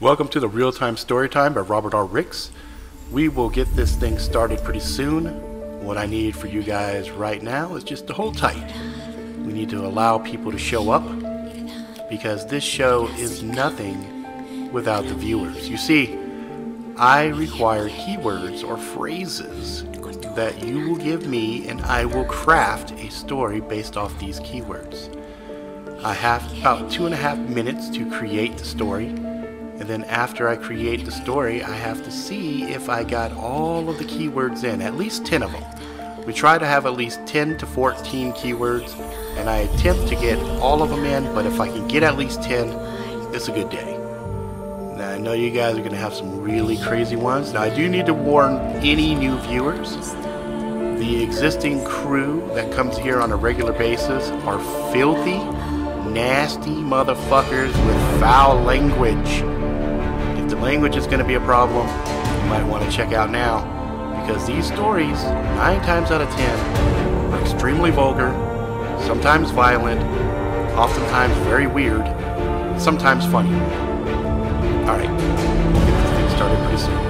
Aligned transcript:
Welcome 0.00 0.28
to 0.28 0.40
the 0.40 0.48
Real 0.48 0.72
Time 0.72 0.96
Story 0.96 1.28
Time 1.28 1.52
by 1.52 1.60
Robert 1.60 1.92
R. 1.92 2.06
Ricks. 2.06 2.50
We 3.10 3.28
will 3.28 3.50
get 3.50 3.68
this 3.76 3.94
thing 3.94 4.18
started 4.18 4.64
pretty 4.64 4.80
soon. 4.80 5.26
What 5.84 5.98
I 5.98 6.06
need 6.06 6.34
for 6.34 6.46
you 6.46 6.62
guys 6.62 7.10
right 7.10 7.42
now 7.42 7.76
is 7.76 7.84
just 7.84 8.06
to 8.06 8.14
hold 8.14 8.38
tight. 8.38 8.72
We 9.44 9.52
need 9.52 9.68
to 9.68 9.84
allow 9.84 10.16
people 10.16 10.52
to 10.52 10.58
show 10.58 10.88
up 10.88 11.06
because 12.08 12.46
this 12.46 12.64
show 12.64 13.08
is 13.18 13.42
nothing 13.42 14.72
without 14.72 15.04
the 15.04 15.12
viewers. 15.12 15.68
You 15.68 15.76
see, 15.76 16.18
I 16.96 17.26
require 17.26 17.90
keywords 17.90 18.66
or 18.66 18.78
phrases 18.78 19.84
that 20.34 20.64
you 20.64 20.88
will 20.88 20.96
give 20.96 21.26
me, 21.26 21.68
and 21.68 21.82
I 21.82 22.06
will 22.06 22.24
craft 22.24 22.92
a 22.92 23.10
story 23.10 23.60
based 23.60 23.98
off 23.98 24.18
these 24.18 24.40
keywords. 24.40 25.14
I 26.02 26.14
have 26.14 26.42
about 26.58 26.90
two 26.90 27.04
and 27.04 27.12
a 27.12 27.18
half 27.18 27.36
minutes 27.36 27.90
to 27.90 28.10
create 28.10 28.56
the 28.56 28.64
story, 28.64 29.14
and 29.80 29.88
then 29.88 30.04
after 30.04 30.46
I 30.46 30.56
create 30.56 31.06
the 31.06 31.10
story, 31.10 31.64
I 31.64 31.74
have 31.74 32.04
to 32.04 32.10
see 32.10 32.64
if 32.64 32.90
I 32.90 33.02
got 33.02 33.32
all 33.32 33.88
of 33.88 33.96
the 33.96 34.04
keywords 34.04 34.62
in, 34.62 34.82
at 34.82 34.94
least 34.94 35.24
10 35.24 35.42
of 35.42 35.52
them. 35.52 35.64
We 36.26 36.34
try 36.34 36.58
to 36.58 36.66
have 36.66 36.84
at 36.84 36.92
least 36.92 37.26
10 37.26 37.56
to 37.56 37.66
14 37.66 38.32
keywords, 38.34 38.92
and 39.38 39.48
I 39.48 39.60
attempt 39.60 40.06
to 40.08 40.16
get 40.16 40.38
all 40.60 40.82
of 40.82 40.90
them 40.90 41.06
in, 41.06 41.24
but 41.34 41.46
if 41.46 41.58
I 41.58 41.68
can 41.68 41.88
get 41.88 42.02
at 42.02 42.18
least 42.18 42.42
10, 42.42 42.68
it's 43.34 43.48
a 43.48 43.52
good 43.52 43.70
day. 43.70 43.96
Now, 44.98 45.12
I 45.12 45.18
know 45.18 45.32
you 45.32 45.50
guys 45.50 45.76
are 45.76 45.80
going 45.80 45.92
to 45.92 45.96
have 45.96 46.12
some 46.12 46.42
really 46.42 46.76
crazy 46.76 47.16
ones. 47.16 47.54
Now, 47.54 47.62
I 47.62 47.74
do 47.74 47.88
need 47.88 48.04
to 48.04 48.14
warn 48.14 48.56
any 48.84 49.14
new 49.14 49.38
viewers. 49.38 49.96
The 51.00 51.22
existing 51.22 51.82
crew 51.86 52.46
that 52.54 52.70
comes 52.74 52.98
here 52.98 53.18
on 53.22 53.32
a 53.32 53.36
regular 53.36 53.72
basis 53.72 54.28
are 54.44 54.58
filthy, 54.92 55.38
nasty 56.10 56.82
motherfuckers 56.82 57.74
with 57.86 58.20
foul 58.20 58.60
language. 58.60 59.59
Language 60.56 60.94
is 60.94 61.06
going 61.06 61.18
to 61.18 61.24
be 61.24 61.34
a 61.34 61.40
problem, 61.40 61.86
you 61.86 62.48
might 62.48 62.62
want 62.62 62.84
to 62.84 62.90
check 62.90 63.12
out 63.12 63.30
now 63.30 63.62
because 64.20 64.46
these 64.46 64.66
stories, 64.66 65.22
nine 65.24 65.80
times 65.82 66.10
out 66.10 66.20
of 66.20 66.28
ten, 66.30 67.32
are 67.32 67.40
extremely 67.40 67.90
vulgar, 67.90 68.30
sometimes 69.04 69.50
violent, 69.50 70.00
oftentimes 70.76 71.34
very 71.48 71.66
weird, 71.66 72.06
sometimes 72.80 73.26
funny. 73.26 73.54
Alright, 74.86 75.08
get 75.08 75.18
this 75.18 76.10
thing 76.12 76.30
started 76.36 76.58
pretty 76.64 76.78
soon. 76.78 77.09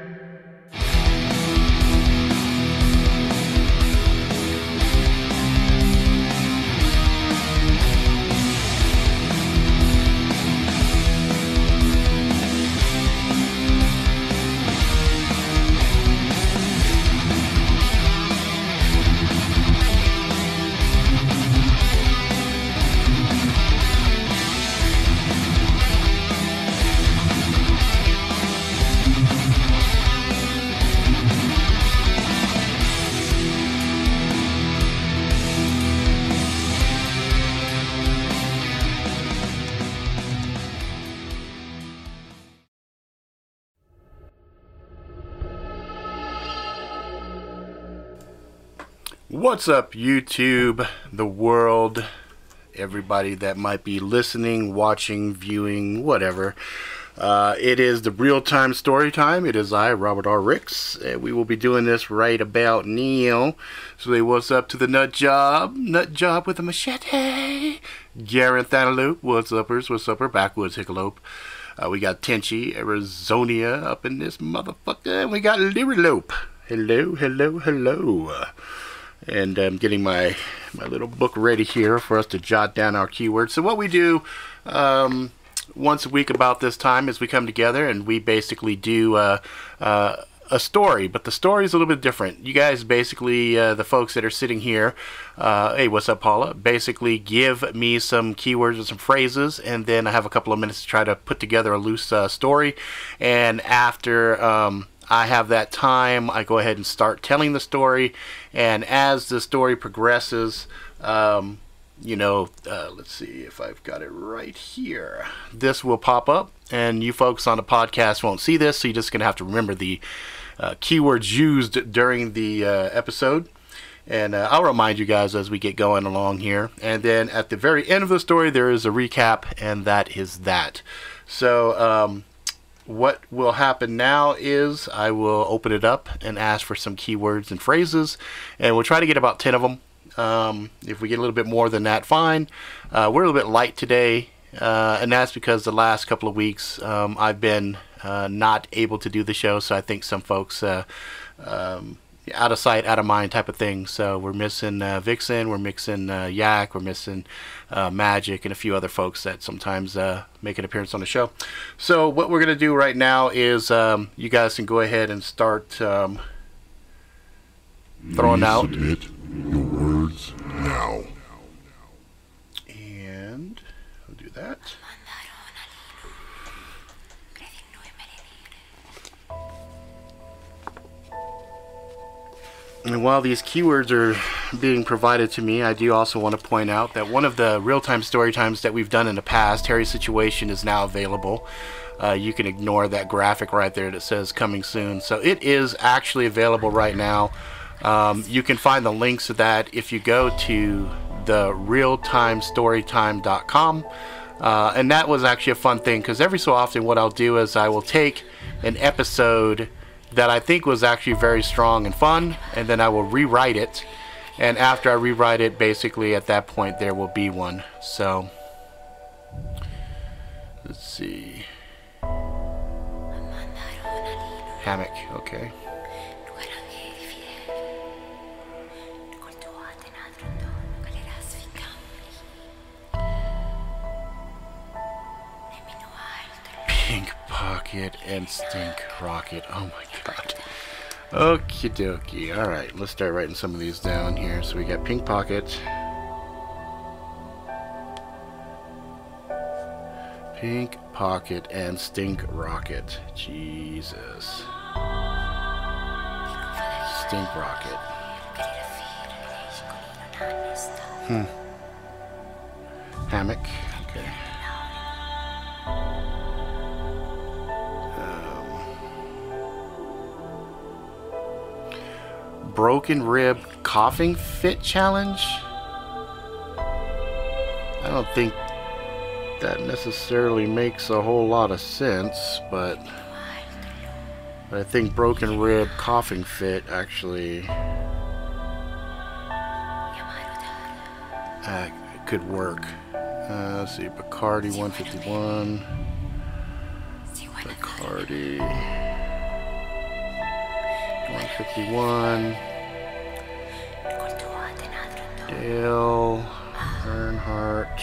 What's 49.51 49.67
up, 49.67 49.91
YouTube, 49.91 50.87
the 51.11 51.25
world, 51.25 52.05
everybody 52.73 53.35
that 53.35 53.57
might 53.57 53.83
be 53.83 53.99
listening, 53.99 54.73
watching, 54.73 55.33
viewing, 55.33 56.05
whatever. 56.05 56.55
Uh, 57.17 57.55
it 57.59 57.77
is 57.77 58.03
the 58.03 58.11
real 58.11 58.41
time 58.41 58.73
story 58.73 59.11
time. 59.11 59.45
It 59.45 59.57
is 59.57 59.73
I, 59.73 59.91
Robert 59.91 60.25
R. 60.25 60.39
Ricks, 60.39 60.95
and 60.95 61.21
we 61.21 61.33
will 61.33 61.43
be 61.43 61.57
doing 61.57 61.83
this 61.83 62.09
right 62.09 62.39
about 62.39 62.85
now. 62.85 63.55
So, 63.97 64.13
hey, 64.13 64.21
what's 64.21 64.51
up 64.51 64.69
to 64.69 64.77
the 64.77 64.87
nut 64.87 65.11
job? 65.11 65.75
Nut 65.75 66.13
job 66.13 66.47
with 66.47 66.57
a 66.57 66.63
machete. 66.63 67.81
Gareth 68.23 68.69
Thanalupe, 68.69 69.17
what's 69.19 69.51
uppers? 69.51 69.89
What's 69.89 70.07
upper? 70.07 70.29
Backwoods 70.29 70.77
Hickalope. 70.77 71.17
Uh, 71.77 71.89
we 71.89 71.99
got 71.99 72.21
Tenchi, 72.21 72.73
Arizonia 72.73 73.83
up 73.83 74.05
in 74.05 74.19
this 74.19 74.37
motherfucker. 74.37 75.23
And 75.23 75.31
we 75.33 75.41
got 75.41 75.59
Lyrilope. 75.59 76.31
Hello, 76.67 77.15
hello, 77.15 77.59
hello 77.59 78.45
and 79.27 79.57
I'm 79.57 79.77
getting 79.77 80.03
my 80.03 80.35
my 80.73 80.85
little 80.85 81.07
book 81.07 81.33
ready 81.35 81.63
here 81.63 81.99
for 81.99 82.17
us 82.17 82.25
to 82.27 82.39
jot 82.39 82.75
down 82.75 82.95
our 82.95 83.07
keywords. 83.07 83.51
So 83.51 83.61
what 83.61 83.77
we 83.77 83.87
do 83.87 84.23
um, 84.65 85.31
once 85.75 86.05
a 86.05 86.09
week 86.09 86.29
about 86.29 86.59
this 86.59 86.77
time 86.77 87.09
is 87.09 87.19
we 87.19 87.27
come 87.27 87.45
together 87.45 87.87
and 87.87 88.05
we 88.05 88.19
basically 88.19 88.75
do 88.75 89.15
uh, 89.15 89.37
uh, 89.79 90.17
a 90.51 90.59
story, 90.59 91.07
but 91.07 91.23
the 91.23 91.31
story 91.31 91.63
is 91.63 91.73
a 91.73 91.77
little 91.77 91.87
bit 91.87 92.01
different. 92.01 92.45
You 92.45 92.53
guys 92.53 92.83
basically, 92.83 93.57
uh, 93.57 93.73
the 93.73 93.85
folks 93.85 94.13
that 94.13 94.25
are 94.25 94.29
sitting 94.29 94.59
here, 94.59 94.93
uh, 95.37 95.75
hey, 95.75 95.87
what's 95.87 96.09
up, 96.09 96.19
Paula? 96.19 96.53
Basically, 96.53 97.17
give 97.17 97.73
me 97.73 97.99
some 97.99 98.35
keywords 98.35 98.75
and 98.75 98.85
some 98.85 98.97
phrases, 98.97 99.59
and 99.59 99.85
then 99.85 100.07
I 100.07 100.11
have 100.11 100.25
a 100.25 100.29
couple 100.29 100.51
of 100.51 100.59
minutes 100.59 100.81
to 100.81 100.87
try 100.87 101.05
to 101.05 101.15
put 101.15 101.39
together 101.39 101.71
a 101.71 101.77
loose 101.77 102.11
uh, 102.11 102.27
story. 102.27 102.75
And 103.19 103.61
after 103.61 104.41
um, 104.43 104.87
I 105.11 105.25
have 105.25 105.49
that 105.49 105.73
time, 105.73 106.29
I 106.29 106.45
go 106.45 106.57
ahead 106.57 106.77
and 106.77 106.85
start 106.85 107.21
telling 107.21 107.51
the 107.51 107.59
story. 107.59 108.13
And 108.53 108.85
as 108.85 109.27
the 109.27 109.41
story 109.41 109.75
progresses, 109.75 110.67
um, 111.01 111.59
you 112.01 112.15
know, 112.15 112.47
uh, 112.65 112.91
let's 112.91 113.11
see 113.11 113.41
if 113.41 113.59
I've 113.59 113.83
got 113.83 114.01
it 114.01 114.07
right 114.07 114.55
here. 114.55 115.25
This 115.53 115.83
will 115.83 115.97
pop 115.97 116.29
up, 116.29 116.53
and 116.71 117.03
you 117.03 117.11
folks 117.11 117.45
on 117.45 117.57
the 117.57 117.63
podcast 117.63 118.23
won't 118.23 118.39
see 118.39 118.55
this, 118.55 118.79
so 118.79 118.87
you're 118.87 118.95
just 118.95 119.11
going 119.11 119.19
to 119.19 119.25
have 119.25 119.35
to 119.35 119.43
remember 119.43 119.75
the 119.75 119.99
uh, 120.57 120.75
keywords 120.75 121.37
used 121.37 121.91
during 121.91 122.31
the 122.31 122.63
uh, 122.63 122.89
episode. 122.93 123.49
And 124.07 124.33
uh, 124.33 124.47
I'll 124.49 124.63
remind 124.63 124.97
you 124.97 125.05
guys 125.05 125.35
as 125.35 125.51
we 125.51 125.59
get 125.59 125.75
going 125.75 126.05
along 126.05 126.37
here. 126.37 126.71
And 126.81 127.03
then 127.03 127.29
at 127.29 127.49
the 127.49 127.57
very 127.57 127.85
end 127.89 128.01
of 128.01 128.09
the 128.09 128.19
story, 128.19 128.49
there 128.49 128.71
is 128.71 128.85
a 128.85 128.89
recap, 128.89 129.43
and 129.61 129.83
that 129.83 130.15
is 130.15 130.39
that. 130.39 130.81
So, 131.27 131.77
um, 131.77 132.23
what 132.91 133.21
will 133.31 133.53
happen 133.53 133.97
now 133.97 134.35
is 134.37 134.89
I 134.89 135.11
will 135.11 135.45
open 135.47 135.71
it 135.71 135.83
up 135.83 136.09
and 136.21 136.37
ask 136.37 136.65
for 136.65 136.75
some 136.75 136.95
keywords 136.95 137.51
and 137.51 137.61
phrases, 137.61 138.17
and 138.59 138.75
we'll 138.75 138.83
try 138.83 138.99
to 138.99 139.05
get 139.05 139.17
about 139.17 139.39
10 139.39 139.55
of 139.55 139.61
them. 139.61 139.81
Um, 140.17 140.69
if 140.85 141.01
we 141.01 141.07
get 141.07 141.17
a 141.17 141.21
little 141.21 141.35
bit 141.35 141.45
more 141.45 141.69
than 141.69 141.83
that, 141.83 142.05
fine. 142.05 142.49
Uh, 142.91 143.09
we're 143.13 143.23
a 143.23 143.27
little 143.27 143.41
bit 143.41 143.49
light 143.49 143.77
today, 143.77 144.29
uh, 144.59 144.99
and 145.01 145.11
that's 145.11 145.31
because 145.31 145.63
the 145.63 145.71
last 145.71 146.05
couple 146.05 146.27
of 146.27 146.35
weeks 146.35 146.81
um, 146.81 147.15
I've 147.17 147.39
been 147.39 147.77
uh, 148.03 148.27
not 148.29 148.67
able 148.73 148.97
to 148.99 149.09
do 149.09 149.23
the 149.23 149.33
show. 149.33 149.59
So 149.59 149.75
I 149.75 149.81
think 149.81 150.03
some 150.03 150.21
folks 150.21 150.63
uh, 150.63 150.83
um, 151.39 151.97
out 152.33 152.51
of 152.51 152.59
sight, 152.59 152.85
out 152.85 152.99
of 152.99 153.05
mind 153.05 153.31
type 153.31 153.49
of 153.49 153.55
thing. 153.55 153.87
So 153.87 154.17
we're 154.17 154.33
missing 154.33 154.81
uh, 154.81 154.99
Vixen, 154.99 155.49
we're 155.49 155.57
missing 155.57 156.09
uh, 156.09 156.25
Yak, 156.25 156.73
we're 156.75 156.81
missing 156.81 157.25
uh, 157.69 157.89
Magic, 157.89 158.45
and 158.45 158.51
a 158.51 158.55
few 158.55 158.75
other 158.75 158.87
folks 158.87 159.23
that 159.23 159.41
sometimes 159.41 159.95
uh, 159.97 160.23
make 160.41 160.57
an 160.57 160.65
appearance 160.65 160.93
on 160.93 160.99
the 160.99 161.05
show. 161.05 161.31
So 161.77 162.09
what 162.09 162.29
we're 162.29 162.39
gonna 162.39 162.55
do 162.55 162.73
right 162.73 162.95
now 162.95 163.29
is 163.29 163.71
um, 163.71 164.09
you 164.15 164.29
guys 164.29 164.55
can 164.55 164.65
go 164.65 164.79
ahead 164.79 165.09
and 165.09 165.23
start 165.23 165.81
um, 165.81 166.19
throwing 168.13 168.43
out. 168.43 168.71
submit 168.71 169.07
your 169.29 169.63
words 169.63 170.33
now. 170.55 171.03
And 182.91 183.03
while 183.05 183.21
these 183.21 183.41
keywords 183.41 183.89
are 183.91 184.19
being 184.57 184.83
provided 184.83 185.31
to 185.31 185.41
me, 185.41 185.63
I 185.63 185.73
do 185.73 185.93
also 185.93 186.19
want 186.19 186.37
to 186.37 186.45
point 186.45 186.69
out 186.69 186.93
that 186.93 187.07
one 187.07 187.23
of 187.23 187.37
the 187.37 187.61
real-time 187.61 188.03
story 188.03 188.33
times 188.33 188.63
that 188.63 188.73
we've 188.73 188.89
done 188.89 189.07
in 189.07 189.15
the 189.15 189.21
past, 189.21 189.67
Harry's 189.67 189.89
Situation, 189.89 190.49
is 190.49 190.65
now 190.65 190.83
available. 190.83 191.47
Uh, 192.03 192.11
you 192.11 192.33
can 192.33 192.45
ignore 192.45 192.89
that 192.89 193.07
graphic 193.07 193.53
right 193.53 193.73
there 193.73 193.89
that 193.91 194.01
says 194.01 194.33
coming 194.33 194.61
soon. 194.61 194.99
So 194.99 195.19
it 195.19 195.41
is 195.41 195.73
actually 195.79 196.25
available 196.25 196.69
right 196.69 196.97
now. 196.97 197.31
Um, 197.81 198.25
you 198.27 198.43
can 198.43 198.57
find 198.57 198.85
the 198.85 198.91
links 198.91 199.27
to 199.27 199.33
that 199.33 199.73
if 199.73 199.93
you 199.93 199.99
go 199.99 200.29
to 200.39 200.89
the 201.25 201.53
realtimestorytime.com. 201.53 203.85
Uh, 204.41 204.73
and 204.75 204.91
that 204.91 205.07
was 205.07 205.23
actually 205.23 205.51
a 205.51 205.55
fun 205.55 205.79
thing 205.79 206.01
because 206.01 206.19
every 206.19 206.39
so 206.39 206.51
often, 206.51 206.83
what 206.83 206.97
I'll 206.97 207.09
do 207.09 207.37
is 207.37 207.55
I 207.55 207.69
will 207.69 207.81
take 207.81 208.25
an 208.63 208.75
episode 208.77 209.69
that 210.13 210.29
I 210.29 210.39
think 210.39 210.65
was 210.65 210.83
actually 210.83 211.13
very 211.13 211.43
strong 211.43 211.85
and 211.85 211.95
fun, 211.95 212.37
and 212.55 212.67
then 212.67 212.81
I 212.81 212.89
will 212.89 213.03
rewrite 213.03 213.55
it. 213.55 213.85
And 214.37 214.57
after 214.57 214.89
I 214.89 214.93
rewrite 214.93 215.41
it, 215.41 215.57
basically 215.57 216.15
at 216.15 216.27
that 216.27 216.47
point, 216.47 216.79
there 216.79 216.93
will 216.93 217.09
be 217.09 217.29
one. 217.29 217.63
So, 217.81 218.29
let's 220.65 220.83
see. 220.83 221.45
Hammock, 224.63 224.91
okay. 225.15 225.51
Pink 237.51 237.63
Pocket 237.63 237.97
and 238.05 238.29
Stink 238.29 238.81
Rocket. 239.01 239.43
Oh 239.49 239.65
my 239.65 239.83
god. 240.05 240.33
Okie 241.11 241.69
dokie. 241.69 242.35
Alright, 242.35 242.73
let's 242.77 242.93
start 242.93 243.13
writing 243.13 243.35
some 243.35 243.53
of 243.53 243.59
these 243.59 243.79
down 243.79 244.15
here. 244.15 244.41
So 244.41 244.57
we 244.57 244.63
got 244.63 244.85
Pink 244.85 245.05
Pocket. 245.05 245.59
Pink 250.37 250.77
Pocket 250.93 251.47
and 251.51 251.77
Stink 251.77 252.23
Rocket. 252.29 252.99
Jesus. 253.15 254.45
Stink 257.05 257.35
Rocket. 257.35 257.79
Hmm. 261.07 261.23
Hammock. 263.09 263.45
Broken 272.53 273.03
rib 273.03 273.39
coughing 273.63 274.15
fit 274.15 274.61
challenge. 274.61 275.21
I 277.83 277.89
don't 277.89 278.07
think 278.09 278.33
that 279.41 279.61
necessarily 279.61 280.45
makes 280.45 280.89
a 280.89 281.01
whole 281.01 281.27
lot 281.27 281.51
of 281.51 281.59
sense, 281.59 282.39
but, 282.49 282.77
I 284.51 284.63
think 284.63 284.93
broken 284.93 285.39
rib 285.39 285.69
coughing 285.77 286.25
fit 286.25 286.65
actually 286.69 287.45
uh, 291.47 291.69
could 292.05 292.27
work. 292.27 292.65
Uh, 292.93 293.59
let's 293.59 293.77
see, 293.77 293.83
Bacardi 293.83 294.51
151. 294.57 295.63
Bacardi 297.45 298.80
151. 301.11 302.35
Dale 305.27 306.25
Earnhardt. 306.85 307.81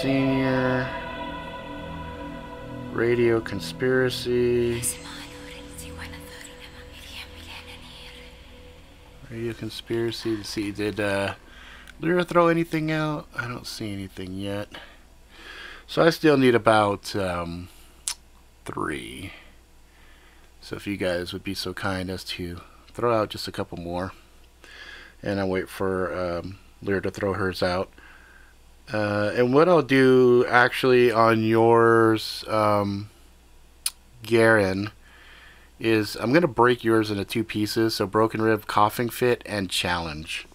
Senior. 0.00 0.88
Radio 2.92 3.40
Conspiracy. 3.40 4.82
Radio 9.30 9.52
Conspiracy. 9.54 10.36
To 10.36 10.44
see, 10.44 10.72
did 10.72 11.00
uh, 11.00 11.34
Lyra 12.00 12.24
throw 12.24 12.48
anything 12.48 12.90
out? 12.92 13.28
I 13.36 13.48
don't 13.48 13.66
see 13.66 13.92
anything 13.92 14.34
yet. 14.34 14.68
So 15.92 16.02
I 16.02 16.08
still 16.08 16.38
need 16.38 16.54
about 16.54 17.14
um, 17.14 17.68
three. 18.64 19.30
So 20.62 20.74
if 20.74 20.86
you 20.86 20.96
guys 20.96 21.34
would 21.34 21.44
be 21.44 21.52
so 21.52 21.74
kind 21.74 22.08
as 22.08 22.24
to 22.24 22.62
throw 22.94 23.14
out 23.14 23.28
just 23.28 23.46
a 23.46 23.52
couple 23.52 23.76
more, 23.76 24.12
and 25.22 25.38
I'll 25.38 25.50
wait 25.50 25.68
for 25.68 26.38
um, 26.38 26.56
Lyra 26.82 27.02
to 27.02 27.10
throw 27.10 27.34
hers 27.34 27.62
out. 27.62 27.90
Uh, 28.90 29.32
and 29.36 29.52
what 29.52 29.68
I'll 29.68 29.82
do 29.82 30.46
actually 30.48 31.12
on 31.12 31.44
yours, 31.44 32.42
um, 32.48 33.10
Garen, 34.22 34.92
is 35.78 36.16
I'm 36.16 36.30
going 36.30 36.40
to 36.40 36.48
break 36.48 36.82
yours 36.82 37.10
into 37.10 37.26
two 37.26 37.44
pieces. 37.44 37.96
So 37.96 38.06
broken 38.06 38.40
rib, 38.40 38.66
coughing 38.66 39.10
fit, 39.10 39.42
and 39.44 39.68
challenge. 39.68 40.46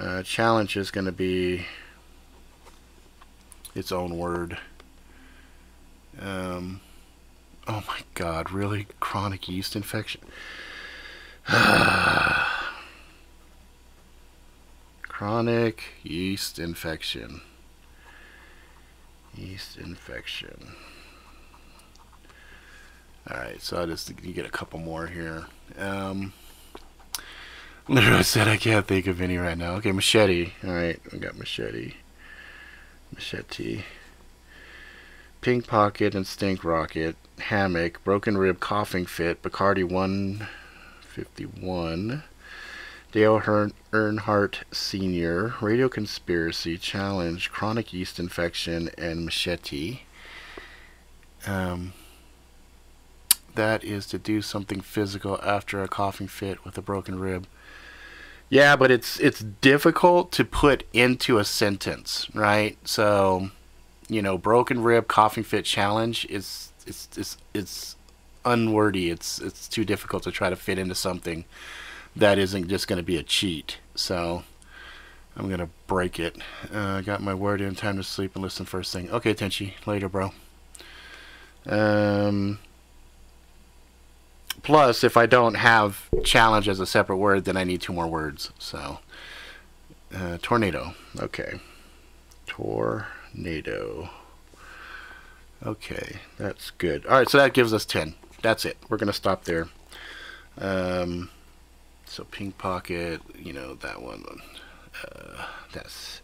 Uh, 0.00 0.22
challenge 0.22 0.74
is 0.74 0.90
going 0.90 1.04
to 1.04 1.12
be 1.12 1.66
its 3.78 3.92
own 3.92 4.18
word. 4.18 4.58
Um, 6.20 6.80
oh 7.66 7.84
my 7.86 8.00
god, 8.14 8.50
really? 8.50 8.88
Chronic 8.98 9.48
yeast 9.48 9.76
infection? 9.76 10.20
Chronic 15.02 15.84
yeast 16.02 16.58
infection. 16.58 17.40
Yeast 19.34 19.78
infection. 19.78 20.72
Alright, 23.30 23.62
so 23.62 23.82
I 23.82 23.86
just 23.86 24.14
get 24.16 24.44
a 24.44 24.50
couple 24.50 24.80
more 24.80 25.06
here. 25.06 25.46
Um, 25.78 26.32
literally 27.88 28.24
said 28.24 28.48
I 28.48 28.56
can't 28.56 28.86
think 28.86 29.06
of 29.06 29.20
any 29.20 29.36
right 29.36 29.56
now. 29.56 29.74
Okay, 29.74 29.92
machete. 29.92 30.52
Alright, 30.64 31.00
I 31.12 31.16
got 31.18 31.36
machete. 31.36 31.94
Machete. 33.18 33.82
Pink 35.40 35.66
Pocket 35.66 36.14
and 36.14 36.24
Stink 36.24 36.62
Rocket. 36.62 37.16
Hammock. 37.40 38.04
Broken 38.04 38.38
Rib 38.38 38.60
Coughing 38.60 39.06
Fit. 39.06 39.42
Bacardi 39.42 39.82
151. 39.82 42.22
Dale 43.10 43.40
Earnhardt 43.92 44.58
Sr. 44.70 45.54
Radio 45.60 45.88
Conspiracy. 45.88 46.78
Challenge. 46.78 47.50
Chronic 47.50 47.92
Yeast 47.92 48.20
Infection. 48.20 48.88
And 48.96 49.24
Machete. 49.24 50.02
Um, 51.44 51.94
that 53.56 53.82
is 53.82 54.06
to 54.06 54.18
do 54.18 54.42
something 54.42 54.80
physical 54.80 55.40
after 55.42 55.82
a 55.82 55.88
coughing 55.88 56.28
fit 56.28 56.64
with 56.64 56.78
a 56.78 56.82
broken 56.82 57.18
rib. 57.18 57.48
Yeah, 58.50 58.76
but 58.76 58.90
it's 58.90 59.20
it's 59.20 59.40
difficult 59.40 60.32
to 60.32 60.44
put 60.44 60.84
into 60.92 61.38
a 61.38 61.44
sentence, 61.44 62.26
right? 62.34 62.78
So, 62.88 63.50
you 64.08 64.22
know, 64.22 64.38
broken 64.38 64.82
rib 64.82 65.06
coughing 65.06 65.44
fit 65.44 65.64
challenge 65.66 66.26
is 66.30 66.72
it's 66.86 67.08
it's 67.16 67.36
it's 67.52 67.96
unwordy. 68.44 69.10
It's 69.10 69.38
it's 69.38 69.68
too 69.68 69.84
difficult 69.84 70.22
to 70.22 70.30
try 70.30 70.48
to 70.48 70.56
fit 70.56 70.78
into 70.78 70.94
something 70.94 71.44
that 72.16 72.38
isn't 72.38 72.68
just 72.68 72.88
going 72.88 72.96
to 72.96 73.02
be 73.02 73.18
a 73.18 73.22
cheat. 73.22 73.78
So, 73.94 74.44
I'm 75.36 75.48
going 75.48 75.60
to 75.60 75.68
break 75.86 76.18
it. 76.18 76.36
Uh, 76.74 76.78
I 76.98 77.02
got 77.02 77.22
my 77.22 77.34
word 77.34 77.60
in 77.60 77.74
time 77.74 77.96
to 77.98 78.02
sleep 78.02 78.34
and 78.34 78.42
listen 78.42 78.64
first 78.64 78.92
thing. 78.92 79.10
Okay, 79.10 79.34
Tenchi, 79.34 79.74
later, 79.86 80.08
bro. 80.08 80.32
Um 81.66 82.60
Plus, 84.62 85.02
if 85.04 85.16
I 85.16 85.26
don't 85.26 85.54
have 85.54 86.08
challenge 86.24 86.68
as 86.68 86.80
a 86.80 86.86
separate 86.86 87.16
word, 87.16 87.44
then 87.44 87.56
I 87.56 87.64
need 87.64 87.80
two 87.80 87.92
more 87.92 88.06
words. 88.08 88.50
So, 88.58 88.98
Uh, 90.14 90.38
tornado. 90.40 90.94
Okay. 91.20 91.60
Tornado. 92.46 94.08
Okay, 95.64 96.20
that's 96.38 96.70
good. 96.70 97.04
All 97.06 97.18
right, 97.18 97.28
so 97.28 97.36
that 97.38 97.52
gives 97.52 97.74
us 97.74 97.84
10. 97.84 98.14
That's 98.42 98.64
it. 98.64 98.78
We're 98.88 98.96
going 98.96 99.08
to 99.08 99.12
stop 99.12 99.44
there. 99.44 99.68
Um, 100.56 101.30
so 102.06 102.24
Pink 102.24 102.56
Pocket, 102.58 103.20
you 103.36 103.52
know, 103.52 103.74
that 103.74 104.00
one. 104.00 104.24
Uh, 105.04 105.44
that's 105.72 106.22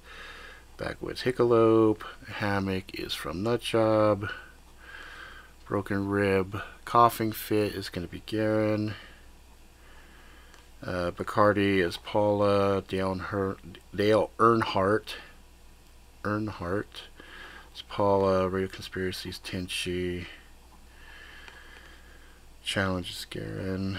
Backwoods 0.76 1.22
Hickalope. 1.22 2.02
Hammock 2.36 2.98
is 2.98 3.12
from 3.12 3.44
Nutjob. 3.44 4.30
Broken 5.66 6.08
Rib. 6.08 6.60
Coughing 6.84 7.32
Fit 7.32 7.74
is 7.74 7.88
going 7.88 8.06
to 8.06 8.10
be 8.12 8.22
Garen. 8.26 8.94
Uh, 10.82 11.10
Bacardi 11.10 11.78
is 11.78 11.96
Paula. 11.96 12.82
Dale, 12.86 13.14
Her- 13.14 13.56
Dale 13.94 14.30
Earnhardt. 14.38 15.14
Earnhardt. 16.22 17.08
It's 17.72 17.82
Paula. 17.88 18.48
Radio 18.48 18.68
Conspiracies. 18.68 19.40
Tenchi. 19.42 20.26
Challenge 22.62 23.10
is 23.10 23.26
Garen. 23.28 23.98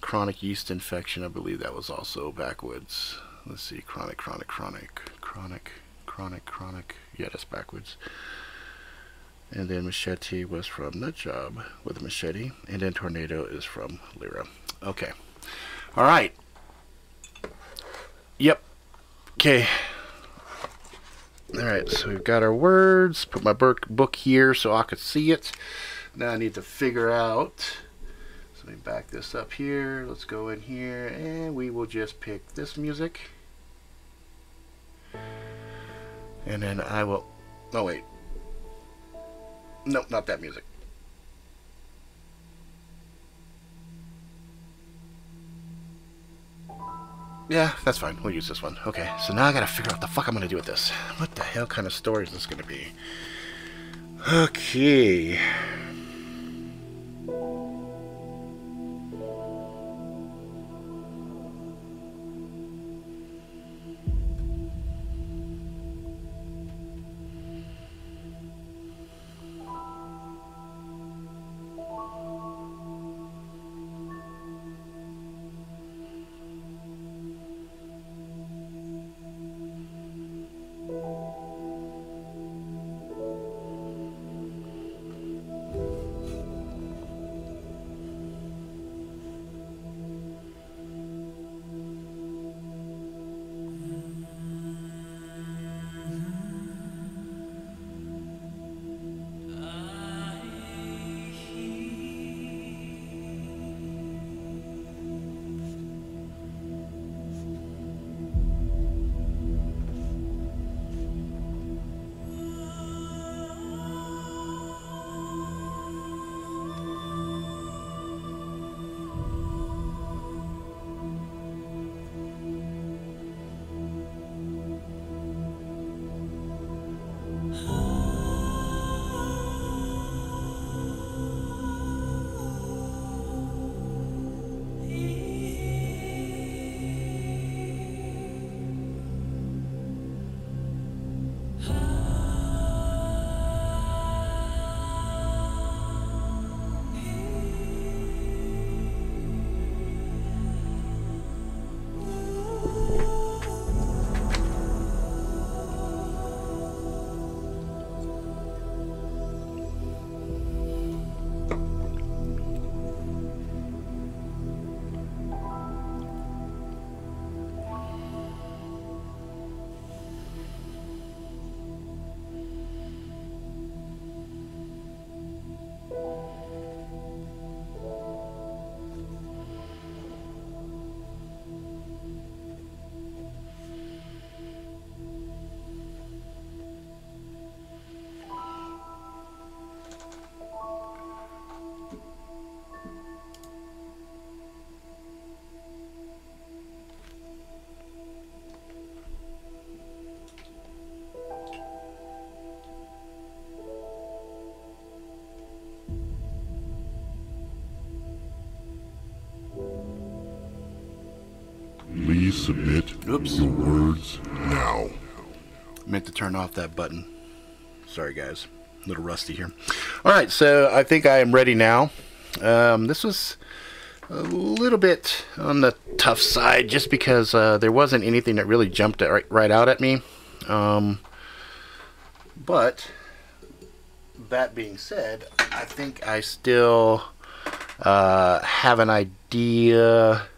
Chronic 0.00 0.42
yeast 0.42 0.70
infection. 0.70 1.24
I 1.24 1.28
believe 1.28 1.58
that 1.60 1.74
was 1.74 1.90
also 1.90 2.30
Backwoods. 2.32 3.18
Let's 3.46 3.62
see. 3.62 3.80
Chronic, 3.80 4.18
chronic, 4.18 4.46
chronic. 4.46 5.00
Chronic, 5.20 5.72
chronic, 6.04 6.44
chronic. 6.44 6.96
Yeah, 7.16 7.28
that's 7.32 7.44
Backwoods. 7.44 7.96
And 9.50 9.68
then 9.68 9.84
Machete 9.84 10.44
was 10.44 10.66
from 10.66 10.94
Nutjob 10.94 11.64
with 11.84 12.02
machete. 12.02 12.50
And 12.68 12.82
then 12.82 12.92
Tornado 12.92 13.44
is 13.44 13.64
from 13.64 14.00
Lyra. 14.18 14.46
Okay. 14.82 15.12
All 15.96 16.04
right. 16.04 16.34
Yep. 18.38 18.62
Okay. 19.34 19.66
All 21.54 21.64
right, 21.64 21.88
so 21.88 22.08
we've 22.08 22.24
got 22.24 22.42
our 22.42 22.52
words. 22.54 23.24
Put 23.24 23.44
my 23.44 23.52
book 23.52 24.16
here 24.16 24.52
so 24.52 24.74
I 24.74 24.82
could 24.82 24.98
see 24.98 25.30
it. 25.30 25.52
Now 26.14 26.30
I 26.30 26.36
need 26.36 26.54
to 26.54 26.62
figure 26.62 27.10
out. 27.10 27.60
So 28.54 28.64
let 28.64 28.74
me 28.74 28.82
back 28.82 29.10
this 29.10 29.34
up 29.34 29.52
here. 29.52 30.04
Let's 30.08 30.24
go 30.24 30.48
in 30.48 30.60
here 30.60 31.06
and 31.06 31.54
we 31.54 31.70
will 31.70 31.86
just 31.86 32.20
pick 32.20 32.54
this 32.54 32.76
music. 32.76 33.30
And 36.44 36.62
then 36.62 36.80
I 36.80 37.04
will. 37.04 37.26
Oh, 37.72 37.84
wait. 37.84 38.02
Nope, 39.86 40.10
not 40.10 40.26
that 40.26 40.40
music. 40.40 40.64
Yeah, 47.48 47.72
that's 47.84 47.98
fine. 47.98 48.18
We'll 48.24 48.34
use 48.34 48.48
this 48.48 48.60
one. 48.60 48.76
Okay, 48.84 49.08
so 49.24 49.32
now 49.32 49.44
I 49.44 49.52
gotta 49.52 49.68
figure 49.68 49.90
out 49.92 49.98
what 49.98 50.00
the 50.00 50.08
fuck 50.08 50.26
I'm 50.26 50.34
gonna 50.34 50.48
do 50.48 50.56
with 50.56 50.66
this. 50.66 50.90
What 51.18 51.36
the 51.36 51.44
hell 51.44 51.66
kind 51.66 51.86
of 51.86 51.92
story 51.92 52.24
is 52.24 52.32
this 52.32 52.46
gonna 52.46 52.64
be? 52.64 52.88
Okay. 54.32 55.38
Submit 212.46 212.94
Oops. 213.08 213.38
your 213.40 213.50
words 213.50 214.20
now. 214.32 214.88
Meant 215.84 216.06
to 216.06 216.12
turn 216.12 216.36
off 216.36 216.52
that 216.52 216.76
button. 216.76 217.04
Sorry, 217.88 218.14
guys. 218.14 218.46
A 218.84 218.88
little 218.88 219.02
rusty 219.02 219.34
here. 219.34 219.50
All 220.04 220.12
right, 220.12 220.30
so 220.30 220.70
I 220.72 220.84
think 220.84 221.06
I 221.06 221.18
am 221.18 221.34
ready 221.34 221.56
now. 221.56 221.90
Um, 222.40 222.86
this 222.86 223.02
was 223.02 223.36
a 224.08 224.22
little 224.22 224.78
bit 224.78 225.24
on 225.36 225.60
the 225.60 225.74
tough 225.98 226.20
side 226.20 226.68
just 226.68 226.88
because 226.88 227.34
uh, 227.34 227.58
there 227.58 227.72
wasn't 227.72 228.04
anything 228.04 228.36
that 228.36 228.46
really 228.46 228.68
jumped 228.68 229.00
right, 229.00 229.26
right 229.28 229.50
out 229.50 229.68
at 229.68 229.80
me. 229.80 230.02
Um, 230.46 231.00
but 232.44 232.88
that 234.28 234.54
being 234.54 234.78
said, 234.78 235.24
I 235.50 235.64
think 235.64 236.06
I 236.06 236.20
still 236.20 237.02
uh, 237.80 238.40
have 238.42 238.78
an 238.78 238.90
idea 238.90 240.28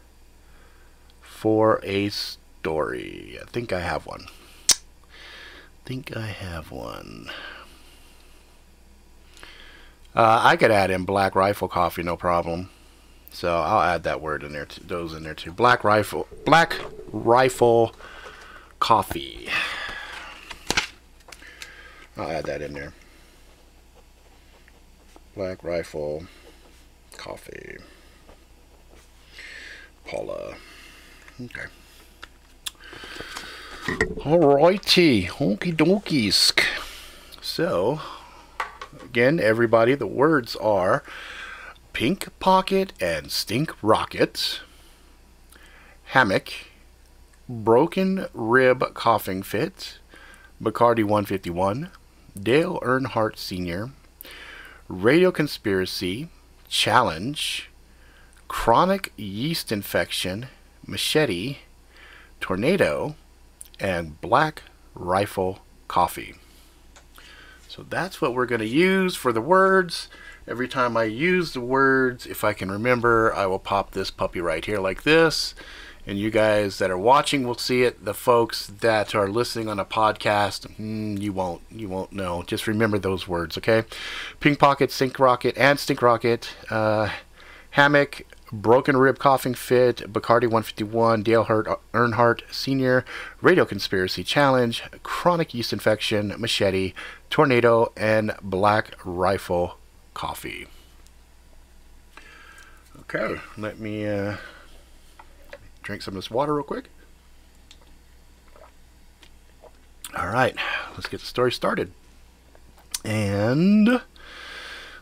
for 1.39 1.81
a 1.85 2.09
story. 2.09 3.39
I 3.41 3.45
think 3.47 3.73
I 3.73 3.81
have 3.81 4.07
one. 4.07 4.27
I 4.71 4.75
think 5.85 6.17
I 6.17 6.27
have 6.27 6.73
one. 6.73 7.31
Uh, 10.17 10.41
I 10.43 10.57
could 10.57 10.73
add 10.73 10.91
in 10.91 11.05
black 11.05 11.37
rifle 11.37 11.69
coffee, 11.69 12.03
no 12.03 12.17
problem. 12.17 12.71
So 13.31 13.57
I'll 13.57 13.83
add 13.83 14.03
that 14.03 14.21
word 14.21 14.43
in 14.43 14.53
there, 14.53 14.67
those 14.85 15.15
in 15.15 15.23
there 15.23 15.35
too. 15.35 15.53
Black 15.53 15.85
rifle, 15.85 16.27
black 16.45 16.75
rifle 17.13 17.95
coffee. 18.81 19.49
I'll 22.17 22.29
add 22.29 22.47
that 22.47 22.63
in 22.63 22.73
there. 22.73 22.93
Black 25.37 25.63
Rifle 25.63 26.25
coffee. 27.17 27.77
Paula. 30.05 30.57
Okay. 31.41 31.67
Alrighty, 33.87 35.29
okie 35.29 35.75
dokies. 35.75 36.53
So, 37.41 38.01
again, 39.03 39.39
everybody, 39.39 39.95
the 39.95 40.07
words 40.07 40.57
are 40.57 41.05
Pink 41.93 42.29
Pocket 42.41 42.93
and 43.01 43.31
Stink 43.31 43.73
Rocket, 43.83 44.61
Hammock, 46.07 46.53
Broken 47.49 48.27
Rib 48.35 48.93
Coughing 48.95 49.43
Fit, 49.43 49.99
Bacardi 50.61 51.05
151, 51.05 51.91
Dale 52.41 52.81
Earnhardt 52.83 53.39
Sr., 53.39 53.91
Radio 54.89 55.31
Conspiracy, 55.31 56.29
Challenge, 56.69 57.71
Chronic 58.49 59.13
Yeast 59.17 59.71
Infection, 59.71 60.49
Machete, 60.89 61.59
Tornado, 62.41 63.15
and 63.79 64.21
Black 64.21 64.63
Rifle 64.95 65.61
Coffee. 65.87 66.35
So 67.69 67.85
that's 67.89 68.21
what 68.21 68.35
we're 68.35 68.47
going 68.47 68.61
to 68.61 68.67
use 68.67 69.15
for 69.15 69.33
the 69.33 69.41
words. 69.41 70.09
Every 70.49 70.67
time 70.67 70.97
I 70.97 71.05
use 71.05 71.53
the 71.53 71.61
words, 71.61 72.27
if 72.27 72.43
I 72.43 72.55
can 72.55 72.71
remember, 72.71 73.33
I 73.35 73.47
will 73.47 73.59
pop 73.59 73.91
this 73.91 74.11
puppy 74.11 74.41
right 74.41 74.65
here 74.65 74.81
like 74.81 75.03
this. 75.03 75.55
And 76.07 76.19
you 76.19 76.31
guys 76.31 76.79
that 76.79 76.91
are 76.91 76.97
watching 76.97 77.47
will 77.47 77.59
see 77.59 77.83
it. 77.83 78.07
The 78.07 78.15
folks 78.15 78.67
that 78.67 79.15
are 79.15 79.29
listening 79.29 79.69
on 79.69 79.79
a 79.79 79.85
podcast, 79.85 80.67
mm, 80.79 81.21
you 81.21 81.35
won't. 81.35 81.61
You 81.71 81.91
won't 81.91 82.13
know. 82.13 82.43
Just 82.45 82.67
remember 82.67 82.99
those 82.99 83.29
words, 83.29 83.59
okay? 83.59 83.85
Pink 84.41 84.59
Pocket, 84.59 84.91
Stink 84.91 85.19
Rocket, 85.19 85.57
and 85.59 85.79
Stink 85.79 86.01
Rocket. 86.01 86.49
Uh, 86.71 87.11
hammock, 87.73 88.23
Broken 88.53 88.97
Rib 88.97 89.19
Coughing 89.19 89.55
Fit, 89.55 89.99
Bacardi 90.13 90.45
151, 90.45 91.23
Dale 91.23 91.45
Hurt, 91.45 91.67
Earnhardt 91.93 92.43
Sr., 92.51 93.05
Radio 93.41 93.65
Conspiracy 93.65 94.25
Challenge, 94.25 94.83
Chronic 95.03 95.55
Yeast 95.55 95.73
Infection, 95.73 96.35
Machete, 96.39 96.95
Tornado, 97.31 97.93
and 97.97 98.35
Black 98.43 98.95
Rifle 99.05 99.79
Coffee. 100.15 100.67
Okay, 103.01 103.41
let 103.57 103.79
me 103.79 104.07
uh, 104.07 104.37
drink 105.83 106.03
some 106.03 106.13
of 106.13 106.17
this 106.17 106.31
water 106.31 106.55
real 106.55 106.65
quick. 106.65 106.91
All 110.17 110.29
right, 110.29 110.57
let's 110.95 111.07
get 111.07 111.21
the 111.21 111.27
story 111.27 111.53
started. 111.53 111.93
And 113.05 114.03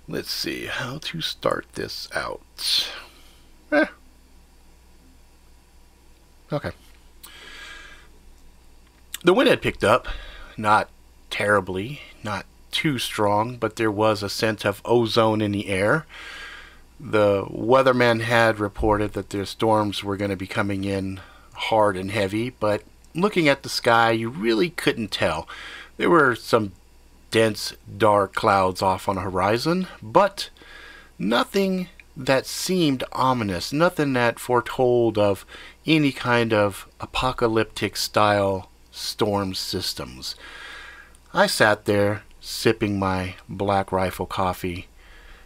let's 0.08 0.30
see 0.30 0.66
how 0.66 0.98
to 0.98 1.20
start 1.20 1.66
this 1.74 2.08
out. 2.14 2.90
Eh. 3.72 3.86
Okay. 6.52 6.70
The 9.24 9.34
wind 9.34 9.48
had 9.48 9.62
picked 9.62 9.82
up, 9.82 10.06
not 10.56 10.88
terribly, 11.30 12.00
not 12.22 12.46
too 12.70 12.98
strong, 12.98 13.56
but 13.56 13.76
there 13.76 13.90
was 13.90 14.22
a 14.22 14.28
scent 14.28 14.64
of 14.64 14.82
ozone 14.84 15.40
in 15.40 15.52
the 15.52 15.68
air. 15.68 16.06
The 17.00 17.44
weatherman 17.46 18.20
had 18.20 18.60
reported 18.60 19.14
that 19.14 19.30
the 19.30 19.44
storms 19.44 20.04
were 20.04 20.16
going 20.16 20.30
to 20.30 20.36
be 20.36 20.46
coming 20.46 20.84
in 20.84 21.20
hard 21.54 21.96
and 21.96 22.10
heavy, 22.10 22.50
but 22.50 22.82
looking 23.14 23.48
at 23.48 23.62
the 23.62 23.68
sky, 23.68 24.12
you 24.12 24.28
really 24.28 24.70
couldn't 24.70 25.10
tell. 25.10 25.48
There 25.96 26.10
were 26.10 26.34
some 26.34 26.72
dense, 27.30 27.74
dark 27.98 28.34
clouds 28.34 28.82
off 28.82 29.08
on 29.08 29.16
the 29.16 29.22
horizon, 29.22 29.88
but 30.02 30.50
nothing 31.18 31.88
that 32.16 32.46
seemed 32.46 33.04
ominous, 33.12 33.72
nothing 33.72 34.14
that 34.14 34.38
foretold 34.38 35.18
of 35.18 35.44
any 35.84 36.12
kind 36.12 36.52
of 36.52 36.88
apocalyptic 37.00 37.96
style 37.96 38.70
storm 38.90 39.54
systems. 39.54 40.34
I 41.34 41.46
sat 41.46 41.84
there 41.84 42.22
sipping 42.40 42.98
my 42.98 43.34
black 43.48 43.92
rifle 43.92 44.26
coffee, 44.26 44.88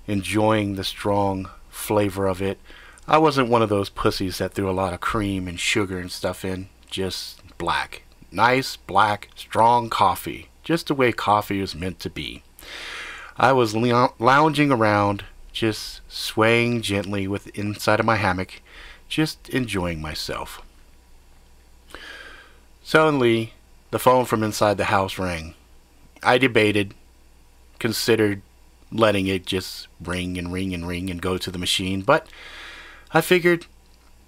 enjoying 0.07 0.77
the 0.77 0.85
strong 0.85 1.49
flavor 1.69 2.27
of 2.27 2.41
it. 2.41 2.61
I 3.09 3.19
wasn't 3.19 3.49
one 3.49 3.63
of 3.63 3.69
those 3.69 3.89
pussies 3.89 4.39
that 4.39 4.53
threw 4.53 4.71
a 4.71 4.73
lot 4.73 4.93
of 4.93 5.01
cream 5.01 5.49
and 5.49 5.59
sugar 5.59 5.99
and 5.99 6.13
stuff 6.13 6.45
in, 6.45 6.69
just 6.89 7.41
black. 7.59 8.03
Nice, 8.31 8.77
black, 8.77 9.31
strong 9.35 9.91
coffee, 9.91 10.51
just 10.63 10.87
the 10.87 10.95
way 10.95 11.11
coffee 11.11 11.61
is 11.61 11.75
meant 11.75 11.99
to 12.01 12.11
be. 12.11 12.45
I 13.37 13.53
was 13.53 13.75
lounging 13.75 14.71
around, 14.71 15.25
just 15.53 16.01
swaying 16.09 16.83
gently 16.83 17.27
with 17.27 17.49
inside 17.57 18.01
of 18.01 18.07
my 18.07 18.17
hammock, 18.17 18.63
just 19.09 19.49
enjoying 19.49 20.01
myself. 20.01 20.63
Suddenly, 22.83 23.53
the 23.91 23.99
phone 23.99 24.25
from 24.25 24.43
inside 24.43 24.77
the 24.77 24.85
house 24.85 25.19
rang. 25.19 25.55
I 26.23 26.39
debated, 26.39 26.95
considered 27.79 28.43
letting 28.93 29.27
it 29.27 29.47
just 29.47 29.89
ring 30.01 30.37
and 30.37 30.53
ring 30.53 30.75
and 30.75 30.87
ring 30.87 31.11
and 31.11 31.23
go 31.23 31.39
to 31.39 31.51
the 31.51 31.59
machine, 31.59 32.03
but 32.03 32.27
I 33.13 33.21
figured 33.21 33.67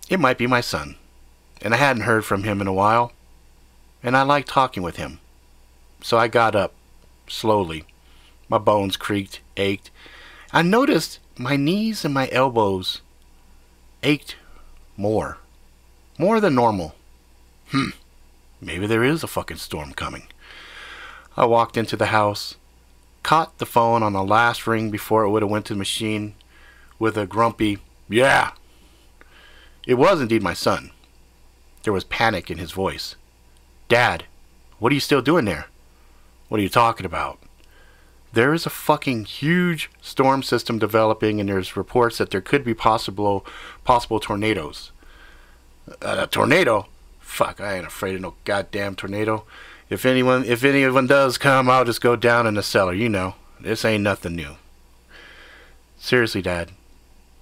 it 0.08 0.20
might 0.20 0.38
be 0.38 0.46
my 0.46 0.60
son, 0.60 0.96
and 1.60 1.74
I 1.74 1.76
hadn't 1.76 2.02
heard 2.02 2.24
from 2.24 2.44
him 2.44 2.60
in 2.60 2.66
a 2.66 2.72
while, 2.72 3.12
and 4.02 4.16
I 4.16 4.22
liked 4.22 4.48
talking 4.48 4.82
with 4.82 4.96
him. 4.96 5.20
So 6.02 6.18
I 6.18 6.28
got 6.28 6.56
up, 6.56 6.74
slowly. 7.28 7.84
My 8.48 8.58
bones 8.58 8.96
creaked, 8.96 9.40
ached, 9.56 9.90
I 10.52 10.60
noticed 10.60 11.18
my 11.38 11.56
knees 11.56 12.04
and 12.04 12.12
my 12.12 12.28
elbows 12.30 13.00
ached 14.02 14.36
more. 14.96 15.38
More 16.18 16.40
than 16.40 16.54
normal. 16.54 16.94
Hmm. 17.68 17.90
Maybe 18.60 18.86
there 18.86 19.02
is 19.02 19.22
a 19.22 19.26
fucking 19.26 19.56
storm 19.56 19.94
coming. 19.94 20.24
I 21.36 21.46
walked 21.46 21.78
into 21.78 21.96
the 21.96 22.06
house, 22.06 22.56
caught 23.22 23.56
the 23.58 23.66
phone 23.66 24.02
on 24.02 24.12
the 24.12 24.22
last 24.22 24.66
ring 24.66 24.90
before 24.90 25.24
it 25.24 25.30
would 25.30 25.42
have 25.42 25.50
went 25.50 25.64
to 25.66 25.72
the 25.72 25.78
machine 25.78 26.34
with 26.98 27.16
a 27.16 27.26
grumpy, 27.26 27.78
yeah. 28.08 28.52
It 29.86 29.94
was 29.94 30.20
indeed 30.20 30.42
my 30.42 30.52
son. 30.52 30.90
There 31.82 31.92
was 31.94 32.04
panic 32.04 32.50
in 32.50 32.58
his 32.58 32.72
voice. 32.72 33.16
Dad, 33.88 34.24
what 34.78 34.92
are 34.92 34.94
you 34.94 35.00
still 35.00 35.22
doing 35.22 35.46
there? 35.46 35.66
What 36.48 36.60
are 36.60 36.62
you 36.62 36.68
talking 36.68 37.06
about? 37.06 37.38
There 38.32 38.54
is 38.54 38.66
a 38.66 38.70
fucking 38.70 39.24
huge 39.24 39.90
storm 40.00 40.42
system 40.42 40.78
developing, 40.78 41.40
and 41.40 41.48
there's 41.48 41.76
reports 41.76 42.18
that 42.18 42.30
there 42.30 42.40
could 42.40 42.64
be 42.64 42.74
possible 42.74 43.46
possible 43.84 44.20
tornadoes. 44.20 44.92
Uh, 46.00 46.16
a 46.20 46.26
tornado? 46.26 46.86
Fuck, 47.20 47.60
I 47.60 47.76
ain't 47.76 47.86
afraid 47.86 48.14
of 48.14 48.20
no 48.20 48.34
goddamn 48.44 48.94
tornado. 48.94 49.44
If 49.90 50.06
anyone, 50.06 50.44
if 50.44 50.64
anyone 50.64 51.06
does 51.06 51.38
come, 51.38 51.68
I'll 51.68 51.84
just 51.84 52.00
go 52.00 52.16
down 52.16 52.46
in 52.46 52.54
the 52.54 52.62
cellar. 52.62 52.94
You 52.94 53.08
know, 53.08 53.34
this 53.60 53.84
ain't 53.84 54.02
nothing 54.02 54.36
new. 54.36 54.56
Seriously, 55.98 56.42
Dad, 56.42 56.72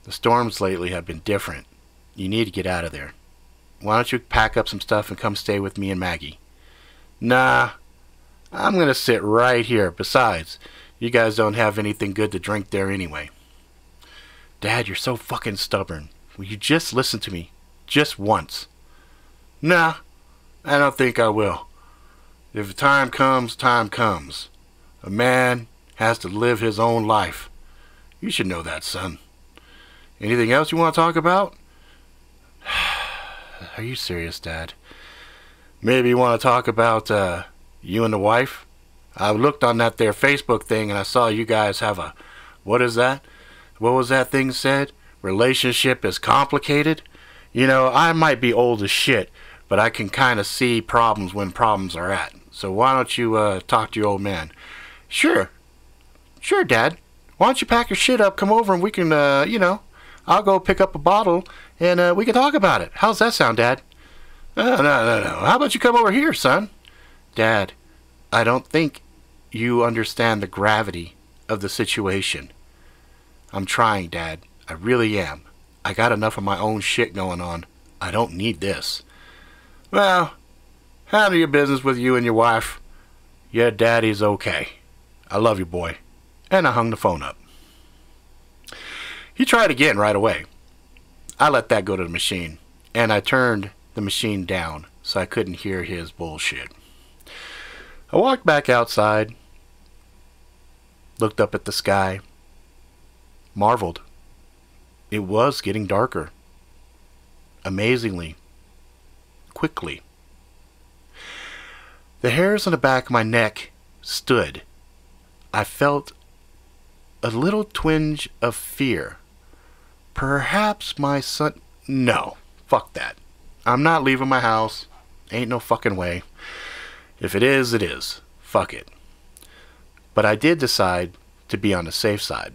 the 0.05 0.13
storms 0.13 0.61
lately 0.61 0.91
have 0.91 1.07
been 1.07 1.21
different. 1.21 1.67
You 2.15 2.29
need 2.29 2.47
to 2.47 2.51
get 2.51 2.67
out 2.67 2.85
of 2.85 2.93
there. 2.93 3.15
Why 3.81 3.97
don't 3.97 4.13
you 4.13 4.19
pack 4.19 4.57
up 4.57 4.69
some 4.69 4.81
stuff 4.81 5.09
and 5.09 5.19
come 5.19 5.37
stay 5.37 5.61
with 5.61 5.79
me 5.79 5.91
and 5.91 5.99
Maggie? 5.99 6.39
Nah, 7.21 7.71
I'm 8.53 8.79
gonna 8.79 8.95
sit 8.95 9.23
right 9.23 9.65
here. 9.65 9.91
Besides, 9.91 10.59
you 10.99 11.11
guys 11.11 11.37
don't 11.37 11.55
have 11.55 11.79
anything 11.79 12.13
good 12.13 12.33
to 12.33 12.39
drink 12.39 12.71
there 12.71 12.91
anyway. 12.91 13.31
Dad, 14.61 14.89
you're 14.89 14.97
so 14.97 15.17
fucking 15.17 15.57
stubborn. 15.57 16.11
Will 16.37 16.45
you 16.45 16.57
just 16.57 16.93
listen 16.93 17.21
to 17.21 17.33
me? 17.33 17.53
Just 17.87 18.19
once. 18.19 18.67
Nah, 19.63 19.95
I 20.65 20.79
don't 20.79 20.97
think 20.97 21.19
I 21.19 21.29
will. 21.29 21.67
If 22.53 22.75
time 22.77 23.11
comes, 23.11 23.55
time 23.55 23.89
comes. 23.89 24.49
A 25.03 25.11
man 25.11 25.69
has 25.97 26.19
to 26.19 26.29
live 26.29 26.61
his 26.61 26.79
own 26.79 27.07
life. 27.07 27.49
You 28.21 28.31
should 28.31 28.47
know 28.47 28.63
that, 28.63 28.85
son. 28.85 29.19
Anything 30.21 30.53
else 30.53 30.73
you 30.73 30.79
want 30.79 30.95
to 30.95 31.01
talk 31.01 31.17
about? 31.17 31.55
Are 33.77 33.83
you 33.83 33.95
serious, 33.95 34.41
Dad? 34.41 34.75
Maybe 35.81 36.11
you 36.11 36.19
want 36.19 36.39
to 36.39 36.43
talk 36.43 36.69
about 36.69 37.11
uh, 37.11 37.45
you 37.83 38.05
and 38.05 38.13
the 38.13 38.19
wife? 38.19 38.67
I 39.17 39.31
looked 39.33 39.65
on 39.65 39.79
that 39.79 39.97
there 39.97 40.13
Facebook 40.13 40.65
thing 40.65 40.91
and 40.91 40.99
I 40.99 41.03
saw 41.03 41.29
you 41.29 41.45
guys 41.45 41.81
have 41.81 41.99
a, 41.99 42.15
what 42.65 42.81
is 42.81 42.95
that? 42.95 43.25
What 43.79 43.93
was 43.93 44.09
that 44.09 44.31
thing 44.31 44.53
said? 44.53 44.93
Relationship 45.23 46.05
is 46.05 46.19
complicated? 46.19 47.03
You 47.53 47.67
know, 47.67 47.91
I 47.93 48.13
might 48.13 48.41
be 48.41 48.53
old 48.53 48.83
as 48.83 48.91
shit, 48.91 49.31
but 49.69 49.81
I 49.81 49.91
can 49.91 50.09
kind 50.09 50.39
of 50.39 50.47
see 50.47 50.81
problems 50.81 51.35
when 51.35 51.51
problems 51.51 51.97
are 51.97 52.11
at. 52.11 52.35
So 52.51 52.71
why 52.71 52.95
don't 52.95 53.17
you 53.19 53.37
uh, 53.37 53.61
talk 53.67 53.93
to 53.93 54.01
your 54.01 54.09
old 54.09 54.21
man? 54.21 54.53
Sure. 55.09 55.51
Sure, 56.41 56.65
Dad. 56.65 56.99
Why 57.37 57.47
don't 57.47 57.61
you 57.61 57.67
pack 57.67 57.91
your 57.91 57.97
shit 57.97 58.21
up, 58.21 58.37
come 58.37 58.53
over, 58.53 58.75
and 58.75 58.83
we 58.83 58.91
can, 58.91 59.13
uh, 59.13 59.45
you 59.49 59.59
know, 59.59 59.81
I'll 60.27 60.43
go 60.43 60.61
pick 60.61 60.81
up 60.81 60.95
a 60.95 60.99
bottle 60.99 61.45
and 61.79 61.99
uh, 61.99 62.15
we 62.17 62.25
can 62.25 62.35
talk 62.35 62.55
about 62.55 62.83
it. 62.83 62.93
How's 62.95 63.19
that 63.19 63.35
sound, 63.35 63.57
Dad? 63.57 63.83
No, 64.57 64.77
no, 64.77 64.83
no, 64.83 65.23
no. 65.23 65.37
How 65.41 65.57
about 65.57 65.75
you 65.75 65.81
come 65.81 65.97
over 65.97 66.13
here, 66.13 66.33
son? 66.33 66.71
Dad, 67.35 67.73
I 68.33 68.45
don't 68.45 68.67
think 68.67 69.03
you 69.51 69.85
understand 69.85 70.43
the 70.43 70.47
gravity 70.47 71.15
of 71.49 71.61
the 71.61 71.69
situation. 71.69 72.53
I'm 73.53 73.67
trying, 73.67 74.09
Dad. 74.09 74.41
I 74.69 74.75
really 74.75 75.19
am. 75.19 75.43
I 75.85 75.95
got 75.95 76.13
enough 76.13 76.39
of 76.39 76.45
my 76.45 76.59
own 76.59 76.81
shit 76.81 77.15
going 77.15 77.41
on. 77.41 77.67
I 78.01 78.11
don't 78.11 78.35
need 78.35 78.61
this. 78.61 79.03
Well, 79.91 80.35
handle 81.07 81.39
your 81.39 81.49
business 81.49 81.83
with 81.83 81.99
you 81.99 82.15
and 82.17 82.25
your 82.25 82.35
wife. 82.35 82.81
Your 83.51 83.71
daddy's 83.71 84.23
okay. 84.23 84.69
I 85.29 85.39
love 85.39 85.59
you, 85.59 85.67
boy. 85.67 85.99
And 86.51 86.69
I 86.69 86.73
hung 86.73 86.91
the 86.91 86.97
phone 86.97 87.23
up. 87.23 87.37
He 89.35 89.45
tried 89.45 89.71
again 89.71 89.99
right 89.99 90.15
away. 90.15 90.45
I 91.39 91.49
let 91.49 91.69
that 91.71 91.85
go 91.85 91.97
to 91.97 92.05
the 92.05 92.11
machine, 92.11 92.59
and 92.95 93.13
I 93.13 93.21
turned 93.21 93.71
the 93.95 94.01
machine 94.01 94.45
down 94.45 94.87
so 95.03 95.21
I 95.21 95.27
couldn't 95.27 95.55
hear 95.55 95.83
his 95.83 96.13
bullshit. 96.13 96.71
I 98.13 98.17
walked 98.17 98.45
back 98.45 98.69
outside, 98.69 99.37
looked 101.21 101.41
up 101.41 101.55
at 101.55 101.65
the 101.65 101.71
sky, 101.73 102.21
marveled. 103.55 104.01
It 105.13 105.21
was 105.21 105.61
getting 105.61 105.87
darker. 105.87 106.31
Amazingly, 107.65 108.35
quickly. 109.55 110.03
The 112.21 112.31
hairs 112.31 112.67
on 112.67 112.73
the 112.73 112.77
back 112.79 113.07
of 113.07 113.11
my 113.13 113.23
neck 113.23 113.71
stood. 114.03 114.63
I 115.55 115.63
felt 115.63 116.13
a 117.23 117.31
little 117.31 117.65
twinge 117.65 118.29
of 118.43 118.57
fear. 118.57 119.19
Perhaps 120.15 120.99
my 120.99 121.21
son. 121.21 121.61
No, 121.87 122.37
fuck 122.67 122.93
that. 122.95 123.17
I'm 123.65 123.83
not 123.83 124.03
leaving 124.03 124.29
my 124.29 124.41
house. 124.41 124.87
Ain't 125.31 125.49
no 125.49 125.61
fucking 125.61 125.97
way. 125.97 126.23
If 127.21 127.35
it 127.35 127.43
is, 127.43 127.75
it 127.75 127.83
is. 127.83 128.23
Fuck 128.41 128.73
it. 128.73 128.89
But 130.15 130.25
I 130.25 130.35
did 130.35 130.59
decide 130.59 131.13
to 131.49 131.59
be 131.59 131.75
on 131.75 131.85
the 131.85 131.93
safe 131.93 132.23
side. 132.23 132.55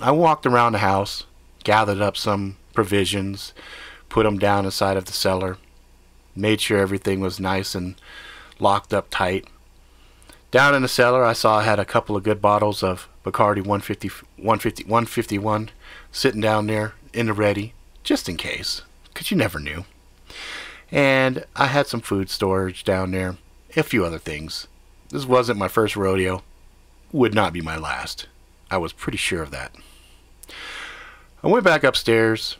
I 0.00 0.10
walked 0.10 0.44
around 0.44 0.72
the 0.72 0.78
house, 0.78 1.24
gathered 1.62 2.00
up 2.00 2.16
some 2.16 2.56
provisions, 2.74 3.54
put 4.08 4.24
them 4.24 4.38
down 4.38 4.64
inside 4.64 4.96
of 4.96 5.06
the 5.06 5.12
cellar, 5.12 5.56
made 6.36 6.60
sure 6.60 6.78
everything 6.78 7.20
was 7.20 7.40
nice 7.40 7.74
and 7.74 7.94
locked 8.58 8.92
up 8.92 9.08
tight. 9.10 9.46
Down 10.50 10.74
in 10.74 10.82
the 10.82 10.88
cellar, 10.88 11.24
I 11.24 11.32
saw 11.32 11.58
I 11.58 11.62
had 11.64 11.78
a 11.78 11.84
couple 11.84 12.16
of 12.16 12.22
good 12.22 12.42
bottles 12.42 12.82
of 12.82 13.08
Bacardi 13.24 13.58
150, 13.58 14.08
150, 14.36 14.84
151 14.84 15.70
sitting 16.12 16.40
down 16.40 16.66
there 16.66 16.94
in 17.12 17.26
the 17.26 17.32
ready, 17.32 17.72
just 18.02 18.28
in 18.28 18.36
case, 18.36 18.82
because 19.04 19.30
you 19.30 19.36
never 19.36 19.58
knew. 19.58 19.84
And 20.94 21.44
I 21.56 21.66
had 21.66 21.88
some 21.88 22.00
food 22.00 22.30
storage 22.30 22.84
down 22.84 23.10
there, 23.10 23.36
a 23.76 23.82
few 23.82 24.04
other 24.04 24.20
things. 24.20 24.68
This 25.08 25.26
wasn't 25.26 25.58
my 25.58 25.66
first 25.66 25.96
rodeo, 25.96 26.44
would 27.10 27.34
not 27.34 27.52
be 27.52 27.60
my 27.60 27.76
last. 27.76 28.28
I 28.70 28.76
was 28.76 28.92
pretty 28.92 29.18
sure 29.18 29.42
of 29.42 29.50
that. 29.50 29.74
I 31.42 31.48
went 31.48 31.64
back 31.64 31.82
upstairs, 31.82 32.58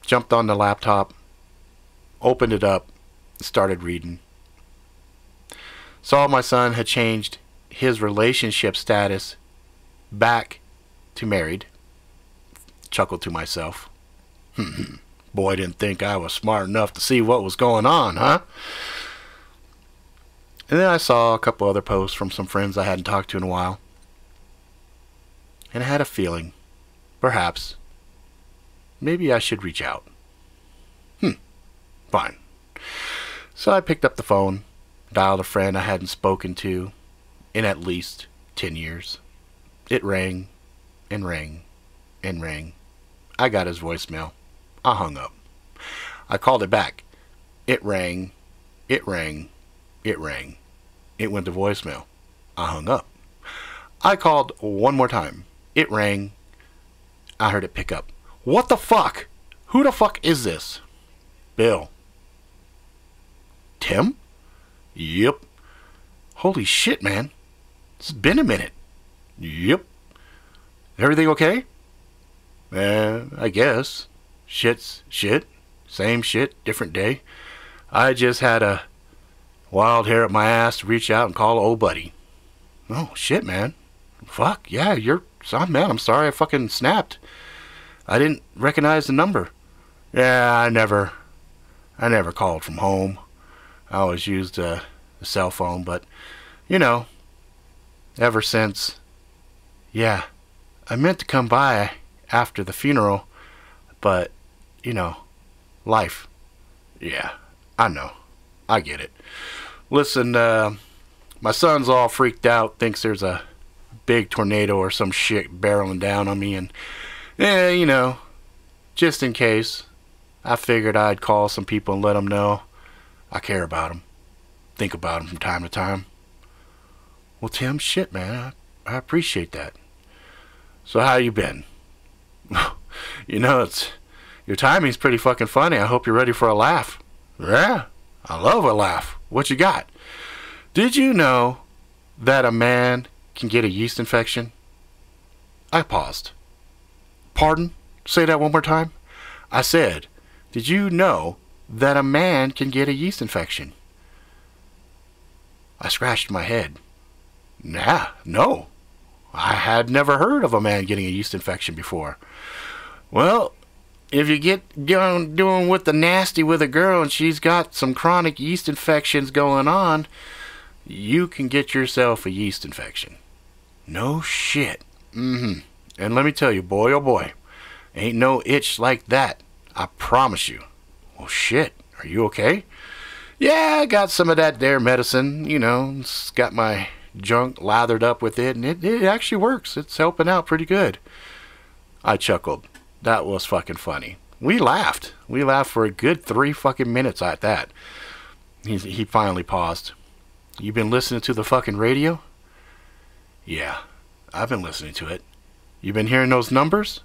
jumped 0.00 0.32
on 0.32 0.46
the 0.46 0.56
laptop, 0.56 1.12
opened 2.22 2.54
it 2.54 2.64
up, 2.64 2.86
started 3.42 3.82
reading. 3.82 4.20
Saw 6.00 6.26
my 6.28 6.40
son 6.40 6.72
had 6.72 6.86
changed 6.86 7.36
his 7.68 8.00
relationship 8.00 8.74
status 8.74 9.36
back 10.10 10.60
to 11.16 11.26
married. 11.26 11.66
Chuckled 12.88 13.20
to 13.20 13.30
myself. 13.30 13.90
Hmm. 14.56 14.94
Boy 15.36 15.54
didn't 15.56 15.78
think 15.78 16.02
I 16.02 16.16
was 16.16 16.32
smart 16.32 16.66
enough 16.66 16.94
to 16.94 17.00
see 17.00 17.20
what 17.20 17.44
was 17.44 17.54
going 17.56 17.84
on, 17.84 18.16
huh? 18.16 18.40
And 20.68 20.80
then 20.80 20.88
I 20.88 20.96
saw 20.96 21.34
a 21.34 21.38
couple 21.38 21.68
other 21.68 21.82
posts 21.82 22.16
from 22.16 22.30
some 22.30 22.46
friends 22.46 22.76
I 22.76 22.84
hadn't 22.84 23.04
talked 23.04 23.30
to 23.30 23.36
in 23.36 23.42
a 23.42 23.46
while. 23.46 23.78
And 25.74 25.84
I 25.84 25.86
had 25.86 26.00
a 26.00 26.06
feeling, 26.06 26.54
perhaps, 27.20 27.76
maybe 28.98 29.30
I 29.30 29.38
should 29.38 29.62
reach 29.62 29.82
out. 29.82 30.08
Hmm, 31.20 31.32
fine. 32.08 32.38
So 33.54 33.72
I 33.72 33.80
picked 33.80 34.06
up 34.06 34.16
the 34.16 34.22
phone, 34.22 34.64
dialed 35.12 35.40
a 35.40 35.44
friend 35.44 35.76
I 35.76 35.82
hadn't 35.82 36.08
spoken 36.08 36.54
to 36.56 36.92
in 37.52 37.66
at 37.66 37.78
least 37.78 38.26
10 38.56 38.74
years. 38.74 39.18
It 39.90 40.02
rang 40.02 40.48
and 41.10 41.26
rang 41.26 41.62
and 42.22 42.40
rang. 42.40 42.72
I 43.38 43.50
got 43.50 43.66
his 43.66 43.80
voicemail. 43.80 44.32
I 44.86 44.94
hung 44.94 45.18
up. 45.18 45.32
I 46.28 46.38
called 46.38 46.62
it 46.62 46.70
back. 46.70 47.02
It 47.66 47.84
rang. 47.84 48.30
It 48.88 49.04
rang. 49.04 49.48
It 50.04 50.16
rang. 50.16 50.58
It 51.18 51.32
went 51.32 51.46
to 51.46 51.52
voicemail. 51.52 52.04
I 52.56 52.66
hung 52.66 52.88
up. 52.88 53.08
I 54.02 54.14
called 54.14 54.52
one 54.60 54.94
more 54.94 55.08
time. 55.08 55.44
It 55.74 55.90
rang. 55.90 56.30
I 57.40 57.50
heard 57.50 57.64
it 57.64 57.74
pick 57.74 57.90
up. 57.90 58.12
What 58.44 58.68
the 58.68 58.76
fuck? 58.76 59.26
Who 59.66 59.82
the 59.82 59.90
fuck 59.90 60.24
is 60.24 60.44
this? 60.44 60.78
Bill. 61.56 61.90
Tim? 63.80 64.16
Yep. 64.94 65.44
Holy 66.36 66.64
shit, 66.64 67.02
man. 67.02 67.32
It's 67.98 68.12
been 68.12 68.38
a 68.38 68.44
minute. 68.44 68.72
Yep. 69.36 69.84
Everything 70.96 71.26
okay? 71.26 71.64
Eh, 72.72 73.22
I 73.36 73.48
guess. 73.48 74.06
Shit's 74.56 75.02
shit. 75.10 75.44
Same 75.86 76.22
shit, 76.22 76.54
different 76.64 76.94
day. 76.94 77.20
I 77.92 78.14
just 78.14 78.40
had 78.40 78.62
a 78.62 78.84
wild 79.70 80.06
hair 80.06 80.24
up 80.24 80.30
my 80.30 80.48
ass 80.48 80.78
to 80.78 80.86
reach 80.86 81.10
out 81.10 81.26
and 81.26 81.34
call 81.34 81.58
old 81.58 81.78
buddy. 81.78 82.14
Oh, 82.88 83.10
shit, 83.14 83.44
man. 83.44 83.74
Fuck, 84.24 84.72
yeah, 84.72 84.94
you're 84.94 85.24
son, 85.44 85.70
man. 85.70 85.90
I'm 85.90 85.98
sorry 85.98 86.28
I 86.28 86.30
fucking 86.30 86.70
snapped. 86.70 87.18
I 88.08 88.18
didn't 88.18 88.42
recognize 88.56 89.06
the 89.06 89.12
number. 89.12 89.50
Yeah, 90.14 90.50
I 90.58 90.70
never, 90.70 91.12
I 91.98 92.08
never 92.08 92.32
called 92.32 92.64
from 92.64 92.78
home. 92.78 93.18
I 93.90 93.98
always 93.98 94.26
used 94.26 94.58
uh, 94.58 94.62
a, 94.62 94.82
the 95.18 95.26
cell 95.26 95.50
phone, 95.50 95.82
but, 95.82 96.02
you 96.66 96.78
know, 96.78 97.04
ever 98.16 98.40
since, 98.40 99.00
yeah, 99.92 100.22
I 100.88 100.96
meant 100.96 101.18
to 101.18 101.26
come 101.26 101.46
by 101.46 101.90
after 102.32 102.64
the 102.64 102.72
funeral, 102.72 103.26
but, 104.00 104.30
you 104.86 104.94
know, 104.94 105.16
life. 105.84 106.28
Yeah, 107.00 107.32
I 107.76 107.88
know. 107.88 108.12
I 108.68 108.80
get 108.80 109.00
it. 109.00 109.10
Listen, 109.90 110.36
uh, 110.36 110.76
my 111.40 111.50
son's 111.50 111.88
all 111.88 112.08
freaked 112.08 112.46
out, 112.46 112.78
thinks 112.78 113.02
there's 113.02 113.24
a 113.24 113.42
big 114.06 114.30
tornado 114.30 114.76
or 114.76 114.92
some 114.92 115.10
shit 115.10 115.60
barreling 115.60 115.98
down 115.98 116.28
on 116.28 116.38
me, 116.38 116.54
and, 116.54 116.72
eh, 117.36 117.70
you 117.70 117.84
know, 117.84 118.18
just 118.94 119.24
in 119.24 119.32
case, 119.32 119.82
I 120.44 120.54
figured 120.54 120.96
I'd 120.96 121.20
call 121.20 121.48
some 121.48 121.64
people 121.64 121.94
and 121.94 122.04
let 122.04 122.12
them 122.12 122.28
know 122.28 122.62
I 123.32 123.40
care 123.40 123.64
about 123.64 123.88
them, 123.88 124.04
think 124.76 124.94
about 124.94 125.18
them 125.18 125.26
from 125.26 125.38
time 125.38 125.64
to 125.64 125.68
time. 125.68 126.06
Well, 127.40 127.48
Tim, 127.48 127.78
shit, 127.78 128.12
man, 128.12 128.52
I, 128.86 128.94
I 128.94 128.96
appreciate 128.96 129.50
that. 129.50 129.74
So 130.84 131.00
how 131.00 131.16
you 131.16 131.32
been? 131.32 131.64
you 133.26 133.40
know, 133.40 133.62
it's 133.62 133.90
your 134.46 134.56
timing's 134.56 134.96
pretty 134.96 135.16
fucking 135.16 135.48
funny. 135.48 135.76
I 135.76 135.86
hope 135.86 136.06
you're 136.06 136.14
ready 136.14 136.32
for 136.32 136.48
a 136.48 136.54
laugh. 136.54 137.02
Yeah, 137.38 137.86
I 138.24 138.40
love 138.40 138.64
a 138.64 138.72
laugh. 138.72 139.18
What 139.28 139.50
you 139.50 139.56
got? 139.56 139.88
Did 140.74 140.96
you 140.96 141.12
know 141.12 141.58
that 142.18 142.44
a 142.44 142.52
man 142.52 143.06
can 143.34 143.48
get 143.48 143.64
a 143.64 143.70
yeast 143.70 143.98
infection? 143.98 144.52
I 145.72 145.82
paused. 145.82 146.30
Pardon? 147.34 147.74
Say 148.06 148.24
that 148.24 148.40
one 148.40 148.52
more 148.52 148.62
time. 148.62 148.92
I 149.50 149.62
said, 149.62 150.06
Did 150.52 150.68
you 150.68 150.90
know 150.90 151.36
that 151.68 151.96
a 151.96 152.02
man 152.02 152.52
can 152.52 152.70
get 152.70 152.88
a 152.88 152.92
yeast 152.92 153.20
infection? 153.20 153.72
I 155.80 155.88
scratched 155.88 156.30
my 156.30 156.42
head. 156.42 156.76
Nah, 157.62 158.08
no. 158.24 158.68
I 159.34 159.54
had 159.54 159.90
never 159.90 160.18
heard 160.18 160.44
of 160.44 160.54
a 160.54 160.60
man 160.60 160.84
getting 160.84 161.04
a 161.04 161.10
yeast 161.10 161.34
infection 161.34 161.74
before. 161.74 162.16
Well, 163.10 163.52
if 164.12 164.28
you 164.28 164.38
get 164.38 164.86
doing, 164.86 165.34
doing 165.34 165.68
with 165.68 165.84
the 165.84 165.92
nasty 165.92 166.42
with 166.42 166.62
a 166.62 166.68
girl 166.68 167.02
and 167.02 167.12
she's 167.12 167.40
got 167.40 167.74
some 167.74 167.94
chronic 167.94 168.38
yeast 168.38 168.68
infections 168.68 169.30
going 169.30 169.68
on, 169.68 170.06
you 170.86 171.26
can 171.26 171.48
get 171.48 171.74
yourself 171.74 172.26
a 172.26 172.30
yeast 172.30 172.64
infection. 172.64 173.16
No 173.86 174.20
shit. 174.20 174.82
Mm-hmm. 175.12 175.60
And 175.98 176.14
let 176.14 176.24
me 176.24 176.32
tell 176.32 176.52
you, 176.52 176.62
boy 176.62 176.92
oh 176.92 177.00
boy, 177.00 177.32
ain't 177.94 178.16
no 178.16 178.42
itch 178.44 178.78
like 178.78 179.06
that. 179.06 179.42
I 179.74 179.86
promise 179.98 180.48
you. 180.48 180.62
Well, 181.18 181.28
shit. 181.28 181.72
Are 181.98 182.06
you 182.06 182.24
okay? 182.26 182.64
Yeah, 183.38 183.78
I 183.80 183.86
got 183.86 184.10
some 184.10 184.28
of 184.30 184.36
that 184.36 184.60
there 184.60 184.80
medicine. 184.80 185.48
You 185.48 185.58
know, 185.58 185.96
it's 186.00 186.30
got 186.30 186.52
my 186.52 186.88
junk 187.16 187.60
lathered 187.60 188.02
up 188.02 188.22
with 188.22 188.38
it, 188.38 188.56
and 188.56 188.64
it, 188.64 188.84
it 188.84 189.02
actually 189.02 189.38
works. 189.38 189.76
It's 189.76 189.96
helping 189.96 190.28
out 190.28 190.46
pretty 190.46 190.64
good. 190.64 190.98
I 192.04 192.16
chuckled. 192.16 192.66
That 193.06 193.24
was 193.24 193.44
fucking 193.44 193.76
funny. 193.76 194.16
We 194.40 194.58
laughed. 194.58 195.14
We 195.28 195.44
laughed 195.44 195.70
for 195.70 195.84
a 195.84 195.92
good 195.92 196.24
three 196.24 196.52
fucking 196.52 196.92
minutes 196.92 197.22
at 197.22 197.40
that. 197.40 197.70
He, 198.64 198.78
he 198.78 199.04
finally 199.04 199.44
paused. 199.44 199.92
You 200.58 200.72
been 200.72 200.90
listening 200.90 201.20
to 201.20 201.32
the 201.32 201.44
fucking 201.44 201.76
radio? 201.76 202.18
Yeah, 203.44 203.78
I've 204.34 204.48
been 204.48 204.60
listening 204.60 204.92
to 204.94 205.06
it. 205.06 205.22
You 205.80 205.92
been 205.92 206.08
hearing 206.08 206.30
those 206.30 206.50
numbers? 206.50 206.98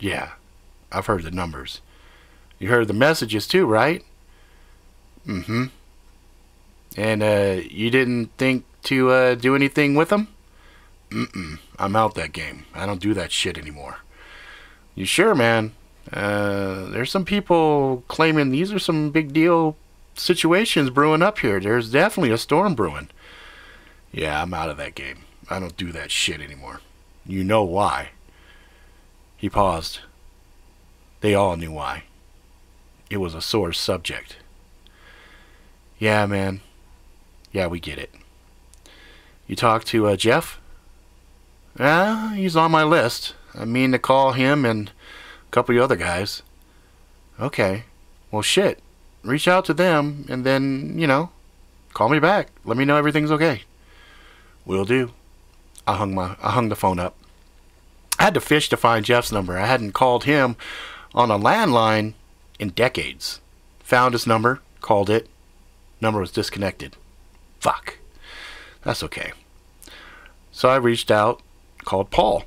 Yeah, 0.00 0.30
I've 0.90 1.04
heard 1.04 1.24
the 1.24 1.30
numbers. 1.30 1.82
You 2.58 2.68
heard 2.68 2.88
the 2.88 2.94
messages 2.94 3.46
too, 3.46 3.66
right? 3.66 4.02
Mm-hmm. 5.26 5.64
And 6.96 7.22
uh, 7.22 7.60
you 7.68 7.90
didn't 7.90 8.30
think 8.38 8.64
to 8.84 9.10
uh, 9.10 9.34
do 9.34 9.54
anything 9.54 9.94
with 9.94 10.08
them? 10.08 10.28
Mm-mm. 11.10 11.58
I'm 11.78 11.96
out 11.96 12.14
that 12.14 12.32
game. 12.32 12.64
I 12.72 12.86
don't 12.86 13.02
do 13.02 13.12
that 13.12 13.30
shit 13.30 13.58
anymore. 13.58 13.98
You 14.94 15.04
sure, 15.04 15.34
man? 15.34 15.72
Uh, 16.12 16.86
there's 16.90 17.10
some 17.10 17.24
people 17.24 18.04
claiming 18.08 18.50
these 18.50 18.72
are 18.72 18.78
some 18.78 19.10
big 19.10 19.32
deal 19.32 19.76
situations 20.14 20.90
brewing 20.90 21.22
up 21.22 21.38
here. 21.38 21.60
There's 21.60 21.90
definitely 21.90 22.32
a 22.32 22.38
storm 22.38 22.74
brewing. 22.74 23.08
Yeah, 24.12 24.42
I'm 24.42 24.52
out 24.52 24.68
of 24.68 24.76
that 24.76 24.94
game. 24.94 25.24
I 25.48 25.58
don't 25.58 25.76
do 25.76 25.92
that 25.92 26.10
shit 26.10 26.40
anymore. 26.40 26.80
You 27.24 27.44
know 27.44 27.62
why. 27.62 28.10
He 29.36 29.48
paused. 29.48 30.00
They 31.20 31.34
all 31.34 31.56
knew 31.56 31.72
why. 31.72 32.04
It 33.10 33.18
was 33.18 33.34
a 33.34 33.40
sore 33.40 33.72
subject. 33.72 34.36
Yeah, 35.98 36.26
man. 36.26 36.60
Yeah, 37.52 37.68
we 37.68 37.80
get 37.80 37.98
it. 37.98 38.10
You 39.46 39.56
talked 39.56 39.86
to 39.88 40.08
uh, 40.08 40.16
Jeff? 40.16 40.60
Yeah, 41.78 42.34
he's 42.34 42.56
on 42.56 42.70
my 42.70 42.82
list. 42.82 43.34
I 43.54 43.64
mean 43.64 43.92
to 43.92 43.98
call 43.98 44.32
him 44.32 44.64
and 44.64 44.88
a 44.88 45.50
couple 45.50 45.76
of 45.76 45.82
other 45.82 45.96
guys. 45.96 46.42
Okay. 47.40 47.84
Well, 48.30 48.42
shit. 48.42 48.80
Reach 49.22 49.46
out 49.46 49.64
to 49.66 49.74
them 49.74 50.26
and 50.28 50.44
then, 50.44 50.98
you 50.98 51.06
know, 51.06 51.30
call 51.94 52.08
me 52.08 52.18
back. 52.18 52.48
Let 52.64 52.76
me 52.76 52.84
know 52.84 52.96
everything's 52.96 53.30
okay. 53.30 53.62
Will 54.64 54.84
do. 54.84 55.12
I 55.86 55.96
hung 55.96 56.14
my 56.14 56.36
I 56.42 56.50
hung 56.52 56.68
the 56.68 56.76
phone 56.76 56.98
up. 56.98 57.16
I 58.18 58.24
had 58.24 58.34
to 58.34 58.40
fish 58.40 58.68
to 58.68 58.76
find 58.76 59.04
Jeff's 59.04 59.32
number. 59.32 59.58
I 59.58 59.66
hadn't 59.66 59.92
called 59.92 60.24
him 60.24 60.56
on 61.14 61.30
a 61.30 61.38
landline 61.38 62.14
in 62.58 62.70
decades. 62.70 63.40
Found 63.80 64.14
his 64.14 64.26
number, 64.26 64.60
called 64.80 65.10
it. 65.10 65.28
Number 66.00 66.20
was 66.20 66.30
disconnected. 66.30 66.96
Fuck. 67.60 67.98
That's 68.84 69.02
okay. 69.02 69.32
So 70.52 70.68
I 70.68 70.76
reached 70.76 71.10
out, 71.10 71.40
called 71.84 72.10
Paul. 72.10 72.44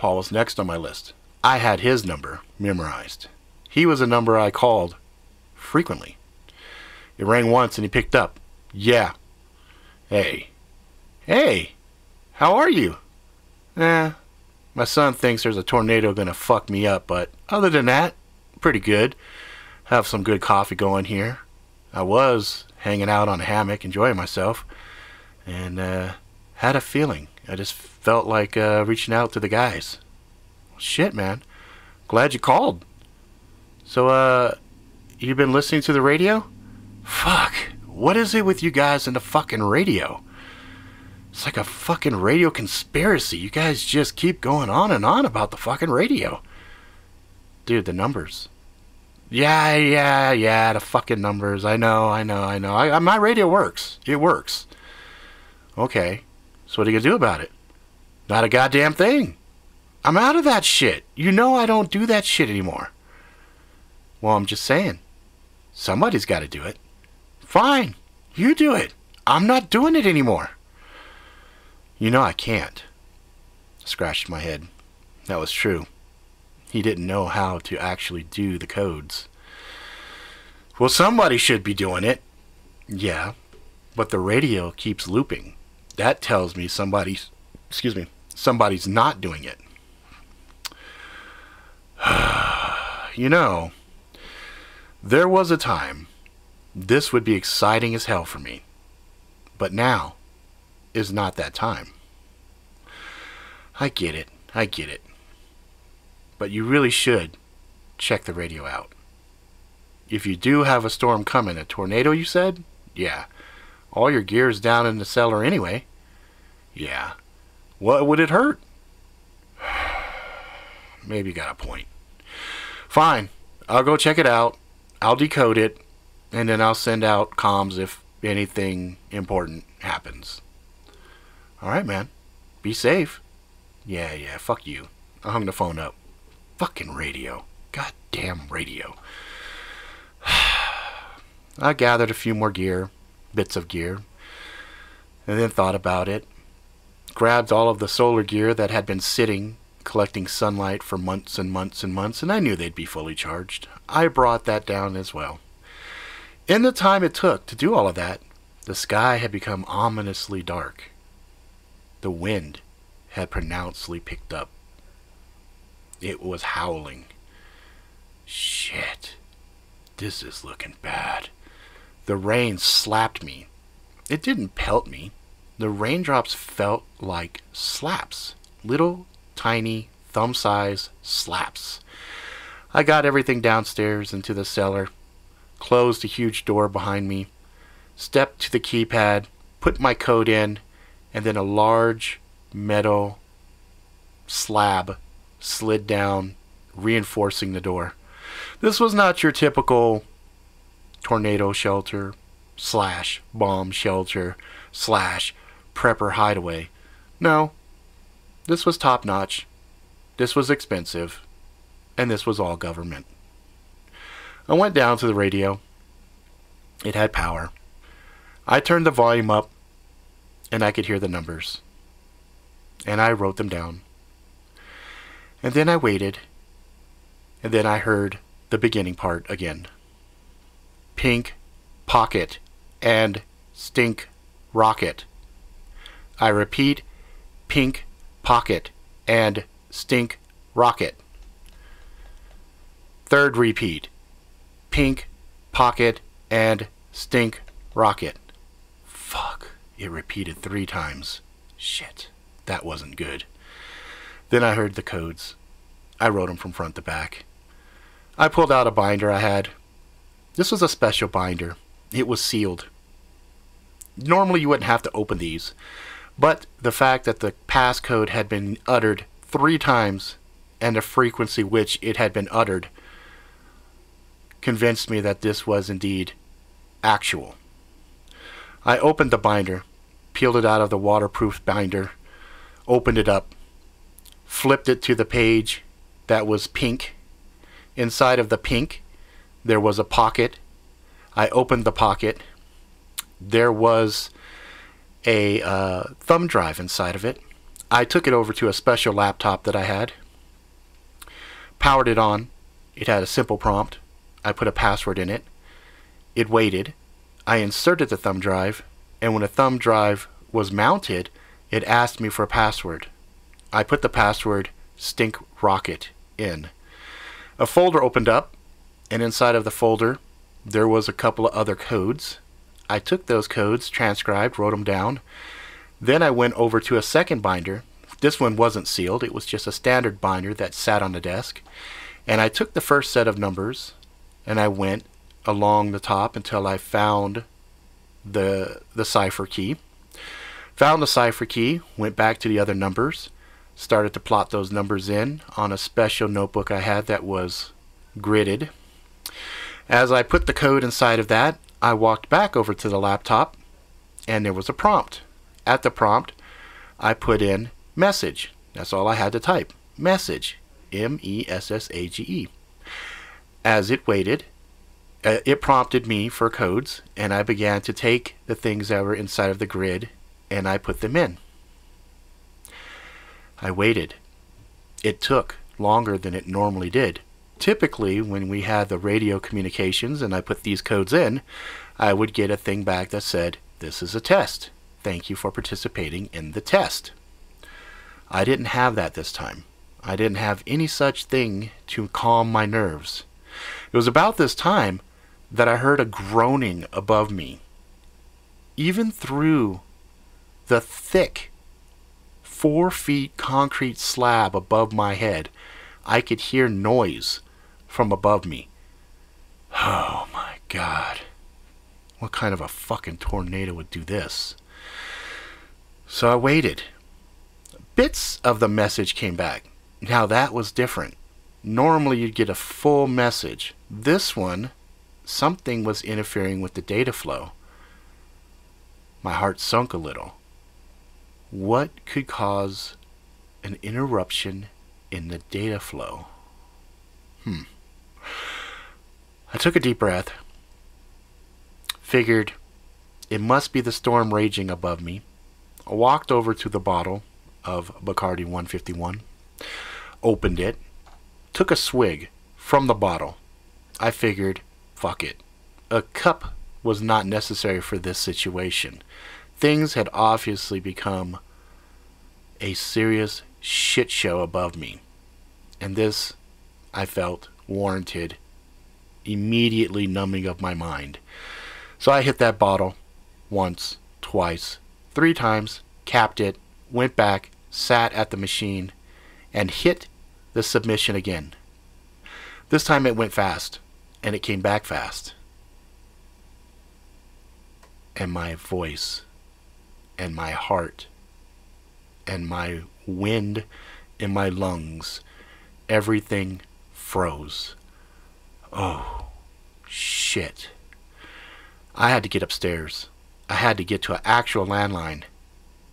Paul 0.00 0.16
was 0.16 0.32
next 0.32 0.58
on 0.58 0.66
my 0.66 0.78
list. 0.78 1.12
I 1.44 1.58
had 1.58 1.80
his 1.80 2.06
number 2.06 2.40
memorized. 2.58 3.26
He 3.68 3.84
was 3.84 4.00
a 4.00 4.06
number 4.06 4.38
I 4.38 4.50
called 4.50 4.96
frequently. 5.54 6.16
It 7.18 7.26
rang 7.26 7.50
once 7.50 7.76
and 7.76 7.84
he 7.84 7.90
picked 7.90 8.14
up. 8.14 8.40
Yeah. 8.72 9.12
Hey. 10.08 10.48
Hey. 11.26 11.72
How 12.32 12.56
are 12.56 12.70
you? 12.70 12.96
Eh. 13.76 14.12
My 14.74 14.84
son 14.84 15.12
thinks 15.12 15.42
there's 15.42 15.58
a 15.58 15.62
tornado 15.62 16.14
gonna 16.14 16.32
fuck 16.32 16.70
me 16.70 16.86
up, 16.86 17.06
but 17.06 17.28
other 17.50 17.68
than 17.68 17.84
that, 17.84 18.14
pretty 18.58 18.80
good. 18.80 19.14
Have 19.84 20.06
some 20.06 20.22
good 20.22 20.40
coffee 20.40 20.76
going 20.76 21.04
here. 21.04 21.40
I 21.92 22.00
was 22.00 22.64
hanging 22.78 23.10
out 23.10 23.28
on 23.28 23.42
a 23.42 23.44
hammock, 23.44 23.84
enjoying 23.84 24.16
myself, 24.16 24.64
and 25.46 25.78
uh, 25.78 26.12
had 26.54 26.74
a 26.74 26.80
feeling. 26.80 27.28
I 27.46 27.54
just 27.54 27.74
felt 28.00 28.26
like 28.26 28.56
uh, 28.56 28.84
reaching 28.86 29.14
out 29.14 29.32
to 29.32 29.40
the 29.40 29.48
guys. 29.48 29.98
Shit, 30.78 31.14
man. 31.14 31.42
Glad 32.08 32.34
you 32.34 32.40
called. 32.40 32.84
So, 33.84 34.08
uh, 34.08 34.54
you 35.18 35.34
been 35.34 35.52
listening 35.52 35.82
to 35.82 35.92
the 35.92 36.02
radio? 36.02 36.46
Fuck. 37.04 37.54
What 37.86 38.16
is 38.16 38.34
it 38.34 38.44
with 38.44 38.62
you 38.62 38.70
guys 38.70 39.06
and 39.06 39.14
the 39.14 39.20
fucking 39.20 39.62
radio? 39.62 40.22
It's 41.30 41.44
like 41.44 41.56
a 41.56 41.64
fucking 41.64 42.16
radio 42.16 42.50
conspiracy. 42.50 43.36
You 43.36 43.50
guys 43.50 43.84
just 43.84 44.16
keep 44.16 44.40
going 44.40 44.70
on 44.70 44.90
and 44.90 45.04
on 45.04 45.24
about 45.26 45.50
the 45.50 45.56
fucking 45.56 45.90
radio. 45.90 46.42
Dude, 47.66 47.84
the 47.84 47.92
numbers. 47.92 48.48
Yeah, 49.28 49.76
yeah, 49.76 50.32
yeah, 50.32 50.72
the 50.72 50.80
fucking 50.80 51.20
numbers. 51.20 51.64
I 51.64 51.76
know, 51.76 52.08
I 52.08 52.24
know, 52.24 52.42
I 52.42 52.58
know. 52.58 52.74
I, 52.74 52.98
my 52.98 53.16
radio 53.16 53.48
works. 53.48 54.00
It 54.06 54.16
works. 54.16 54.66
Okay. 55.78 56.22
So 56.66 56.80
what 56.80 56.88
are 56.88 56.90
you 56.90 56.96
going 56.96 57.04
to 57.04 57.08
do 57.10 57.14
about 57.14 57.40
it? 57.40 57.52
Not 58.30 58.44
a 58.44 58.48
goddamn 58.48 58.92
thing. 58.92 59.36
I'm 60.04 60.16
out 60.16 60.36
of 60.36 60.44
that 60.44 60.64
shit. 60.64 61.02
You 61.16 61.32
know 61.32 61.56
I 61.56 61.66
don't 61.66 61.90
do 61.90 62.06
that 62.06 62.24
shit 62.24 62.48
anymore. 62.48 62.92
Well, 64.20 64.36
I'm 64.36 64.46
just 64.46 64.62
saying. 64.62 65.00
Somebody's 65.72 66.26
got 66.26 66.38
to 66.38 66.46
do 66.46 66.62
it. 66.62 66.78
Fine. 67.40 67.96
You 68.36 68.54
do 68.54 68.72
it. 68.72 68.94
I'm 69.26 69.48
not 69.48 69.68
doing 69.68 69.96
it 69.96 70.06
anymore. 70.06 70.50
You 71.98 72.12
know 72.12 72.22
I 72.22 72.32
can't. 72.32 72.84
Scratched 73.84 74.28
my 74.28 74.38
head. 74.38 74.68
That 75.26 75.40
was 75.40 75.50
true. 75.50 75.86
He 76.70 76.82
didn't 76.82 77.08
know 77.08 77.26
how 77.26 77.58
to 77.58 77.78
actually 77.78 78.22
do 78.22 78.58
the 78.58 78.66
codes. 78.68 79.26
Well, 80.78 80.88
somebody 80.88 81.36
should 81.36 81.64
be 81.64 81.74
doing 81.74 82.04
it. 82.04 82.22
Yeah, 82.86 83.32
but 83.96 84.10
the 84.10 84.20
radio 84.20 84.70
keeps 84.70 85.08
looping. 85.08 85.56
That 85.96 86.22
tells 86.22 86.54
me 86.54 86.68
somebody's, 86.68 87.30
excuse 87.68 87.96
me, 87.96 88.06
somebody's 88.40 88.88
not 88.88 89.20
doing 89.20 89.44
it. 89.44 89.60
you 93.14 93.28
know, 93.28 93.72
there 95.02 95.28
was 95.28 95.50
a 95.50 95.56
time 95.56 96.06
this 96.74 97.12
would 97.12 97.24
be 97.24 97.34
exciting 97.34 97.94
as 97.94 98.06
hell 98.06 98.24
for 98.24 98.38
me. 98.38 98.62
But 99.58 99.72
now 99.72 100.14
is 100.94 101.12
not 101.12 101.36
that 101.36 101.52
time. 101.52 101.88
I 103.78 103.88
get 103.88 104.14
it. 104.14 104.28
I 104.54 104.64
get 104.64 104.88
it. 104.88 105.02
But 106.38 106.50
you 106.50 106.64
really 106.64 106.90
should 106.90 107.36
check 107.98 108.24
the 108.24 108.32
radio 108.32 108.66
out. 108.66 108.92
If 110.08 110.26
you 110.26 110.34
do 110.34 110.64
have 110.64 110.84
a 110.84 110.90
storm 110.90 111.24
coming, 111.24 111.58
a 111.58 111.64
tornado, 111.64 112.10
you 112.10 112.24
said? 112.24 112.64
Yeah. 112.94 113.26
All 113.92 114.10
your 114.10 114.22
gear's 114.22 114.60
down 114.60 114.86
in 114.86 114.98
the 114.98 115.04
cellar 115.04 115.44
anyway. 115.44 115.84
Yeah. 116.72 117.12
What 117.80 118.06
would 118.06 118.20
it 118.20 118.30
hurt? 118.30 118.60
Maybe 121.06 121.30
you 121.30 121.34
got 121.34 121.50
a 121.50 121.54
point. 121.54 121.88
Fine. 122.88 123.30
I'll 123.68 123.82
go 123.82 123.96
check 123.96 124.18
it 124.18 124.26
out. 124.26 124.56
I'll 125.00 125.16
decode 125.16 125.56
it. 125.56 125.78
And 126.30 126.48
then 126.48 126.60
I'll 126.60 126.74
send 126.74 127.02
out 127.02 127.32
comms 127.32 127.78
if 127.78 128.02
anything 128.22 128.98
important 129.10 129.64
happens. 129.80 130.42
Alright, 131.62 131.86
man. 131.86 132.10
Be 132.62 132.74
safe. 132.74 133.20
Yeah, 133.86 134.12
yeah, 134.12 134.36
fuck 134.36 134.66
you. 134.66 134.88
I 135.24 135.32
hung 135.32 135.46
the 135.46 135.52
phone 135.52 135.78
up. 135.78 135.94
Fucking 136.58 136.94
radio. 136.94 137.44
Goddamn 137.72 138.42
radio. 138.50 138.94
I 141.58 141.72
gathered 141.72 142.10
a 142.10 142.14
few 142.14 142.34
more 142.34 142.50
gear, 142.50 142.90
bits 143.34 143.56
of 143.56 143.68
gear, 143.68 144.00
and 145.26 145.38
then 145.38 145.48
thought 145.48 145.74
about 145.74 146.08
it. 146.08 146.26
Grabbed 147.20 147.52
all 147.52 147.68
of 147.68 147.80
the 147.80 147.86
solar 147.86 148.22
gear 148.22 148.54
that 148.54 148.70
had 148.70 148.86
been 148.86 148.98
sitting, 148.98 149.58
collecting 149.84 150.26
sunlight 150.26 150.82
for 150.82 150.96
months 150.96 151.38
and 151.38 151.52
months 151.52 151.84
and 151.84 151.92
months, 151.92 152.22
and 152.22 152.32
I 152.32 152.40
knew 152.40 152.56
they'd 152.56 152.74
be 152.74 152.86
fully 152.86 153.14
charged. 153.14 153.68
I 153.90 154.08
brought 154.08 154.46
that 154.46 154.64
down 154.64 154.96
as 154.96 155.12
well. 155.12 155.38
In 156.48 156.62
the 156.62 156.72
time 156.72 157.04
it 157.04 157.12
took 157.12 157.44
to 157.44 157.54
do 157.54 157.74
all 157.74 157.86
of 157.86 157.94
that, 157.96 158.22
the 158.64 158.74
sky 158.74 159.18
had 159.18 159.30
become 159.30 159.66
ominously 159.68 160.42
dark. 160.42 160.92
The 162.00 162.10
wind 162.10 162.62
had 163.10 163.28
pronouncedly 163.28 164.00
picked 164.00 164.32
up. 164.32 164.48
It 166.00 166.22
was 166.22 166.54
howling. 166.56 167.04
Shit. 168.24 169.16
This 169.98 170.22
is 170.22 170.42
looking 170.42 170.76
bad. 170.80 171.28
The 172.06 172.16
rain 172.16 172.56
slapped 172.56 173.22
me. 173.22 173.48
It 174.08 174.22
didn't 174.22 174.54
pelt 174.54 174.86
me. 174.86 175.12
The 175.60 175.68
raindrops 175.68 176.32
felt 176.32 176.84
like 177.02 177.42
slaps. 177.52 178.34
Little, 178.64 179.04
tiny, 179.36 179.90
thumb 180.08 180.32
size 180.32 180.88
slaps. 181.02 181.80
I 182.72 182.82
got 182.82 183.04
everything 183.04 183.42
downstairs 183.42 184.14
into 184.14 184.32
the 184.32 184.46
cellar, 184.46 184.88
closed 185.58 186.02
a 186.02 186.06
huge 186.06 186.46
door 186.46 186.66
behind 186.66 187.08
me, 187.08 187.26
stepped 187.94 188.38
to 188.40 188.50
the 188.50 188.58
keypad, 188.58 189.26
put 189.60 189.78
my 189.78 189.92
code 189.92 190.30
in, 190.30 190.60
and 191.12 191.26
then 191.26 191.36
a 191.36 191.42
large 191.42 192.20
metal 192.54 193.18
slab 194.26 194.96
slid 195.40 195.86
down, 195.86 196.36
reinforcing 196.74 197.52
the 197.52 197.60
door. 197.60 197.92
This 198.62 198.80
was 198.80 198.94
not 198.94 199.22
your 199.22 199.32
typical 199.32 200.04
tornado 201.02 201.52
shelter 201.52 202.14
slash 202.56 203.20
bomb 203.34 203.70
shelter 203.72 204.38
slash 204.72 205.34
prepper 205.74 206.12
hideaway. 206.12 206.68
No, 207.18 207.52
this 208.46 208.66
was 208.66 208.76
top 208.76 209.04
notch. 209.04 209.46
This 210.16 210.34
was 210.34 210.50
expensive. 210.50 211.20
And 211.96 212.10
this 212.10 212.26
was 212.26 212.40
all 212.40 212.56
government. 212.56 213.06
I 214.48 214.54
went 214.54 214.74
down 214.74 214.96
to 214.98 215.06
the 215.06 215.14
radio. 215.14 215.60
It 216.84 216.94
had 216.94 217.12
power. 217.12 217.50
I 218.46 218.60
turned 218.60 218.86
the 218.86 218.90
volume 218.90 219.30
up 219.30 219.50
and 220.50 220.62
I 220.62 220.72
could 220.72 220.86
hear 220.86 220.98
the 220.98 221.08
numbers. 221.08 221.60
And 222.86 223.00
I 223.00 223.12
wrote 223.12 223.36
them 223.36 223.48
down. 223.48 223.82
And 225.42 225.54
then 225.54 225.68
I 225.68 225.76
waited. 225.76 226.18
And 227.42 227.52
then 227.52 227.66
I 227.66 227.78
heard 227.78 228.18
the 228.50 228.58
beginning 228.58 228.94
part 228.94 229.24
again. 229.30 229.66
Pink 230.96 231.34
pocket 231.86 232.38
and 232.82 233.22
stink 233.52 234.08
rocket. 234.52 235.04
I 236.20 236.28
repeat, 236.28 236.82
pink 237.48 237.86
pocket 238.22 238.70
and 239.08 239.44
stink 239.70 240.18
rocket. 240.54 240.96
Third 243.06 243.36
repeat, 243.36 243.88
pink 244.70 245.08
pocket 245.50 246.00
and 246.30 246.68
stink 246.92 247.40
rocket. 247.74 248.16
Fuck. 248.84 249.52
It 249.78 249.90
repeated 249.90 250.36
three 250.36 250.66
times. 250.66 251.22
Shit. 251.56 252.08
That 252.46 252.64
wasn't 252.64 252.96
good. 252.96 253.24
Then 254.28 254.44
I 254.44 254.54
heard 254.54 254.74
the 254.74 254.82
codes. 254.82 255.34
I 255.98 256.08
wrote 256.08 256.28
them 256.28 256.36
from 256.36 256.52
front 256.52 256.74
to 256.74 256.82
back. 256.82 257.24
I 258.18 258.28
pulled 258.28 258.52
out 258.52 258.66
a 258.66 258.70
binder 258.70 259.10
I 259.10 259.20
had. 259.20 259.48
This 260.34 260.52
was 260.52 260.62
a 260.62 260.68
special 260.68 261.08
binder. 261.08 261.56
It 261.92 262.06
was 262.06 262.20
sealed. 262.20 262.66
Normally 263.96 264.40
you 264.40 264.48
wouldn't 264.48 264.64
have 264.64 264.82
to 264.82 264.90
open 264.92 265.18
these, 265.18 265.54
but 266.20 266.44
the 266.60 266.70
fact 266.70 267.06
that 267.06 267.20
the 267.20 267.32
passcode 267.48 268.10
had 268.10 268.28
been 268.28 268.58
uttered 268.66 269.06
three 269.22 269.58
times 269.58 270.16
and 270.60 270.76
the 270.76 270.82
frequency 270.82 271.42
which 271.42 271.78
it 271.80 271.96
had 271.96 272.12
been 272.12 272.28
uttered 272.30 272.68
convinced 274.42 274.90
me 274.90 275.00
that 275.00 275.22
this 275.22 275.46
was 275.46 275.70
indeed 275.70 276.12
actual. 276.84 277.36
I 278.66 278.78
opened 278.78 279.10
the 279.10 279.18
binder, 279.18 279.62
peeled 280.12 280.36
it 280.36 280.44
out 280.44 280.60
of 280.60 280.68
the 280.68 280.76
waterproof 280.76 281.42
binder, 281.46 281.92
opened 282.68 282.98
it 282.98 283.08
up, 283.08 283.34
flipped 284.26 284.68
it 284.68 284.82
to 284.82 284.94
the 284.94 285.06
page 285.06 285.62
that 286.06 286.26
was 286.26 286.46
pink. 286.46 286.94
Inside 287.76 288.18
of 288.18 288.28
the 288.28 288.36
pink, 288.36 288.82
there 289.42 289.60
was 289.60 289.78
a 289.78 289.84
pocket. 289.84 290.38
I 291.16 291.28
opened 291.28 291.64
the 291.64 291.72
pocket. 291.72 292.20
There 293.18 293.52
was 293.52 294.10
a 295.04 295.42
uh, 295.42 295.84
thumb 296.00 296.26
drive 296.26 296.60
inside 296.60 296.94
of 296.94 297.04
it. 297.04 297.20
I 297.70 297.84
took 297.84 298.06
it 298.06 298.12
over 298.12 298.32
to 298.32 298.48
a 298.48 298.52
special 298.52 298.92
laptop 298.92 299.44
that 299.44 299.56
I 299.56 299.62
had, 299.62 299.92
powered 301.58 301.88
it 301.88 301.98
on. 301.98 302.28
It 302.74 302.88
had 302.88 303.02
a 303.02 303.06
simple 303.06 303.38
prompt. 303.38 303.78
I 304.24 304.32
put 304.32 304.48
a 304.48 304.52
password 304.52 304.98
in 304.98 305.08
it. 305.08 305.24
It 306.16 306.28
waited. 306.28 306.74
I 307.26 307.36
inserted 307.36 307.90
the 307.90 307.96
thumb 307.96 308.18
drive, 308.18 308.62
and 309.00 309.12
when 309.12 309.22
the 309.22 309.28
thumb 309.28 309.58
drive 309.58 310.08
was 310.32 310.50
mounted, 310.50 311.10
it 311.50 311.64
asked 311.64 312.00
me 312.00 312.08
for 312.08 312.22
a 312.22 312.28
password. 312.28 312.88
I 313.52 313.62
put 313.62 313.82
the 313.82 313.88
password 313.88 314.50
Stink 314.76 315.18
Rocket 315.42 315.90
in. 316.18 316.48
A 317.38 317.46
folder 317.46 317.82
opened 317.82 318.08
up, 318.08 318.36
and 318.90 319.02
inside 319.02 319.34
of 319.34 319.44
the 319.44 319.50
folder, 319.50 319.98
there 320.44 320.68
was 320.68 320.88
a 320.88 320.92
couple 320.92 321.26
of 321.26 321.34
other 321.34 321.54
codes. 321.54 322.18
I 322.70 322.78
took 322.78 323.06
those 323.06 323.26
codes, 323.26 323.68
transcribed, 323.68 324.38
wrote 324.38 324.52
them 324.52 324.64
down. 324.64 325.00
Then 325.80 326.02
I 326.02 326.10
went 326.10 326.34
over 326.34 326.60
to 326.60 326.76
a 326.76 326.82
second 326.82 327.20
binder. 327.20 327.64
This 328.00 328.20
one 328.20 328.36
wasn't 328.36 328.68
sealed, 328.68 329.02
it 329.02 329.12
was 329.12 329.26
just 329.26 329.46
a 329.46 329.52
standard 329.52 330.00
binder 330.00 330.32
that 330.34 330.54
sat 330.54 330.82
on 330.82 330.92
the 330.92 331.00
desk. 331.00 331.42
And 332.06 332.20
I 332.20 332.28
took 332.28 332.54
the 332.54 332.60
first 332.60 332.92
set 332.92 333.08
of 333.08 333.18
numbers 333.18 333.72
and 334.24 334.38
I 334.38 334.48
went 334.48 334.84
along 335.26 335.72
the 335.72 335.80
top 335.80 336.16
until 336.16 336.46
I 336.46 336.56
found 336.56 337.24
the 338.04 338.62
the 338.74 338.84
cipher 338.84 339.26
key. 339.26 339.56
Found 340.56 340.82
the 340.82 340.86
cipher 340.86 341.26
key, 341.26 341.60
went 341.76 341.96
back 341.96 342.18
to 342.18 342.28
the 342.28 342.38
other 342.38 342.54
numbers, 342.54 343.10
started 343.54 343.92
to 343.94 344.00
plot 344.00 344.30
those 344.30 344.52
numbers 344.52 344.88
in 344.88 345.22
on 345.36 345.52
a 345.52 345.58
special 345.58 346.08
notebook 346.08 346.50
I 346.50 346.60
had 346.60 346.86
that 346.86 347.04
was 347.04 347.52
gridded. 347.98 348.48
As 349.68 349.92
I 349.92 350.02
put 350.02 350.26
the 350.26 350.32
code 350.32 350.64
inside 350.64 350.98
of 350.98 351.08
that, 351.08 351.38
I 351.62 351.74
walked 351.74 352.08
back 352.08 352.36
over 352.36 352.54
to 352.54 352.68
the 352.68 352.80
laptop 352.80 353.36
and 354.08 354.24
there 354.24 354.32
was 354.32 354.48
a 354.48 354.54
prompt. 354.54 355.02
At 355.46 355.62
the 355.62 355.70
prompt, 355.70 356.12
I 356.78 356.94
put 356.94 357.20
in 357.20 357.50
message. 357.76 358.32
That's 358.54 358.72
all 358.72 358.88
I 358.88 358.94
had 358.94 359.12
to 359.12 359.20
type. 359.20 359.52
Message. 359.76 360.38
M 360.72 360.98
E 361.02 361.24
S 361.28 361.50
S 361.50 361.68
A 361.72 361.88
G 361.88 362.02
E. 362.02 362.28
As 363.44 363.70
it 363.70 363.86
waited, 363.86 364.24
uh, 365.04 365.18
it 365.24 365.40
prompted 365.40 365.86
me 365.86 366.08
for 366.08 366.28
codes, 366.28 366.82
and 366.96 367.12
I 367.12 367.22
began 367.22 367.62
to 367.62 367.72
take 367.72 368.16
the 368.26 368.34
things 368.34 368.68
that 368.68 368.84
were 368.84 368.94
inside 368.94 369.30
of 369.30 369.38
the 369.38 369.46
grid 369.46 369.88
and 370.30 370.46
I 370.46 370.58
put 370.58 370.80
them 370.80 370.94
in. 370.94 371.18
I 373.42 373.50
waited. 373.50 373.94
It 374.84 375.00
took 375.00 375.36
longer 375.58 375.98
than 375.98 376.14
it 376.14 376.28
normally 376.28 376.70
did. 376.70 377.00
Typically, 377.40 378.02
when 378.02 378.28
we 378.28 378.42
had 378.42 378.68
the 378.68 378.76
radio 378.76 379.18
communications 379.18 380.02
and 380.02 380.14
I 380.14 380.20
put 380.20 380.42
these 380.42 380.60
codes 380.60 380.92
in, 380.92 381.22
I 381.78 381.94
would 381.94 382.12
get 382.12 382.30
a 382.30 382.36
thing 382.36 382.64
back 382.64 382.90
that 382.90 383.00
said, 383.00 383.38
This 383.60 383.82
is 383.82 383.94
a 383.94 384.00
test. 384.00 384.50
Thank 384.82 385.08
you 385.08 385.16
for 385.16 385.30
participating 385.30 386.10
in 386.12 386.32
the 386.32 386.42
test. 386.42 386.92
I 388.10 388.24
didn't 388.24 388.56
have 388.56 388.74
that 388.74 388.92
this 388.92 389.10
time. 389.10 389.44
I 389.82 389.96
didn't 389.96 390.18
have 390.18 390.44
any 390.46 390.66
such 390.66 391.06
thing 391.06 391.50
to 391.68 391.88
calm 391.88 392.30
my 392.30 392.44
nerves. 392.44 393.04
It 393.72 393.76
was 393.76 393.86
about 393.86 394.18
this 394.18 394.34
time 394.34 394.82
that 395.32 395.48
I 395.48 395.56
heard 395.56 395.80
a 395.80 395.86
groaning 395.86 396.66
above 396.74 397.10
me. 397.10 397.40
Even 398.58 398.90
through 398.90 399.62
the 400.48 400.60
thick 400.60 401.30
four 402.22 402.70
feet 402.70 403.16
concrete 403.16 403.78
slab 403.78 404.36
above 404.36 404.74
my 404.74 404.92
head, 404.92 405.30
I 405.86 406.02
could 406.02 406.20
hear 406.20 406.46
noise 406.46 407.20
from 407.70 407.92
above 407.92 408.26
me. 408.26 408.48
Oh 409.54 410.08
my 410.12 410.38
god. 410.48 411.02
What 412.00 412.10
kind 412.10 412.34
of 412.34 412.40
a 412.40 412.48
fucking 412.48 412.96
tornado 412.98 413.54
would 413.54 413.70
do 413.70 413.84
this? 413.84 414.34
So 415.86 416.10
I 416.10 416.16
waited. 416.16 416.64
Bits 417.76 418.20
of 418.24 418.40
the 418.40 418.48
message 418.48 418.96
came 418.96 419.14
back. 419.14 419.44
Now 419.80 420.04
that 420.06 420.34
was 420.34 420.50
different. 420.50 420.94
Normally 421.44 422.00
you'd 422.00 422.16
get 422.16 422.28
a 422.28 422.34
full 422.34 422.88
message. 422.88 423.54
This 423.70 424.16
one 424.16 424.50
something 425.04 425.62
was 425.62 425.82
interfering 425.82 426.40
with 426.40 426.54
the 426.54 426.62
data 426.62 426.92
flow. 426.92 427.30
My 429.02 429.12
heart 429.12 429.38
sunk 429.38 429.72
a 429.72 429.78
little. 429.78 430.16
What 431.30 431.70
could 431.86 432.08
cause 432.08 432.76
an 433.44 433.58
interruption 433.62 434.46
in 434.90 435.06
the 435.06 435.18
data 435.30 435.60
flow? 435.60 436.06
Hmm. 437.24 437.42
I 439.32 439.38
took 439.38 439.54
a 439.54 439.60
deep 439.60 439.78
breath. 439.78 440.10
Figured 441.80 442.32
it 443.08 443.20
must 443.20 443.52
be 443.52 443.60
the 443.60 443.72
storm 443.72 444.12
raging 444.12 444.50
above 444.50 444.80
me. 444.80 445.02
I 445.66 445.74
walked 445.74 446.10
over 446.10 446.34
to 446.34 446.48
the 446.48 446.60
bottle 446.60 447.02
of 447.44 447.72
Bacardi 447.82 448.24
151, 448.24 449.02
opened 450.02 450.40
it, 450.40 450.56
took 451.32 451.50
a 451.50 451.56
swig 451.56 452.08
from 452.36 452.66
the 452.66 452.74
bottle. 452.74 453.16
I 453.78 453.90
figured 453.90 454.40
fuck 454.74 455.02
it. 455.02 455.22
A 455.70 455.82
cup 455.82 456.34
was 456.62 456.82
not 456.82 457.06
necessary 457.06 457.60
for 457.60 457.78
this 457.78 457.98
situation. 457.98 458.82
Things 459.36 459.74
had 459.74 459.88
obviously 459.92 460.60
become 460.60 461.18
a 462.40 462.54
serious 462.54 463.22
shit 463.40 463.90
show 463.90 464.20
above 464.20 464.56
me. 464.56 464.80
And 465.60 465.76
this, 465.76 466.14
I 466.74 466.84
felt, 466.84 467.28
warranted 467.46 468.16
immediately 469.04 469.86
numbing 469.86 470.26
of 470.26 470.40
my 470.40 470.54
mind. 470.54 470.98
So 471.78 471.92
I 471.92 472.02
hit 472.02 472.18
that 472.18 472.38
bottle 472.38 472.74
once, 473.28 473.78
twice, 474.02 474.58
three 474.92 475.14
times, 475.14 475.62
capped 475.84 476.20
it, 476.20 476.36
went 476.70 476.96
back, 476.96 477.30
sat 477.50 477.92
at 477.92 478.10
the 478.10 478.16
machine, 478.16 478.72
and 479.32 479.50
hit 479.50 479.86
the 480.32 480.42
submission 480.42 480.94
again. 480.94 481.34
This 482.50 482.64
time 482.64 482.86
it 482.86 482.96
went 482.96 483.12
fast 483.12 483.60
and 484.02 484.14
it 484.14 484.22
came 484.22 484.40
back 484.40 484.64
fast. 484.64 485.14
And 487.96 488.12
my 488.12 488.34
voice, 488.34 489.02
and 489.98 490.14
my 490.14 490.30
heart, 490.30 490.86
and 492.06 492.26
my 492.26 492.62
wind 492.86 493.44
in 493.98 494.12
my 494.12 494.28
lungs, 494.28 495.00
everything 495.68 496.40
froze. 496.72 497.54
Oh, 498.52 499.06
shit. 499.66 500.50
I 501.74 501.90
had 501.90 502.02
to 502.02 502.08
get 502.08 502.22
upstairs. 502.22 502.88
I 503.28 503.34
had 503.34 503.56
to 503.58 503.64
get 503.64 503.82
to 503.82 503.94
an 503.94 504.00
actual 504.04 504.46
landline. 504.46 505.04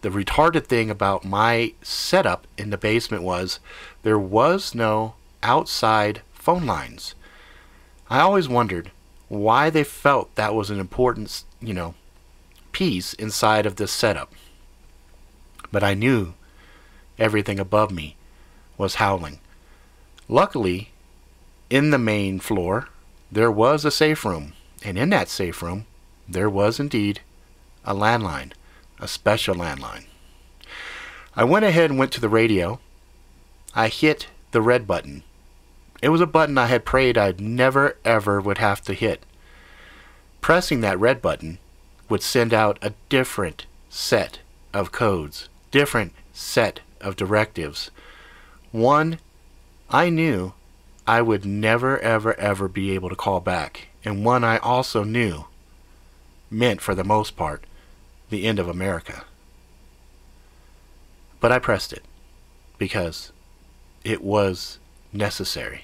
The 0.01 0.09
retarded 0.09 0.65
thing 0.65 0.89
about 0.89 1.25
my 1.25 1.73
setup 1.82 2.45
in 2.57 2.69
the 2.69 2.78
basement 2.78 3.23
was 3.23 3.59
there 4.03 4.19
was 4.19 4.75
no 4.75 5.15
outside 5.41 6.21
phone 6.34 6.65
lines. 6.65 7.15
I 8.09 8.19
always 8.19 8.47
wondered 8.47 8.91
why 9.28 9.69
they 9.69 9.84
felt 9.84 10.34
that 10.36 10.53
was 10.53 10.69
an 10.69 10.80
important, 10.80 11.43
you 11.59 11.73
know, 11.73 11.95
piece 12.71 13.13
inside 13.15 13.65
of 13.65 13.78
this 13.78 13.91
setup. 13.91 14.32
But 15.71 15.84
I 15.84 15.95
knew 15.95 16.36
everything 17.17 17.59
above 17.59 17.91
me 17.91 18.15
was 18.78 18.95
howling. 18.95 19.39
Luckily, 20.30 20.91
in 21.70 21.91
the 21.91 21.97
main 21.97 22.39
floor, 22.39 22.89
there 23.32 23.51
was 23.51 23.84
a 23.84 23.91
safe 23.91 24.24
room, 24.24 24.53
and 24.84 24.97
in 24.97 25.09
that 25.09 25.30
safe 25.30 25.61
room, 25.61 25.86
there 26.28 26.49
was 26.49 26.80
indeed 26.80 27.22
a 27.86 27.93
landline, 27.93 28.51
a 28.99 29.07
special 29.07 29.55
landline. 29.55 30.05
I 31.36 31.43
went 31.43 31.65
ahead 31.65 31.89
and 31.89 31.99
went 31.99 32.11
to 32.13 32.22
the 32.22 32.30
radio. 32.30 32.80
I 33.76 33.89
hit 33.89 34.28
the 34.51 34.61
red 34.61 34.88
button. 34.88 35.24
It 36.01 36.09
was 36.09 36.22
a 36.22 36.28
button 36.28 36.57
I 36.57 36.68
had 36.68 36.86
prayed 36.86 37.18
I'd 37.18 37.41
never 37.41 37.97
ever 38.05 38.39
would 38.39 38.59
have 38.59 38.82
to 38.82 38.93
hit. 38.93 39.26
Pressing 40.41 40.82
that 40.82 40.99
red 40.99 41.22
button 41.22 41.59
would 42.09 42.22
send 42.22 42.53
out 42.53 42.80
a 42.82 42.93
different 43.09 43.65
set 43.89 44.39
of 44.74 44.91
codes, 44.91 45.49
different 45.72 46.13
set 46.34 46.80
of 47.01 47.15
directives. 47.15 47.91
One 48.72 49.20
I 49.89 50.09
knew 50.09 50.53
I 51.08 51.22
would 51.22 51.45
never, 51.45 51.97
ever, 51.99 52.38
ever 52.38 52.68
be 52.68 52.91
able 52.91 53.10
to 53.10 53.16
call 53.16 53.39
back, 53.39 53.88
and 54.03 54.26
one 54.26 54.43
I 54.43 54.58
also 54.58 55.03
knew 55.03 55.45
meant, 56.51 56.82
for 56.82 56.93
the 56.93 57.03
most 57.03 57.38
part, 57.38 57.64
the 58.30 58.45
end 58.45 58.60
of 58.60 58.68
America. 58.68 59.24
But 61.39 61.51
I 61.51 61.60
pressed 61.60 61.93
it 61.93 62.03
because 62.78 63.32
it 64.03 64.22
was 64.22 64.80
necessary. 65.14 65.84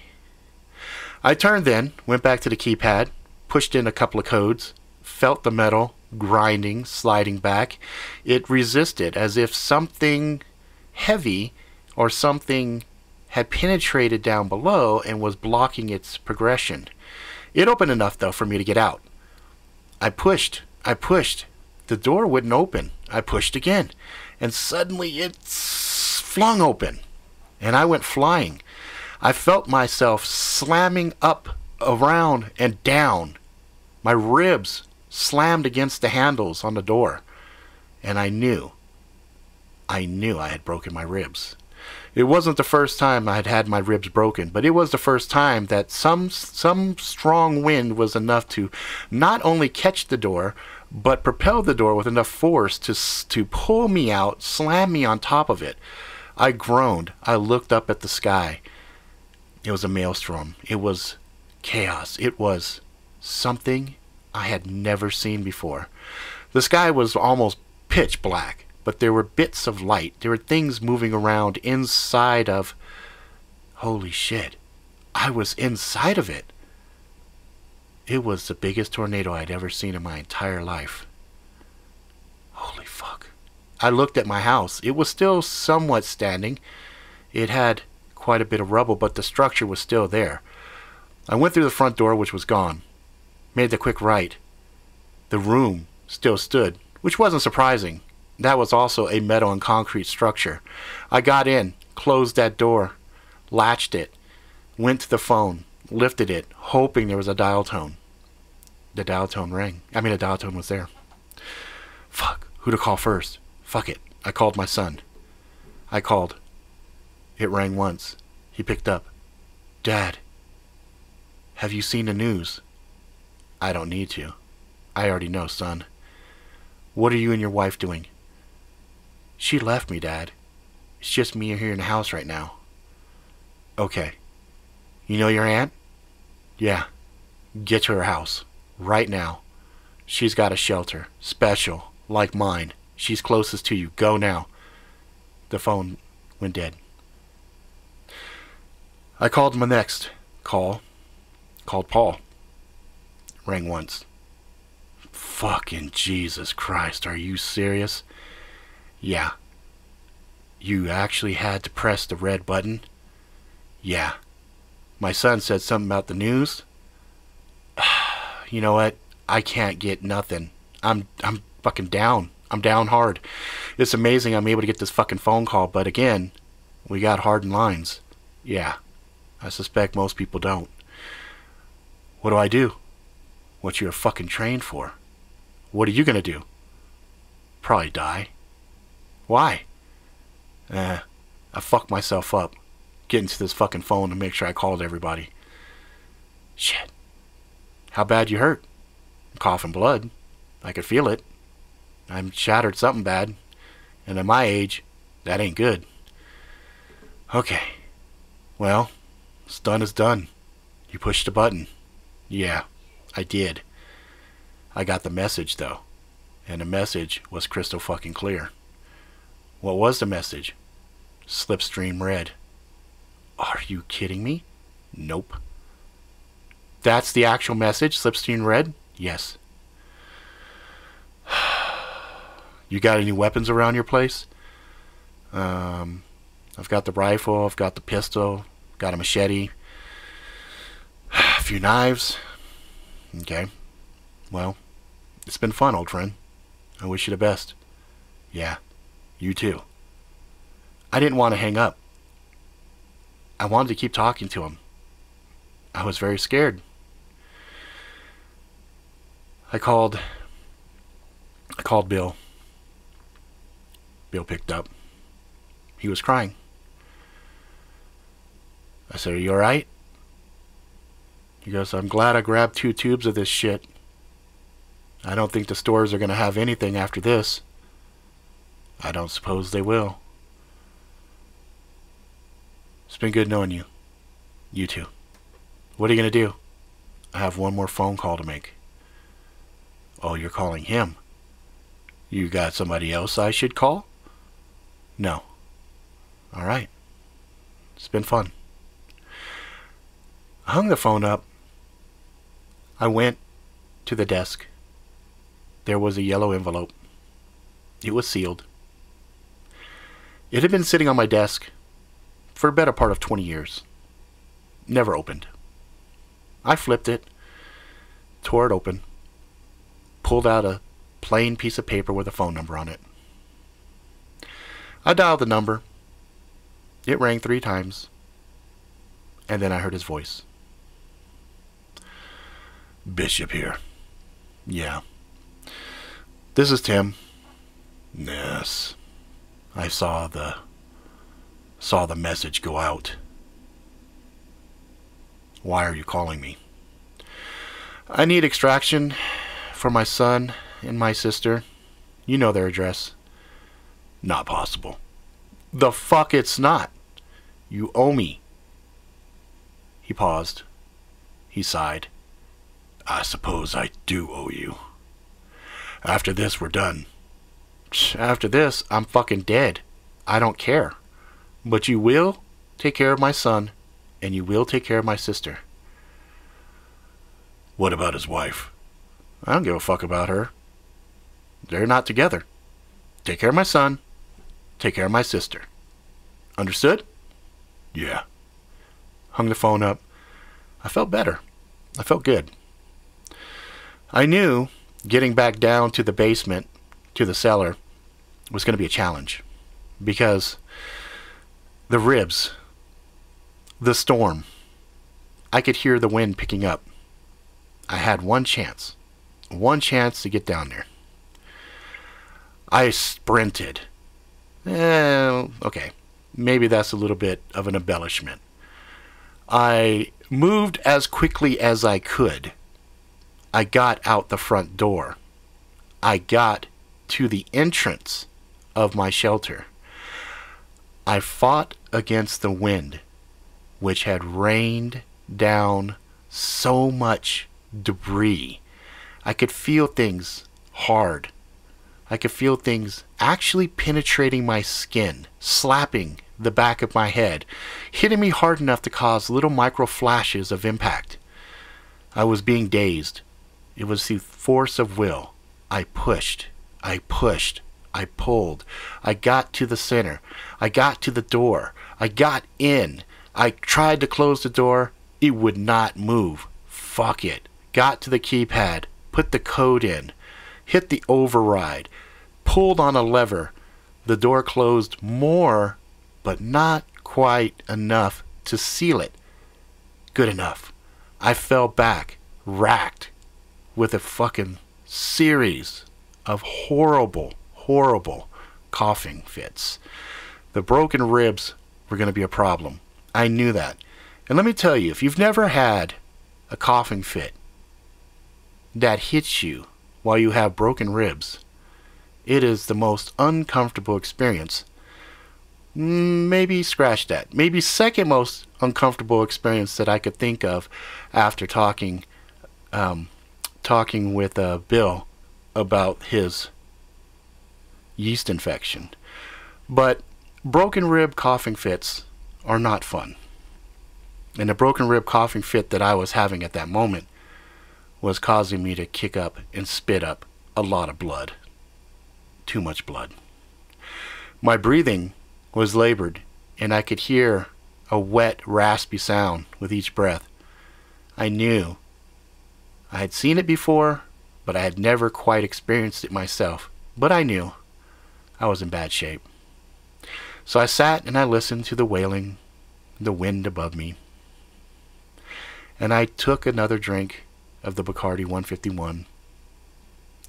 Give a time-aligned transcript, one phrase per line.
[1.24, 3.10] I turned then, went back to the keypad,
[3.48, 7.80] pushed in a couple of codes, felt the metal grinding, sliding back.
[8.26, 10.42] It resisted as if something
[10.94, 11.54] heavy
[11.96, 12.84] or something
[13.34, 16.88] had penetrated down below and was blocking its progression.
[17.56, 19.02] It opened enough, though, for me to get out.
[20.00, 21.48] I pushed, I pushed.
[21.88, 22.92] The door wouldn't open.
[23.10, 23.90] I pushed again,
[24.40, 27.00] and suddenly it flung open,
[27.60, 28.62] and I went flying.
[29.20, 33.38] I felt myself slamming up, around, and down.
[34.04, 37.22] My ribs slammed against the handles on the door,
[38.04, 38.74] and I knew,
[39.90, 41.56] I knew I had broken my ribs.
[42.16, 44.98] It wasn't the first time I had had my ribs broken, but it was the
[45.00, 48.70] first time that some some strong wind was enough to
[49.10, 50.54] not only catch the door,
[50.92, 52.94] but propel the door with enough force to
[53.30, 55.78] to pull me out, slam me on top of it.
[56.38, 57.14] I groaned.
[57.24, 58.62] I looked up at the sky.
[59.64, 60.56] It was a maelstrom.
[60.64, 61.18] It was
[61.62, 62.18] chaos.
[62.20, 62.82] It was
[63.22, 63.96] something
[64.34, 65.88] I had never seen before.
[66.52, 67.58] The sky was almost
[67.90, 70.14] pitch black, but there were bits of light.
[70.20, 72.76] There were things moving around inside of.
[73.76, 74.56] Holy shit.
[75.16, 76.52] I was inside of it.
[78.08, 81.06] It was the biggest tornado I'd ever seen in my entire life.
[82.54, 83.28] Holy fuck.
[83.80, 84.80] I looked at my house.
[84.82, 86.60] It was still somewhat standing.
[87.32, 87.84] It had
[88.16, 90.42] quite a bit of rubble, but the structure was still there.
[91.30, 92.82] I went through the front door, which was gone
[93.56, 94.36] made the quick right.
[95.30, 98.02] The room still stood, which wasn't surprising.
[98.40, 100.62] That was also a metal and concrete structure.
[101.12, 102.94] I got in, closed that door,
[103.52, 104.14] latched it,
[104.78, 107.98] went to the phone, lifted it, hoping there was a dial tone.
[108.96, 109.82] The dial tone rang.
[109.94, 110.88] I mean, a dial tone was there.
[112.10, 113.40] Fuck, who to call first?
[113.64, 114.00] Fuck it.
[114.26, 115.00] I called my son.
[115.92, 116.36] I called.
[117.38, 118.16] It rang once.
[118.52, 119.06] He picked up.
[119.82, 120.18] Dad,
[121.56, 122.62] have you seen the news?
[123.62, 124.34] I don't need to.
[124.96, 125.86] I already know, son.
[126.94, 128.06] What are you and your wife doing?
[129.38, 130.32] She left me, Dad.
[131.00, 132.54] It's just me here in the house right now.
[133.78, 134.14] Okay.
[135.08, 135.72] You know your aunt?
[136.58, 136.86] Yeah.
[137.64, 138.46] Get to her house.
[138.80, 139.42] Right now.
[140.06, 141.08] She's got a shelter.
[141.20, 141.92] Special.
[142.08, 142.74] Like mine.
[142.96, 143.92] She's closest to you.
[143.96, 144.48] Go now.
[145.50, 145.98] The phone
[146.40, 146.76] went dead.
[149.20, 150.10] I called my next
[150.44, 150.82] call.
[151.66, 152.20] Called Paul.
[153.46, 154.06] Rang once.
[155.12, 158.04] Fucking Jesus Christ, are you serious?
[159.04, 159.32] Yeah.
[160.62, 162.80] You actually had to press the red button?
[163.82, 164.14] Yeah.
[165.00, 166.64] My son said something about the news?
[168.50, 168.96] you know what?
[169.28, 170.52] I can't get nothing.
[170.82, 172.30] I'm I'm fucking down.
[172.50, 173.20] I'm down hard.
[173.78, 176.32] It's amazing I'm able to get this fucking phone call, but again,
[176.88, 178.00] we got hardened lines.
[178.44, 178.76] Yeah.
[179.42, 180.70] I suspect most people don't.
[182.22, 182.76] What do I do?
[183.64, 184.92] what you're fucking trained for.
[185.72, 186.44] What are you gonna do?
[187.62, 188.28] Probably die.
[189.28, 189.64] Why?
[190.70, 191.00] Eh,
[191.54, 192.56] I fucked myself up
[193.08, 195.30] getting to this fucking phone to make sure I called everybody.
[196.56, 196.92] Shit.
[197.92, 198.64] How bad you hurt?
[199.32, 200.10] I'm coughing blood.
[200.64, 201.22] I could feel it.
[202.10, 203.36] I'm shattered something bad.
[204.08, 204.84] And at my age,
[205.26, 205.86] that ain't good.
[207.36, 207.62] Okay.
[208.58, 208.90] Well,
[209.46, 210.28] it's done is done.
[210.90, 211.68] You pushed the button.
[212.30, 212.64] Yeah.
[213.16, 213.62] I did.
[214.76, 215.82] I got the message, though.
[216.48, 218.50] And the message was crystal fucking clear.
[219.64, 220.54] What was the message?
[221.26, 222.32] Slipstream red.
[223.40, 224.44] Are you kidding me?
[224.94, 225.38] Nope.
[226.82, 228.74] That's the actual message, Slipstream red?
[228.98, 229.38] Yes.
[232.68, 234.26] You got any weapons around your place?
[235.32, 236.04] Um,
[236.58, 238.46] I've got the rifle, I've got the pistol,
[238.80, 239.50] got a machete.
[241.14, 242.18] A few knives.
[243.22, 243.46] Okay.
[244.32, 244.58] Well,
[245.28, 246.14] it's been fun, old friend.
[246.82, 247.54] I wish you the best.
[248.32, 248.58] Yeah,
[249.20, 249.62] you too.
[250.92, 251.78] I didn't want to hang up.
[253.40, 254.60] I wanted to keep talking to him.
[255.74, 256.62] I was very scared.
[259.52, 260.00] I called
[261.58, 262.16] I called Bill.
[264.12, 264.70] Bill picked up.
[265.78, 266.36] He was crying.
[268.92, 269.68] I said, Are you alright?
[271.42, 273.66] He goes, I'm glad I grabbed two tubes of this shit.
[275.04, 277.42] I don't think the stores are going to have anything after this.
[278.82, 280.00] I don't suppose they will.
[282.88, 283.66] It's been good knowing you.
[284.52, 284.86] You too.
[285.78, 286.36] What are you going to do?
[287.14, 288.54] I have one more phone call to make.
[290.02, 290.96] Oh, you're calling him.
[292.10, 293.88] You got somebody else I should call?
[294.98, 295.24] No.
[296.34, 296.70] All right.
[297.76, 298.32] It's been fun.
[300.46, 301.24] I hung the phone up.
[302.80, 303.18] I went
[303.86, 304.46] to the desk.
[305.66, 306.74] There was a yellow envelope.
[307.84, 308.44] It was sealed.
[310.34, 311.52] It had been sitting on my desk
[312.34, 313.62] for a better part of 20 years.
[314.68, 315.28] Never opened.
[316.44, 317.06] I flipped it,
[318.24, 318.82] tore it open,
[320.02, 320.60] pulled out a
[321.02, 322.80] plain piece of paper with a phone number on it.
[324.84, 325.62] I dialed the number.
[326.88, 327.90] It rang three times.
[329.30, 330.24] And then I heard his voice.
[332.92, 333.58] Bishop here.
[334.48, 334.82] Yeah.
[336.34, 336.96] This is Tim.
[337.96, 338.74] Yes.
[339.56, 340.36] I saw the
[341.60, 342.96] saw the message go out.
[345.44, 346.38] Why are you calling me?
[347.90, 348.94] I need extraction
[349.54, 351.44] for my son and my sister.
[352.06, 352.96] You know their address.
[354.02, 354.80] Not possible.
[355.54, 356.72] The fuck it's not.
[357.50, 358.20] You owe me.
[359.82, 360.44] He paused.
[361.30, 361.88] He sighed.
[362.88, 364.56] I suppose I do owe you.
[365.86, 366.88] After this, we're done.
[367.98, 369.62] After this, I'm fucking dead.
[370.06, 370.74] I don't care.
[371.46, 372.24] But you will
[372.58, 373.52] take care of my son,
[374.02, 375.40] and you will take care of my sister.
[377.58, 378.52] What about his wife?
[379.24, 380.30] I don't give a fuck about her.
[381.48, 382.24] They're not together.
[383.04, 383.80] Take care of my son.
[384.60, 385.44] Take care of my sister.
[386.38, 386.84] Understood?
[387.74, 388.04] Yeah.
[389.12, 389.82] Hung the phone up.
[390.64, 391.20] I felt better.
[391.78, 392.32] I felt good.
[393.92, 394.48] I knew
[394.88, 396.48] getting back down to the basement,
[396.96, 397.58] to the cellar,
[398.34, 399.24] was going to be a challenge.
[399.82, 400.38] Because
[401.70, 402.32] the ribs,
[403.62, 404.26] the storm,
[405.32, 406.62] I could hear the wind picking up.
[407.70, 408.76] I had one chance.
[409.30, 410.66] One chance to get down there.
[412.52, 413.62] I sprinted.
[414.46, 415.72] Eh, okay.
[416.16, 418.22] Maybe that's a little bit of an embellishment.
[419.30, 422.34] I moved as quickly as I could.
[423.34, 424.98] I got out the front door.
[425.82, 426.46] I got
[426.90, 428.06] to the entrance
[428.56, 429.46] of my shelter.
[430.86, 432.82] I fought against the wind,
[433.60, 434.82] which had rained
[435.14, 435.76] down
[436.10, 437.28] so much
[437.62, 438.42] debris.
[439.06, 441.10] I could feel things hard.
[441.90, 447.26] I could feel things actually penetrating my skin, slapping the back of my head,
[447.72, 450.98] hitting me hard enough to cause little micro flashes of impact.
[451.96, 453.02] I was being dazed.
[453.56, 455.14] It was the force of will.
[455.52, 456.28] I pushed.
[456.64, 457.42] I pushed.
[457.74, 458.46] I pulled.
[458.84, 460.02] I got to the center.
[460.40, 461.54] I got to the door.
[461.80, 462.84] I got in.
[463.16, 464.72] I tried to close the door.
[465.02, 466.28] It would not move.
[466.48, 467.28] Fuck it.
[467.52, 468.66] Got to the keypad.
[468.92, 469.92] Put the code in.
[470.46, 471.70] Hit the override.
[472.26, 473.32] Pulled on a lever.
[473.86, 475.58] The door closed more,
[476.04, 478.94] but not quite enough to seal it.
[479.94, 480.54] Good enough.
[481.02, 482.90] I fell back, racked,
[483.56, 485.66] with a fucking series
[486.06, 487.14] of horrible,
[487.46, 488.08] horrible
[488.52, 489.60] coughing fits.
[490.34, 491.34] The broken ribs
[491.70, 492.60] were going to be a problem.
[492.96, 493.58] I knew that.
[494.08, 495.76] And let me tell you, if you've never had
[496.30, 497.14] a coughing fit
[498.56, 499.48] that hits you
[499.82, 501.20] while you have broken ribs,
[502.06, 504.46] it is the most uncomfortable experience.
[505.56, 507.14] Maybe scratch that.
[507.14, 510.50] Maybe second most uncomfortable experience that I could think of
[510.94, 511.86] after talking
[512.52, 512.90] um,
[513.42, 514.88] talking with uh, Bill
[515.36, 516.30] about his
[517.76, 518.70] yeast infection.
[519.50, 519.82] But
[520.24, 521.86] broken rib coughing fits
[522.26, 522.96] are not fun.
[524.18, 526.88] And the broken rib coughing fit that I was having at that moment
[527.82, 530.06] was causing me to kick up and spit up
[530.38, 531.14] a lot of blood.
[532.26, 532.92] Too much blood.
[534.22, 534.94] My breathing
[535.34, 536.02] was labored,
[536.40, 537.28] and I could hear
[537.70, 540.08] a wet, raspy sound with each breath.
[540.96, 541.58] I knew.
[542.72, 543.82] I had seen it before,
[544.26, 546.50] but I had never quite experienced it myself.
[546.78, 547.34] But I knew
[548.24, 549.02] I was in bad shape.
[550.24, 552.16] So I sat and I listened to the wailing,
[552.80, 553.76] the wind above me.
[555.60, 557.04] And I took another drink
[557.44, 558.86] of the Bacardi 151,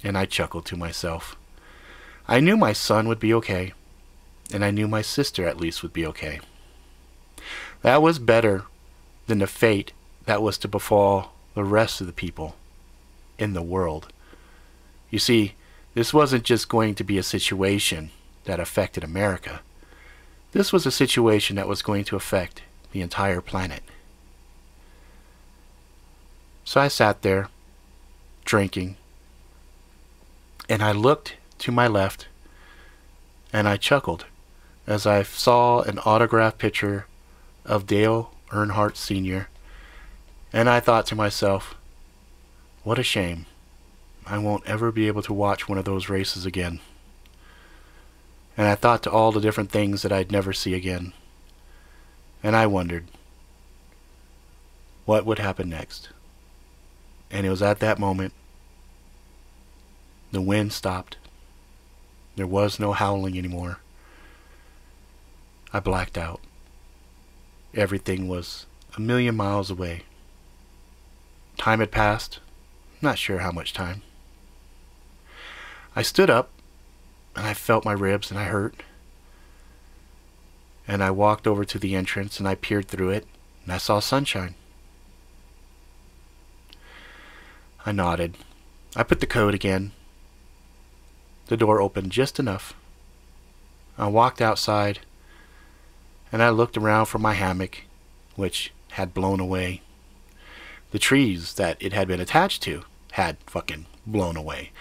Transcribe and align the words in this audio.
and 0.01 0.17
I 0.17 0.23
chuckled 0.23 0.65
to 0.67 0.77
myself. 0.77 1.35
I 2.25 2.39
knew 2.39 2.55
my 2.55 2.71
son 2.71 3.09
would 3.09 3.19
be 3.19 3.33
okay, 3.33 3.73
and 4.49 4.63
I 4.63 4.71
knew 4.71 4.87
my 4.87 5.01
sister 5.01 5.45
at 5.45 5.59
least 5.59 5.83
would 5.83 5.91
be 5.91 6.05
okay. 6.05 6.39
That 7.81 8.01
was 8.01 8.17
better 8.17 8.63
than 9.27 9.39
the 9.39 9.45
fate 9.45 9.91
that 10.25 10.41
was 10.41 10.57
to 10.59 10.69
befall 10.69 11.33
the 11.53 11.65
rest 11.65 11.99
of 11.99 12.07
the 12.07 12.13
people 12.13 12.55
in 13.37 13.51
the 13.51 13.61
world. 13.61 14.07
You 15.09 15.19
see, 15.19 15.55
this 15.95 16.13
wasn't 16.13 16.43
just 16.43 16.69
going 16.69 16.93
to 16.93 17.03
be 17.03 17.17
a 17.17 17.23
situation 17.23 18.11
that 18.43 18.59
affected 18.59 19.03
America. 19.03 19.61
This 20.51 20.71
was 20.71 20.85
a 20.85 20.91
situation 20.91 21.55
that 21.55 21.67
was 21.67 21.81
going 21.81 22.03
to 22.05 22.15
affect 22.15 22.61
the 22.91 23.01
entire 23.01 23.41
planet. 23.41 23.81
So 26.63 26.81
I 26.81 26.89
sat 26.89 27.21
there, 27.21 27.49
drinking, 28.43 28.97
and 30.69 30.83
I 30.83 30.91
looked 30.91 31.35
to 31.59 31.71
my 31.71 31.87
left, 31.87 32.27
and 33.53 33.67
I 33.67 33.77
chuckled 33.77 34.25
as 34.85 35.07
I 35.07 35.23
saw 35.23 35.81
an 35.81 35.99
autographed 35.99 36.57
picture 36.57 37.07
of 37.65 37.87
Dale 37.87 38.31
Earnhardt 38.49 38.95
Sr., 38.97 39.47
and 40.53 40.69
I 40.69 40.79
thought 40.79 41.05
to 41.07 41.15
myself, 41.15 41.75
what 42.83 42.99
a 42.99 43.03
shame. 43.03 43.45
I 44.25 44.37
won't 44.39 44.65
ever 44.65 44.91
be 44.91 45.07
able 45.07 45.21
to 45.23 45.33
watch 45.33 45.69
one 45.69 45.77
of 45.77 45.85
those 45.85 46.09
races 46.09 46.45
again. 46.45 46.79
And 48.57 48.67
I 48.67 48.75
thought 48.75 49.03
to 49.03 49.11
all 49.11 49.31
the 49.31 49.41
different 49.41 49.71
things 49.71 50.01
that 50.01 50.11
I'd 50.11 50.31
never 50.31 50.53
see 50.53 50.73
again. 50.73 51.13
And 52.41 52.55
I 52.55 52.67
wondered, 52.67 53.05
what 55.05 55.25
would 55.25 55.39
happen 55.39 55.69
next? 55.69 56.09
And 57.29 57.45
it 57.45 57.49
was 57.49 57.61
at 57.61 57.79
that 57.79 57.99
moment 57.99 58.33
the 60.31 60.41
wind 60.41 60.73
stopped. 60.73 61.17
There 62.35 62.47
was 62.47 62.79
no 62.79 62.93
howling 62.93 63.37
anymore. 63.37 63.79
I 65.71 65.79
blacked 65.79 66.17
out. 66.17 66.41
Everything 67.73 68.27
was 68.27 68.65
a 68.97 69.01
million 69.01 69.35
miles 69.35 69.69
away. 69.69 70.03
Time 71.57 71.79
had 71.79 71.91
passed. 71.91 72.39
Not 73.01 73.17
sure 73.17 73.39
how 73.39 73.51
much 73.51 73.73
time. 73.73 74.01
I 75.95 76.01
stood 76.01 76.29
up 76.29 76.49
and 77.35 77.45
I 77.45 77.53
felt 77.53 77.85
my 77.85 77.93
ribs 77.93 78.29
and 78.29 78.39
I 78.39 78.45
hurt. 78.45 78.83
And 80.87 81.03
I 81.03 81.09
walked 81.09 81.47
over 81.47 81.63
to 81.65 81.79
the 81.79 81.95
entrance 81.95 82.39
and 82.39 82.47
I 82.47 82.55
peered 82.55 82.87
through 82.87 83.11
it 83.11 83.25
and 83.63 83.73
I 83.73 83.77
saw 83.77 83.99
sunshine. 83.99 84.55
I 87.85 87.91
nodded. 87.91 88.37
I 88.95 89.03
put 89.03 89.19
the 89.19 89.27
code 89.27 89.53
again. 89.53 89.91
The 91.47 91.57
door 91.57 91.79
opened 91.79 92.11
just 92.11 92.39
enough. 92.39 92.73
I 93.97 94.07
walked 94.07 94.41
outside 94.41 94.99
and 96.31 96.43
I 96.43 96.49
looked 96.49 96.75
around 96.75 97.05
for 97.05 97.19
my 97.19 97.33
hammock, 97.33 97.83
which 98.35 98.73
had 98.91 99.13
blown 99.13 99.39
away. 99.39 99.81
The 100.91 100.99
trees 100.99 101.53
that 101.53 101.77
it 101.79 101.93
had 101.93 102.07
been 102.07 102.19
attached 102.19 102.61
to 102.63 102.83
had 103.11 103.37
fucking 103.45 103.85
blown 104.05 104.35
away. 104.35 104.71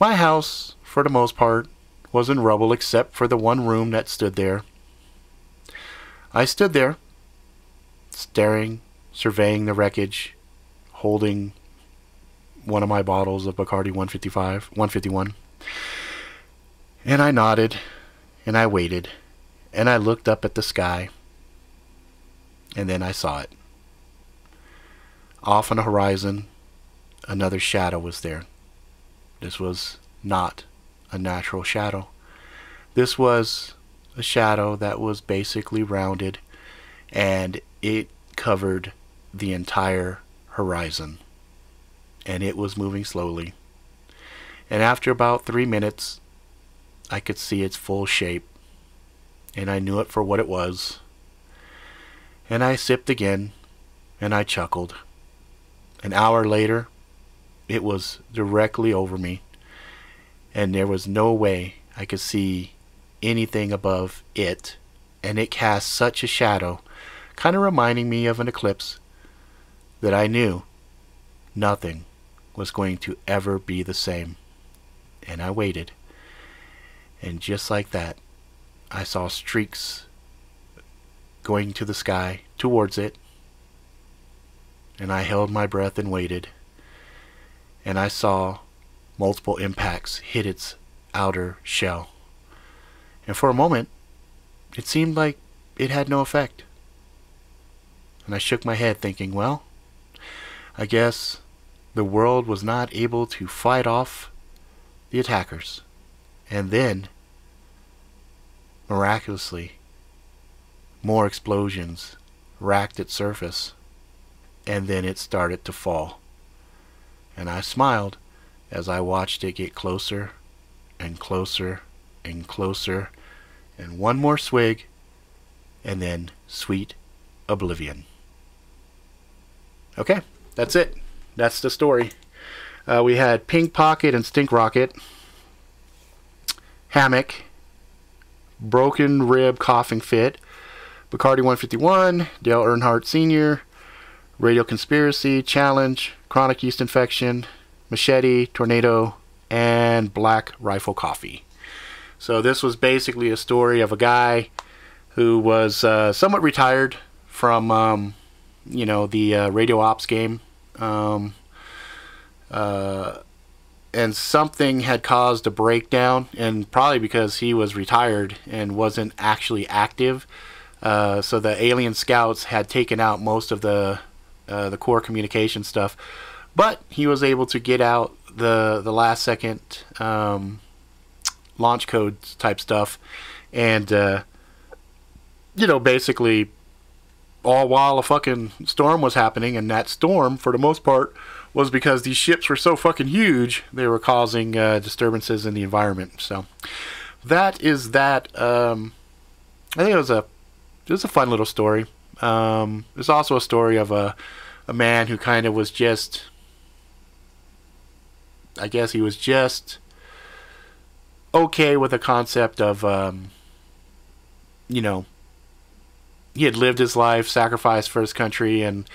My 0.00 0.16
house, 0.16 0.74
for 0.82 1.02
the 1.02 1.10
most 1.10 1.36
part, 1.36 1.68
was 2.12 2.28
in 2.28 2.40
rubble 2.40 2.72
except 2.72 3.14
for 3.14 3.28
the 3.28 3.36
one 3.36 3.66
room 3.66 3.90
that 3.90 4.08
stood 4.08 4.34
there. 4.34 4.62
I 6.32 6.44
stood 6.44 6.72
there, 6.72 6.96
staring, 8.10 8.80
surveying 9.12 9.66
the 9.66 9.74
wreckage, 9.74 10.34
holding 10.92 11.52
one 12.64 12.82
of 12.82 12.88
my 12.88 13.02
bottles 13.02 13.46
of 13.46 13.56
Bacardi 13.56 13.90
155, 13.90 14.64
151. 14.66 15.34
And 17.04 17.22
I 17.22 17.30
nodded, 17.30 17.78
and 18.44 18.56
I 18.58 18.66
waited, 18.66 19.10
and 19.72 19.88
I 19.88 19.96
looked 19.96 20.28
up 20.28 20.44
at 20.44 20.54
the 20.54 20.62
sky, 20.62 21.08
and 22.74 22.88
then 22.88 23.02
I 23.02 23.12
saw 23.12 23.40
it. 23.40 23.50
Off 25.42 25.70
on 25.70 25.76
the 25.76 25.82
horizon, 25.82 26.46
another 27.28 27.60
shadow 27.60 27.98
was 27.98 28.22
there. 28.22 28.44
This 29.40 29.60
was 29.60 29.98
not 30.22 30.64
a 31.10 31.18
natural 31.18 31.62
shadow. 31.62 32.08
This 32.94 33.18
was 33.18 33.74
a 34.16 34.22
shadow 34.22 34.76
that 34.76 35.00
was 35.00 35.20
basically 35.20 35.82
rounded 35.82 36.38
and 37.10 37.60
it 37.82 38.08
covered 38.36 38.92
the 39.32 39.52
entire 39.52 40.20
horizon. 40.50 41.18
And 42.26 42.42
it 42.42 42.56
was 42.56 42.76
moving 42.76 43.04
slowly. 43.04 43.54
And 44.70 44.82
after 44.82 45.10
about 45.10 45.44
three 45.44 45.66
minutes, 45.66 46.20
I 47.10 47.20
could 47.20 47.38
see 47.38 47.62
its 47.62 47.76
full 47.76 48.06
shape. 48.06 48.46
And 49.56 49.70
I 49.70 49.78
knew 49.78 50.00
it 50.00 50.08
for 50.08 50.22
what 50.22 50.40
it 50.40 50.48
was. 50.48 51.00
And 52.50 52.64
I 52.64 52.76
sipped 52.76 53.08
again, 53.08 53.52
and 54.20 54.34
I 54.34 54.42
chuckled. 54.42 54.94
An 56.02 56.12
hour 56.12 56.44
later, 56.44 56.88
it 57.68 57.82
was 57.82 58.20
directly 58.32 58.92
over 58.92 59.16
me, 59.16 59.42
and 60.54 60.74
there 60.74 60.86
was 60.86 61.06
no 61.06 61.32
way 61.32 61.76
I 61.96 62.04
could 62.04 62.20
see 62.20 62.72
anything 63.22 63.72
above 63.72 64.22
it, 64.34 64.76
and 65.22 65.38
it 65.38 65.50
cast 65.50 65.88
such 65.88 66.22
a 66.22 66.28
shadow, 66.28 66.80
kind 67.36 67.56
of 67.56 67.62
reminding 67.62 68.08
me 68.08 68.26
of 68.26 68.40
an 68.40 68.48
eclipse, 68.48 68.98
that 70.00 70.12
I 70.14 70.26
knew 70.26 70.62
nothing 71.54 72.04
was 72.54 72.70
going 72.70 72.98
to 72.98 73.16
ever 73.26 73.58
be 73.58 73.82
the 73.82 73.94
same. 73.94 74.36
And 75.26 75.42
I 75.42 75.50
waited, 75.50 75.92
and 77.22 77.40
just 77.40 77.70
like 77.70 77.90
that, 77.90 78.18
I 78.90 79.04
saw 79.04 79.28
streaks 79.28 80.06
going 81.42 81.72
to 81.72 81.84
the 81.84 81.94
sky 81.94 82.42
towards 82.58 82.98
it, 82.98 83.16
and 84.98 85.10
I 85.10 85.22
held 85.22 85.50
my 85.50 85.66
breath 85.66 85.98
and 85.98 86.10
waited. 86.10 86.48
And 87.84 87.98
I 87.98 88.08
saw 88.08 88.60
multiple 89.18 89.56
impacts 89.56 90.18
hit 90.18 90.46
its 90.46 90.76
outer 91.12 91.58
shell. 91.62 92.10
And 93.26 93.36
for 93.36 93.48
a 93.48 93.54
moment, 93.54 93.88
it 94.76 94.86
seemed 94.86 95.16
like 95.16 95.38
it 95.76 95.90
had 95.90 96.08
no 96.08 96.20
effect. 96.20 96.62
And 98.26 98.34
I 98.34 98.38
shook 98.38 98.64
my 98.64 98.74
head, 98.74 98.98
thinking, 98.98 99.32
well, 99.32 99.64
I 100.76 100.86
guess 100.86 101.40
the 101.94 102.04
world 102.04 102.46
was 102.46 102.64
not 102.64 102.94
able 102.94 103.26
to 103.26 103.46
fight 103.46 103.86
off 103.86 104.30
the 105.10 105.20
attackers. 105.20 105.82
And 106.50 106.70
then, 106.70 107.08
miraculously, 108.88 109.72
more 111.02 111.26
explosions 111.26 112.16
racked 112.60 112.98
its 112.98 113.12
surface 113.12 113.74
and 114.66 114.88
then 114.88 115.04
it 115.04 115.18
started 115.18 115.64
to 115.64 115.72
fall. 115.72 116.18
And 117.36 117.50
I 117.50 117.60
smiled 117.60 118.16
as 118.70 118.88
I 118.88 119.00
watched 119.00 119.44
it 119.44 119.52
get 119.52 119.74
closer 119.74 120.30
and 120.98 121.18
closer 121.18 121.80
and 122.24 122.46
closer, 122.46 123.10
and 123.76 123.98
one 123.98 124.16
more 124.16 124.38
swig, 124.38 124.86
and 125.84 126.00
then 126.00 126.30
sweet 126.46 126.94
oblivion. 127.48 128.04
Okay, 129.98 130.20
that's 130.54 130.74
it. 130.74 130.96
That's 131.36 131.60
the 131.60 131.70
story. 131.70 132.10
Uh, 132.86 133.02
we 133.04 133.16
had 133.16 133.46
Pink 133.46 133.72
Pocket 133.72 134.14
and 134.14 134.24
Stink 134.24 134.52
Rocket, 134.52 134.94
Hammock, 136.88 137.44
Broken 138.60 139.26
Rib 139.26 139.58
Coughing 139.58 140.00
Fit, 140.00 140.38
Bacardi 141.10 141.38
151, 141.38 142.28
Dale 142.42 142.62
Earnhardt 142.62 143.04
Sr., 143.04 143.62
Radio 144.38 144.64
Conspiracy, 144.64 145.42
Challenge, 145.42 146.12
Chronic 146.28 146.62
Yeast 146.62 146.80
Infection, 146.80 147.46
Machete, 147.90 148.46
Tornado, 148.46 149.14
and 149.48 150.12
Black 150.12 150.52
Rifle 150.58 150.94
Coffee. 150.94 151.44
So 152.18 152.42
this 152.42 152.62
was 152.62 152.74
basically 152.74 153.30
a 153.30 153.36
story 153.36 153.80
of 153.80 153.92
a 153.92 153.96
guy 153.96 154.50
who 155.10 155.38
was 155.38 155.84
uh, 155.84 156.12
somewhat 156.12 156.42
retired 156.42 156.96
from, 157.26 157.70
um, 157.70 158.14
you 158.66 158.86
know, 158.86 159.06
the 159.06 159.34
uh, 159.36 159.50
radio 159.50 159.78
ops 159.80 160.06
game. 160.06 160.40
Um, 160.76 161.34
uh, 162.50 163.18
and 163.92 164.16
something 164.16 164.80
had 164.80 165.04
caused 165.04 165.46
a 165.46 165.50
breakdown, 165.50 166.28
and 166.36 166.68
probably 166.70 166.98
because 166.98 167.38
he 167.38 167.54
was 167.54 167.76
retired 167.76 168.36
and 168.50 168.74
wasn't 168.74 169.12
actually 169.18 169.68
active. 169.68 170.26
Uh, 170.82 171.22
so 171.22 171.38
the 171.38 171.62
alien 171.62 171.94
scouts 171.94 172.44
had 172.44 172.68
taken 172.68 172.98
out 172.98 173.22
most 173.22 173.52
of 173.52 173.60
the 173.60 174.00
uh, 174.48 174.70
the 174.70 174.78
core 174.78 175.00
communication 175.00 175.64
stuff. 175.64 175.96
But 176.56 176.82
he 176.88 177.06
was 177.06 177.22
able 177.22 177.46
to 177.46 177.58
get 177.58 177.80
out 177.80 178.16
the 178.34 178.80
the 178.82 178.92
last 178.92 179.22
second 179.22 179.60
um, 179.98 180.60
launch 181.58 181.86
code 181.86 182.16
type 182.38 182.60
stuff, 182.60 182.98
and 183.52 183.92
uh, 183.92 184.22
you 185.56 185.66
know 185.66 185.78
basically 185.78 186.50
all 187.44 187.68
while 187.68 187.98
a 187.98 188.02
fucking 188.02 188.52
storm 188.64 189.00
was 189.00 189.14
happening, 189.14 189.56
and 189.56 189.70
that 189.70 189.88
storm 189.88 190.36
for 190.36 190.52
the 190.52 190.58
most 190.58 190.84
part 190.84 191.14
was 191.52 191.70
because 191.70 192.02
these 192.02 192.16
ships 192.16 192.48
were 192.48 192.56
so 192.56 192.74
fucking 192.74 193.06
huge 193.06 193.62
they 193.72 193.86
were 193.86 194.00
causing 194.00 194.56
uh, 194.56 194.80
disturbances 194.80 195.46
in 195.46 195.54
the 195.54 195.62
environment. 195.62 196.20
So 196.20 196.46
that 197.24 197.60
is 197.62 197.92
that. 197.92 198.36
Um, 198.40 198.92
I 199.76 199.82
think 199.82 199.94
it 199.94 199.96
was 199.96 200.10
a 200.10 200.24
it 200.86 200.92
was 200.92 201.04
a 201.04 201.08
fun 201.08 201.30
little 201.30 201.46
story. 201.46 201.86
Um, 202.24 202.86
there's 202.94 203.10
also 203.10 203.36
a 203.36 203.40
story 203.40 203.76
of 203.76 203.90
a 203.90 204.16
a 204.66 204.72
man 204.72 205.08
who 205.08 205.18
kind 205.18 205.44
of 205.44 205.54
was 205.54 205.70
just 205.70 206.24
I 208.58 208.68
guess 208.68 208.92
he 208.92 209.00
was 209.00 209.16
just 209.16 209.78
okay 211.34 211.76
with 211.76 211.90
the 211.90 211.98
concept 211.98 212.60
of 212.60 212.84
um, 212.84 213.30
you 214.68 214.80
know 214.80 215.04
he 216.34 216.44
had 216.44 216.56
lived 216.56 216.78
his 216.78 216.96
life, 216.96 217.28
sacrificed 217.28 217.90
for 217.90 218.00
his 218.00 218.12
country, 218.12 218.62
and 218.62 218.88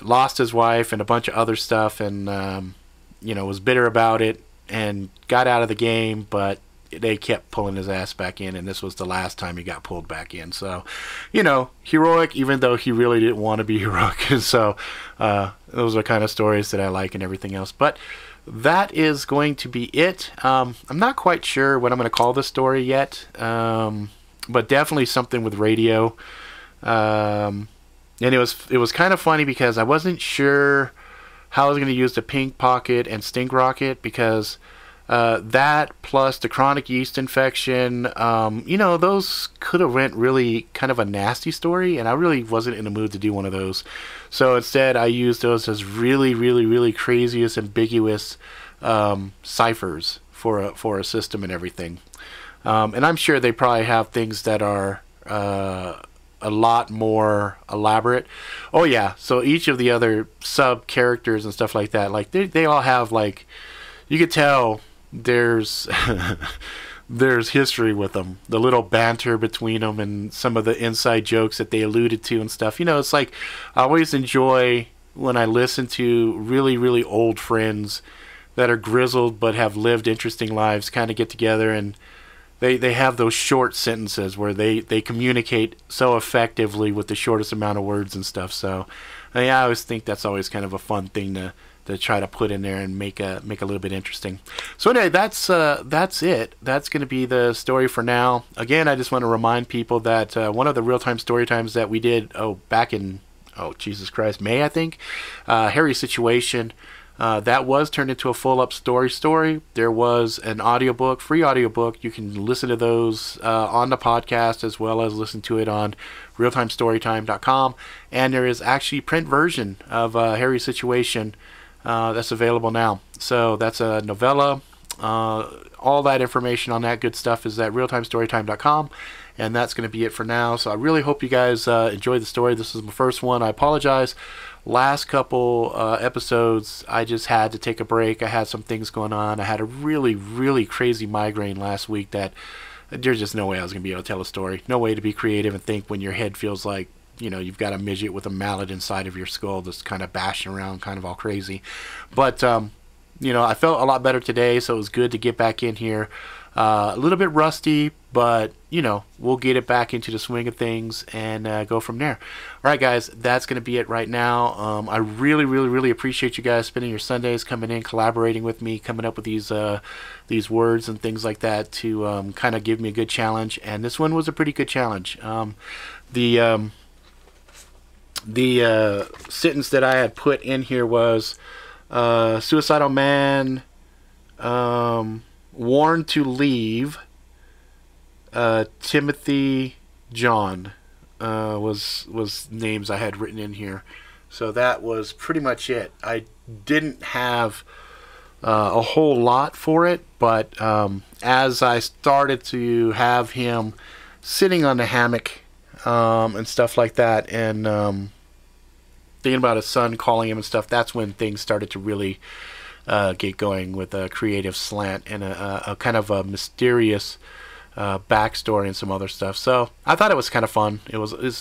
lost 0.00 0.38
his 0.38 0.52
wife 0.52 0.92
and 0.92 1.00
a 1.00 1.04
bunch 1.04 1.28
of 1.28 1.34
other 1.34 1.56
stuff, 1.56 2.00
and 2.00 2.28
um, 2.28 2.74
you 3.20 3.34
know 3.34 3.44
was 3.44 3.60
bitter 3.60 3.84
about 3.86 4.22
it 4.22 4.42
and 4.68 5.10
got 5.28 5.46
out 5.46 5.62
of 5.62 5.68
the 5.68 5.74
game, 5.74 6.26
but 6.30 6.58
they 6.98 7.16
kept 7.16 7.50
pulling 7.50 7.76
his 7.76 7.88
ass 7.88 8.12
back 8.12 8.40
in, 8.40 8.56
and 8.56 8.66
this 8.66 8.82
was 8.82 8.96
the 8.96 9.06
last 9.06 9.38
time 9.38 9.56
he 9.56 9.62
got 9.62 9.82
pulled 9.82 10.08
back 10.08 10.34
in. 10.34 10.52
So, 10.52 10.84
you 11.32 11.42
know, 11.42 11.70
heroic, 11.82 12.36
even 12.36 12.60
though 12.60 12.76
he 12.76 12.92
really 12.92 13.20
didn't 13.20 13.38
want 13.38 13.58
to 13.58 13.64
be 13.64 13.78
heroic. 13.80 14.20
so, 14.40 14.76
uh, 15.18 15.52
those 15.68 15.96
are 15.96 16.02
kind 16.02 16.24
of 16.24 16.30
stories 16.30 16.70
that 16.70 16.80
I 16.80 16.88
like 16.88 17.14
and 17.14 17.22
everything 17.22 17.54
else. 17.54 17.72
But 17.72 17.98
that 18.46 18.92
is 18.94 19.24
going 19.24 19.54
to 19.56 19.68
be 19.68 19.84
it. 19.86 20.30
Um, 20.44 20.74
I'm 20.88 20.98
not 20.98 21.16
quite 21.16 21.44
sure 21.44 21.78
what 21.78 21.92
I'm 21.92 21.98
going 21.98 22.06
to 22.06 22.10
call 22.10 22.32
this 22.32 22.46
story 22.46 22.82
yet, 22.82 23.26
um, 23.40 24.10
but 24.48 24.68
definitely 24.68 25.06
something 25.06 25.44
with 25.44 25.54
radio. 25.54 26.16
Um, 26.82 27.68
and 28.20 28.34
it 28.34 28.38
was 28.38 28.56
it 28.70 28.78
was 28.78 28.92
kind 28.92 29.12
of 29.12 29.20
funny 29.20 29.44
because 29.44 29.78
I 29.78 29.82
wasn't 29.82 30.20
sure 30.20 30.92
how 31.50 31.66
I 31.66 31.68
was 31.68 31.78
going 31.78 31.88
to 31.88 31.94
use 31.94 32.14
the 32.14 32.22
pink 32.22 32.58
pocket 32.58 33.06
and 33.06 33.22
stink 33.22 33.52
rocket 33.52 34.02
because 34.02 34.58
uh, 35.12 35.42
that 35.44 35.92
plus 36.00 36.38
the 36.38 36.48
chronic 36.48 36.88
yeast 36.88 37.18
infection, 37.18 38.10
um, 38.16 38.64
you 38.66 38.78
know, 38.78 38.96
those 38.96 39.50
could 39.60 39.80
have 39.80 39.92
went 39.92 40.14
really 40.14 40.62
kind 40.72 40.90
of 40.90 40.98
a 40.98 41.04
nasty 41.04 41.50
story, 41.50 41.98
and 41.98 42.08
I 42.08 42.12
really 42.12 42.42
wasn't 42.42 42.78
in 42.78 42.84
the 42.84 42.90
mood 42.90 43.12
to 43.12 43.18
do 43.18 43.30
one 43.30 43.44
of 43.44 43.52
those. 43.52 43.84
So 44.30 44.56
instead, 44.56 44.96
I 44.96 45.04
used 45.04 45.42
those 45.42 45.68
as 45.68 45.84
really, 45.84 46.34
really, 46.34 46.64
really 46.64 46.94
craziest, 46.94 47.58
ambiguous 47.58 48.38
um, 48.80 49.34
ciphers 49.42 50.20
for 50.30 50.62
a 50.62 50.74
for 50.74 50.98
a 50.98 51.04
system 51.04 51.44
and 51.44 51.52
everything. 51.52 51.98
Um, 52.64 52.94
and 52.94 53.04
I'm 53.04 53.16
sure 53.16 53.38
they 53.38 53.52
probably 53.52 53.84
have 53.84 54.08
things 54.08 54.44
that 54.44 54.62
are 54.62 55.02
uh, 55.26 56.00
a 56.40 56.50
lot 56.50 56.88
more 56.88 57.58
elaborate. 57.70 58.26
Oh 58.72 58.84
yeah, 58.84 59.12
so 59.18 59.42
each 59.42 59.68
of 59.68 59.76
the 59.76 59.90
other 59.90 60.26
sub 60.40 60.86
characters 60.86 61.44
and 61.44 61.52
stuff 61.52 61.74
like 61.74 61.90
that, 61.90 62.10
like 62.10 62.30
they 62.30 62.46
they 62.46 62.64
all 62.64 62.80
have 62.80 63.12
like 63.12 63.46
you 64.08 64.18
could 64.18 64.30
tell 64.30 64.80
there's 65.12 65.88
there's 67.10 67.50
history 67.50 67.92
with 67.92 68.12
them. 68.12 68.38
The 68.48 68.60
little 68.60 68.82
banter 68.82 69.36
between 69.36 69.80
them 69.82 70.00
and 70.00 70.32
some 70.32 70.56
of 70.56 70.64
the 70.64 70.76
inside 70.82 71.24
jokes 71.24 71.58
that 71.58 71.70
they 71.70 71.82
alluded 71.82 72.22
to 72.24 72.40
and 72.40 72.50
stuff. 72.50 72.78
You 72.78 72.86
know, 72.86 72.98
it's 72.98 73.12
like 73.12 73.32
I 73.76 73.82
always 73.82 74.14
enjoy 74.14 74.88
when 75.14 75.36
I 75.36 75.44
listen 75.44 75.86
to 75.88 76.38
really 76.38 76.76
really 76.76 77.04
old 77.04 77.38
friends 77.38 78.02
that 78.54 78.70
are 78.70 78.76
grizzled 78.76 79.40
but 79.40 79.54
have 79.54 79.76
lived 79.76 80.06
interesting 80.06 80.54
lives 80.54 80.90
kind 80.90 81.10
of 81.10 81.16
get 81.16 81.30
together 81.30 81.70
and 81.70 81.96
they 82.62 82.76
they 82.76 82.92
have 82.92 83.16
those 83.16 83.34
short 83.34 83.74
sentences 83.74 84.38
where 84.38 84.54
they 84.54 84.78
they 84.78 85.00
communicate 85.00 85.74
so 85.88 86.16
effectively 86.16 86.92
with 86.92 87.08
the 87.08 87.14
shortest 87.16 87.52
amount 87.52 87.76
of 87.76 87.82
words 87.82 88.14
and 88.14 88.24
stuff. 88.24 88.52
So 88.52 88.86
I, 89.34 89.40
mean, 89.40 89.50
I 89.50 89.62
always 89.62 89.82
think 89.82 90.04
that's 90.04 90.24
always 90.24 90.48
kind 90.48 90.64
of 90.64 90.72
a 90.72 90.78
fun 90.78 91.08
thing 91.08 91.34
to 91.34 91.54
to 91.86 91.98
try 91.98 92.20
to 92.20 92.28
put 92.28 92.50
in 92.50 92.62
there 92.62 92.76
and 92.76 92.98
make 92.98 93.20
a 93.20 93.40
make 93.44 93.62
a 93.62 93.64
little 93.64 93.80
bit 93.80 93.92
interesting. 93.92 94.38
So 94.76 94.90
anyway, 94.90 95.08
that's 95.08 95.50
uh, 95.50 95.82
that's 95.84 96.22
it. 96.22 96.54
That's 96.62 96.88
going 96.88 97.00
to 97.00 97.06
be 97.06 97.26
the 97.26 97.52
story 97.52 97.88
for 97.88 98.02
now. 98.02 98.44
Again, 98.56 98.88
I 98.88 98.94
just 98.94 99.12
want 99.12 99.22
to 99.22 99.26
remind 99.26 99.68
people 99.68 100.00
that 100.00 100.36
uh, 100.36 100.52
one 100.52 100.66
of 100.66 100.74
the 100.74 100.82
real 100.82 100.98
time 100.98 101.18
story 101.18 101.46
times 101.46 101.74
that 101.74 101.90
we 101.90 102.00
did 102.00 102.32
oh 102.34 102.54
back 102.68 102.92
in 102.92 103.20
oh 103.56 103.72
Jesus 103.74 104.10
Christ 104.10 104.40
May 104.40 104.62
I 104.62 104.68
think 104.68 104.98
uh, 105.46 105.70
Harry 105.70 105.94
situation. 105.94 106.72
Uh, 107.18 107.38
that 107.38 107.66
was 107.66 107.90
turned 107.90 108.10
into 108.10 108.30
a 108.30 108.34
full 108.34 108.60
up 108.60 108.72
story 108.72 109.08
story. 109.10 109.60
There 109.74 109.92
was 109.92 110.38
an 110.38 110.60
audiobook, 110.60 111.20
free 111.20 111.44
audiobook. 111.44 112.02
You 112.02 112.10
can 112.10 112.46
listen 112.46 112.70
to 112.70 112.74
those 112.74 113.38
uh, 113.44 113.68
on 113.68 113.90
the 113.90 113.98
podcast 113.98 114.64
as 114.64 114.80
well 114.80 115.02
as 115.02 115.14
listen 115.14 115.42
to 115.42 115.58
it 115.58 115.68
on 115.68 115.94
realtimestorytime.com. 116.36 117.74
And 118.10 118.34
there 118.34 118.46
is 118.46 118.62
actually 118.62 119.02
print 119.02 119.28
version 119.28 119.76
of 119.88 120.16
uh, 120.16 120.34
Harry's 120.34 120.64
Situation 120.64 121.34
uh, 121.84 122.12
that's 122.12 122.30
available 122.30 122.70
now. 122.70 123.00
So 123.18 123.56
that's 123.56 123.80
a 123.80 124.02
novella. 124.02 124.60
Uh, 125.00 125.48
all 125.78 126.02
that 126.04 126.20
information 126.20 126.72
on 126.72 126.82
that 126.82 127.00
good 127.00 127.16
stuff 127.16 127.44
is 127.44 127.58
at 127.58 127.72
realtimestorytime.com. 127.72 128.90
And 129.38 129.56
that's 129.56 129.74
going 129.74 129.88
to 129.88 129.92
be 129.92 130.04
it 130.04 130.12
for 130.12 130.24
now. 130.24 130.56
So 130.56 130.70
I 130.70 130.74
really 130.74 131.00
hope 131.00 131.22
you 131.22 131.28
guys 131.28 131.66
uh, 131.66 131.90
enjoyed 131.92 132.20
the 132.20 132.26
story. 132.26 132.54
This 132.54 132.74
is 132.74 132.82
my 132.82 132.92
first 132.92 133.22
one. 133.22 133.42
I 133.42 133.48
apologize. 133.48 134.14
Last 134.64 135.06
couple 135.06 135.72
uh, 135.74 135.94
episodes, 135.94 136.84
I 136.86 137.04
just 137.04 137.26
had 137.26 137.50
to 137.52 137.58
take 137.58 137.80
a 137.80 137.84
break. 137.84 138.22
I 138.22 138.28
had 138.28 138.46
some 138.46 138.62
things 138.62 138.90
going 138.90 139.12
on. 139.12 139.40
I 139.40 139.44
had 139.44 139.60
a 139.60 139.64
really, 139.64 140.14
really 140.14 140.66
crazy 140.66 141.06
migraine 141.06 141.56
last 141.56 141.88
week 141.88 142.10
that 142.10 142.32
there's 142.90 143.18
just 143.18 143.34
no 143.34 143.46
way 143.46 143.58
I 143.58 143.62
was 143.62 143.72
going 143.72 143.82
to 143.82 143.84
be 143.84 143.92
able 143.92 144.02
to 144.02 144.06
tell 144.06 144.20
a 144.20 144.26
story. 144.26 144.62
No 144.68 144.78
way 144.78 144.94
to 144.94 145.00
be 145.00 145.14
creative 145.14 145.54
and 145.54 145.62
think 145.62 145.88
when 145.88 146.02
your 146.02 146.12
head 146.12 146.36
feels 146.36 146.64
like 146.64 146.88
you 147.22 147.30
know 147.30 147.38
you've 147.38 147.58
got 147.58 147.72
a 147.72 147.78
midget 147.78 148.12
with 148.12 148.26
a 148.26 148.30
mallet 148.30 148.70
inside 148.70 149.06
of 149.06 149.16
your 149.16 149.26
skull 149.26 149.62
that's 149.62 149.80
kind 149.80 150.02
of 150.02 150.12
bashing 150.12 150.52
around, 150.52 150.82
kind 150.82 150.98
of 150.98 151.04
all 151.04 151.14
crazy. 151.14 151.62
But 152.14 152.42
um, 152.42 152.72
you 153.20 153.32
know, 153.32 153.44
I 153.44 153.54
felt 153.54 153.80
a 153.80 153.84
lot 153.84 154.02
better 154.02 154.20
today, 154.20 154.58
so 154.58 154.74
it 154.74 154.78
was 154.78 154.88
good 154.88 155.12
to 155.12 155.18
get 155.18 155.36
back 155.36 155.62
in 155.62 155.76
here. 155.76 156.08
Uh, 156.54 156.92
a 156.94 156.98
little 156.98 157.16
bit 157.16 157.30
rusty, 157.30 157.92
but 158.12 158.52
you 158.68 158.82
know 158.82 159.04
we'll 159.18 159.38
get 159.38 159.56
it 159.56 159.66
back 159.66 159.94
into 159.94 160.10
the 160.10 160.18
swing 160.18 160.46
of 160.48 160.56
things 160.56 161.02
and 161.12 161.46
uh, 161.46 161.64
go 161.64 161.78
from 161.80 161.98
there. 161.98 162.18
All 162.62 162.70
right, 162.70 162.80
guys, 162.80 163.06
that's 163.08 163.46
going 163.46 163.54
to 163.54 163.62
be 163.62 163.78
it 163.78 163.88
right 163.88 164.08
now. 164.08 164.52
Um, 164.54 164.88
I 164.88 164.98
really, 164.98 165.44
really, 165.46 165.68
really 165.68 165.88
appreciate 165.88 166.36
you 166.36 166.44
guys 166.44 166.66
spending 166.66 166.90
your 166.90 166.98
Sundays 166.98 167.44
coming 167.44 167.70
in, 167.70 167.82
collaborating 167.82 168.42
with 168.42 168.60
me, 168.60 168.78
coming 168.78 169.06
up 169.06 169.16
with 169.16 169.24
these 169.24 169.50
uh, 169.50 169.80
these 170.26 170.50
words 170.50 170.88
and 170.88 171.00
things 171.00 171.24
like 171.24 171.38
that 171.38 171.70
to 171.72 172.06
um, 172.06 172.32
kind 172.32 172.54
of 172.54 172.64
give 172.64 172.80
me 172.80 172.88
a 172.88 172.92
good 172.92 173.08
challenge. 173.08 173.60
And 173.62 173.84
this 173.84 173.98
one 173.98 174.12
was 174.12 174.26
a 174.26 174.32
pretty 174.32 174.52
good 174.52 174.68
challenge. 174.68 175.18
Um, 175.22 175.54
the 176.12 176.38
um, 176.40 176.72
the 178.26 178.64
uh, 178.64 179.04
sentence 179.28 179.68
that 179.70 179.84
I 179.84 179.96
had 179.96 180.14
put 180.14 180.42
in 180.42 180.62
here 180.62 180.86
was 180.86 181.38
uh, 181.90 182.40
suicidal 182.40 182.88
man 182.88 183.62
um, 184.38 185.24
warned 185.52 186.08
to 186.08 186.24
leave. 186.24 186.98
Uh, 188.32 188.64
Timothy 188.80 189.76
John 190.12 190.72
uh, 191.20 191.58
was 191.60 192.06
was 192.10 192.50
names 192.50 192.90
I 192.90 192.96
had 192.96 193.18
written 193.18 193.38
in 193.38 193.54
here, 193.54 193.84
so 194.28 194.50
that 194.52 194.82
was 194.82 195.12
pretty 195.12 195.40
much 195.40 195.68
it. 195.68 195.92
I 196.02 196.24
didn't 196.64 197.02
have 197.02 197.64
uh, 198.42 198.70
a 198.74 198.82
whole 198.82 199.16
lot 199.16 199.54
for 199.54 199.86
it, 199.86 200.04
but 200.18 200.60
um, 200.60 201.02
as 201.22 201.62
I 201.62 201.78
started 201.78 202.42
to 202.44 202.92
have 202.92 203.32
him 203.32 203.74
sitting 204.20 204.64
on 204.64 204.78
the 204.78 204.86
hammock 204.86 205.41
um, 205.84 206.36
and 206.36 206.46
stuff 206.46 206.76
like 206.76 206.94
that, 206.94 207.30
and 207.32 207.66
um, 207.66 208.12
thinking 209.22 209.38
about 209.38 209.56
his 209.56 209.66
son 209.66 209.96
calling 209.96 210.28
him 210.28 210.38
and 210.38 210.44
stuff. 210.44 210.66
That's 210.66 210.94
when 210.94 211.12
things 211.12 211.40
started 211.40 211.70
to 211.70 211.78
really 211.78 212.20
uh, 212.86 213.14
get 213.14 213.36
going 213.36 213.72
with 213.72 213.94
a 213.94 214.08
creative 214.08 214.56
slant 214.56 215.04
and 215.06 215.22
a, 215.22 215.72
a, 215.72 215.76
kind 215.76 215.96
of 215.96 216.10
a 216.10 216.24
mysterious 216.24 217.18
uh, 217.76 217.98
backstory 217.98 218.66
and 218.66 218.76
some 218.76 218.90
other 218.90 219.08
stuff. 219.08 219.36
So 219.36 219.70
I 219.86 219.94
thought 219.94 220.10
it 220.10 220.16
was 220.16 220.30
kind 220.30 220.44
of 220.44 220.50
fun. 220.50 220.80
It 220.90 220.98
was 220.98 221.12
a 221.12 221.32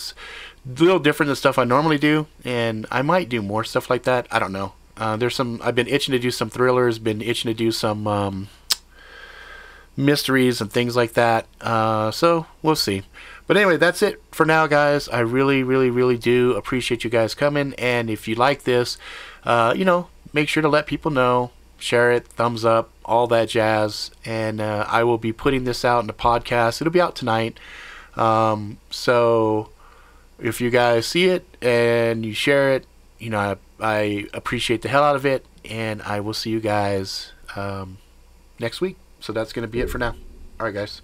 little 0.82 1.00
different 1.00 1.28
than 1.28 1.36
stuff 1.36 1.58
I 1.58 1.64
normally 1.64 1.98
do, 1.98 2.28
and 2.46 2.86
I 2.92 3.02
might 3.02 3.30
do 3.30 3.42
more 3.42 3.64
stuff 3.64 3.90
like 3.90 4.04
that. 4.04 4.28
I 4.32 4.40
don't 4.40 4.52
know. 4.52 4.74
Uh, 4.98 5.18
there's 5.18 5.36
some. 5.36 5.60
I've 5.64 5.76
been 5.76 5.88
itching 5.88 6.12
to 6.12 6.20
do 6.20 6.32
some 6.32 6.50
thrillers. 6.50 7.00
Been 7.00 7.22
itching 7.22 7.50
to 7.50 7.56
do 7.56 7.72
some 7.72 8.06
um, 8.06 8.50
mysteries 9.98 10.62
and 10.62 10.72
things 10.72 10.96
like 10.96 11.14
that. 11.14 11.48
Uh, 11.60 12.12
so 12.12 12.46
we'll 12.62 12.76
see. 12.76 13.04
But 13.48 13.58
anyway, 13.58 13.78
that's 13.78 14.02
it 14.02 14.22
for 14.32 14.46
now, 14.46 14.68
guys. 14.68 15.10
I 15.10 15.20
really, 15.20 15.64
really, 15.64 15.90
really 15.90 16.18
do 16.18 16.54
appreciate 16.54 17.04
you 17.04 17.10
guys 17.10 17.34
coming. 17.34 17.74
And 17.78 18.10
if 18.10 18.28
you 18.28 18.36
like 18.36 18.64
this, 18.64 18.98
uh, 19.44 19.74
you 19.76 19.86
know, 19.86 20.08
make 20.34 20.48
sure 20.48 20.62
to 20.62 20.70
let 20.70 20.86
people 20.86 21.12
know, 21.12 21.52
share 21.78 22.12
it, 22.12 22.28
thumbs 22.28 22.64
up, 22.64 22.92
all 23.04 23.28
that 23.28 23.50
jazz. 23.50 24.12
And 24.24 24.62
uh, 24.62 24.86
I 24.88 25.04
will 25.04 25.18
be 25.18 25.34
putting 25.34 25.66
this 25.66 25.84
out 25.84 26.00
in 26.00 26.08
the 26.08 26.14
podcast. 26.14 26.82
It'll 26.82 26.94
be 26.94 27.02
out 27.02 27.16
tonight. 27.16 27.60
Um, 28.16 28.78
so 28.90 29.70
if 30.40 30.62
you 30.62 30.70
guys 30.70 31.06
see 31.06 31.26
it 31.26 31.46
and 31.62 32.26
you 32.26 32.34
share 32.34 32.74
it, 32.74 32.86
you 33.20 33.30
know, 33.30 33.40
I, 33.40 33.56
I 33.80 34.28
appreciate 34.34 34.82
the 34.82 34.90
hell 34.90 35.04
out 35.04 35.16
of 35.16 35.26
it, 35.26 35.46
and 35.64 36.02
I 36.02 36.20
will 36.20 36.34
see 36.34 36.50
you 36.50 36.60
guys 36.60 37.32
um, 37.56 37.98
next 38.60 38.82
week. 38.82 38.98
So 39.20 39.32
that's 39.34 39.54
going 39.54 39.68
to 39.68 39.72
be 39.72 39.80
it 39.80 39.90
for 39.90 40.00
now. 40.00 40.16
All 40.60 40.66
right, 40.66 40.74
guys. 40.74 41.02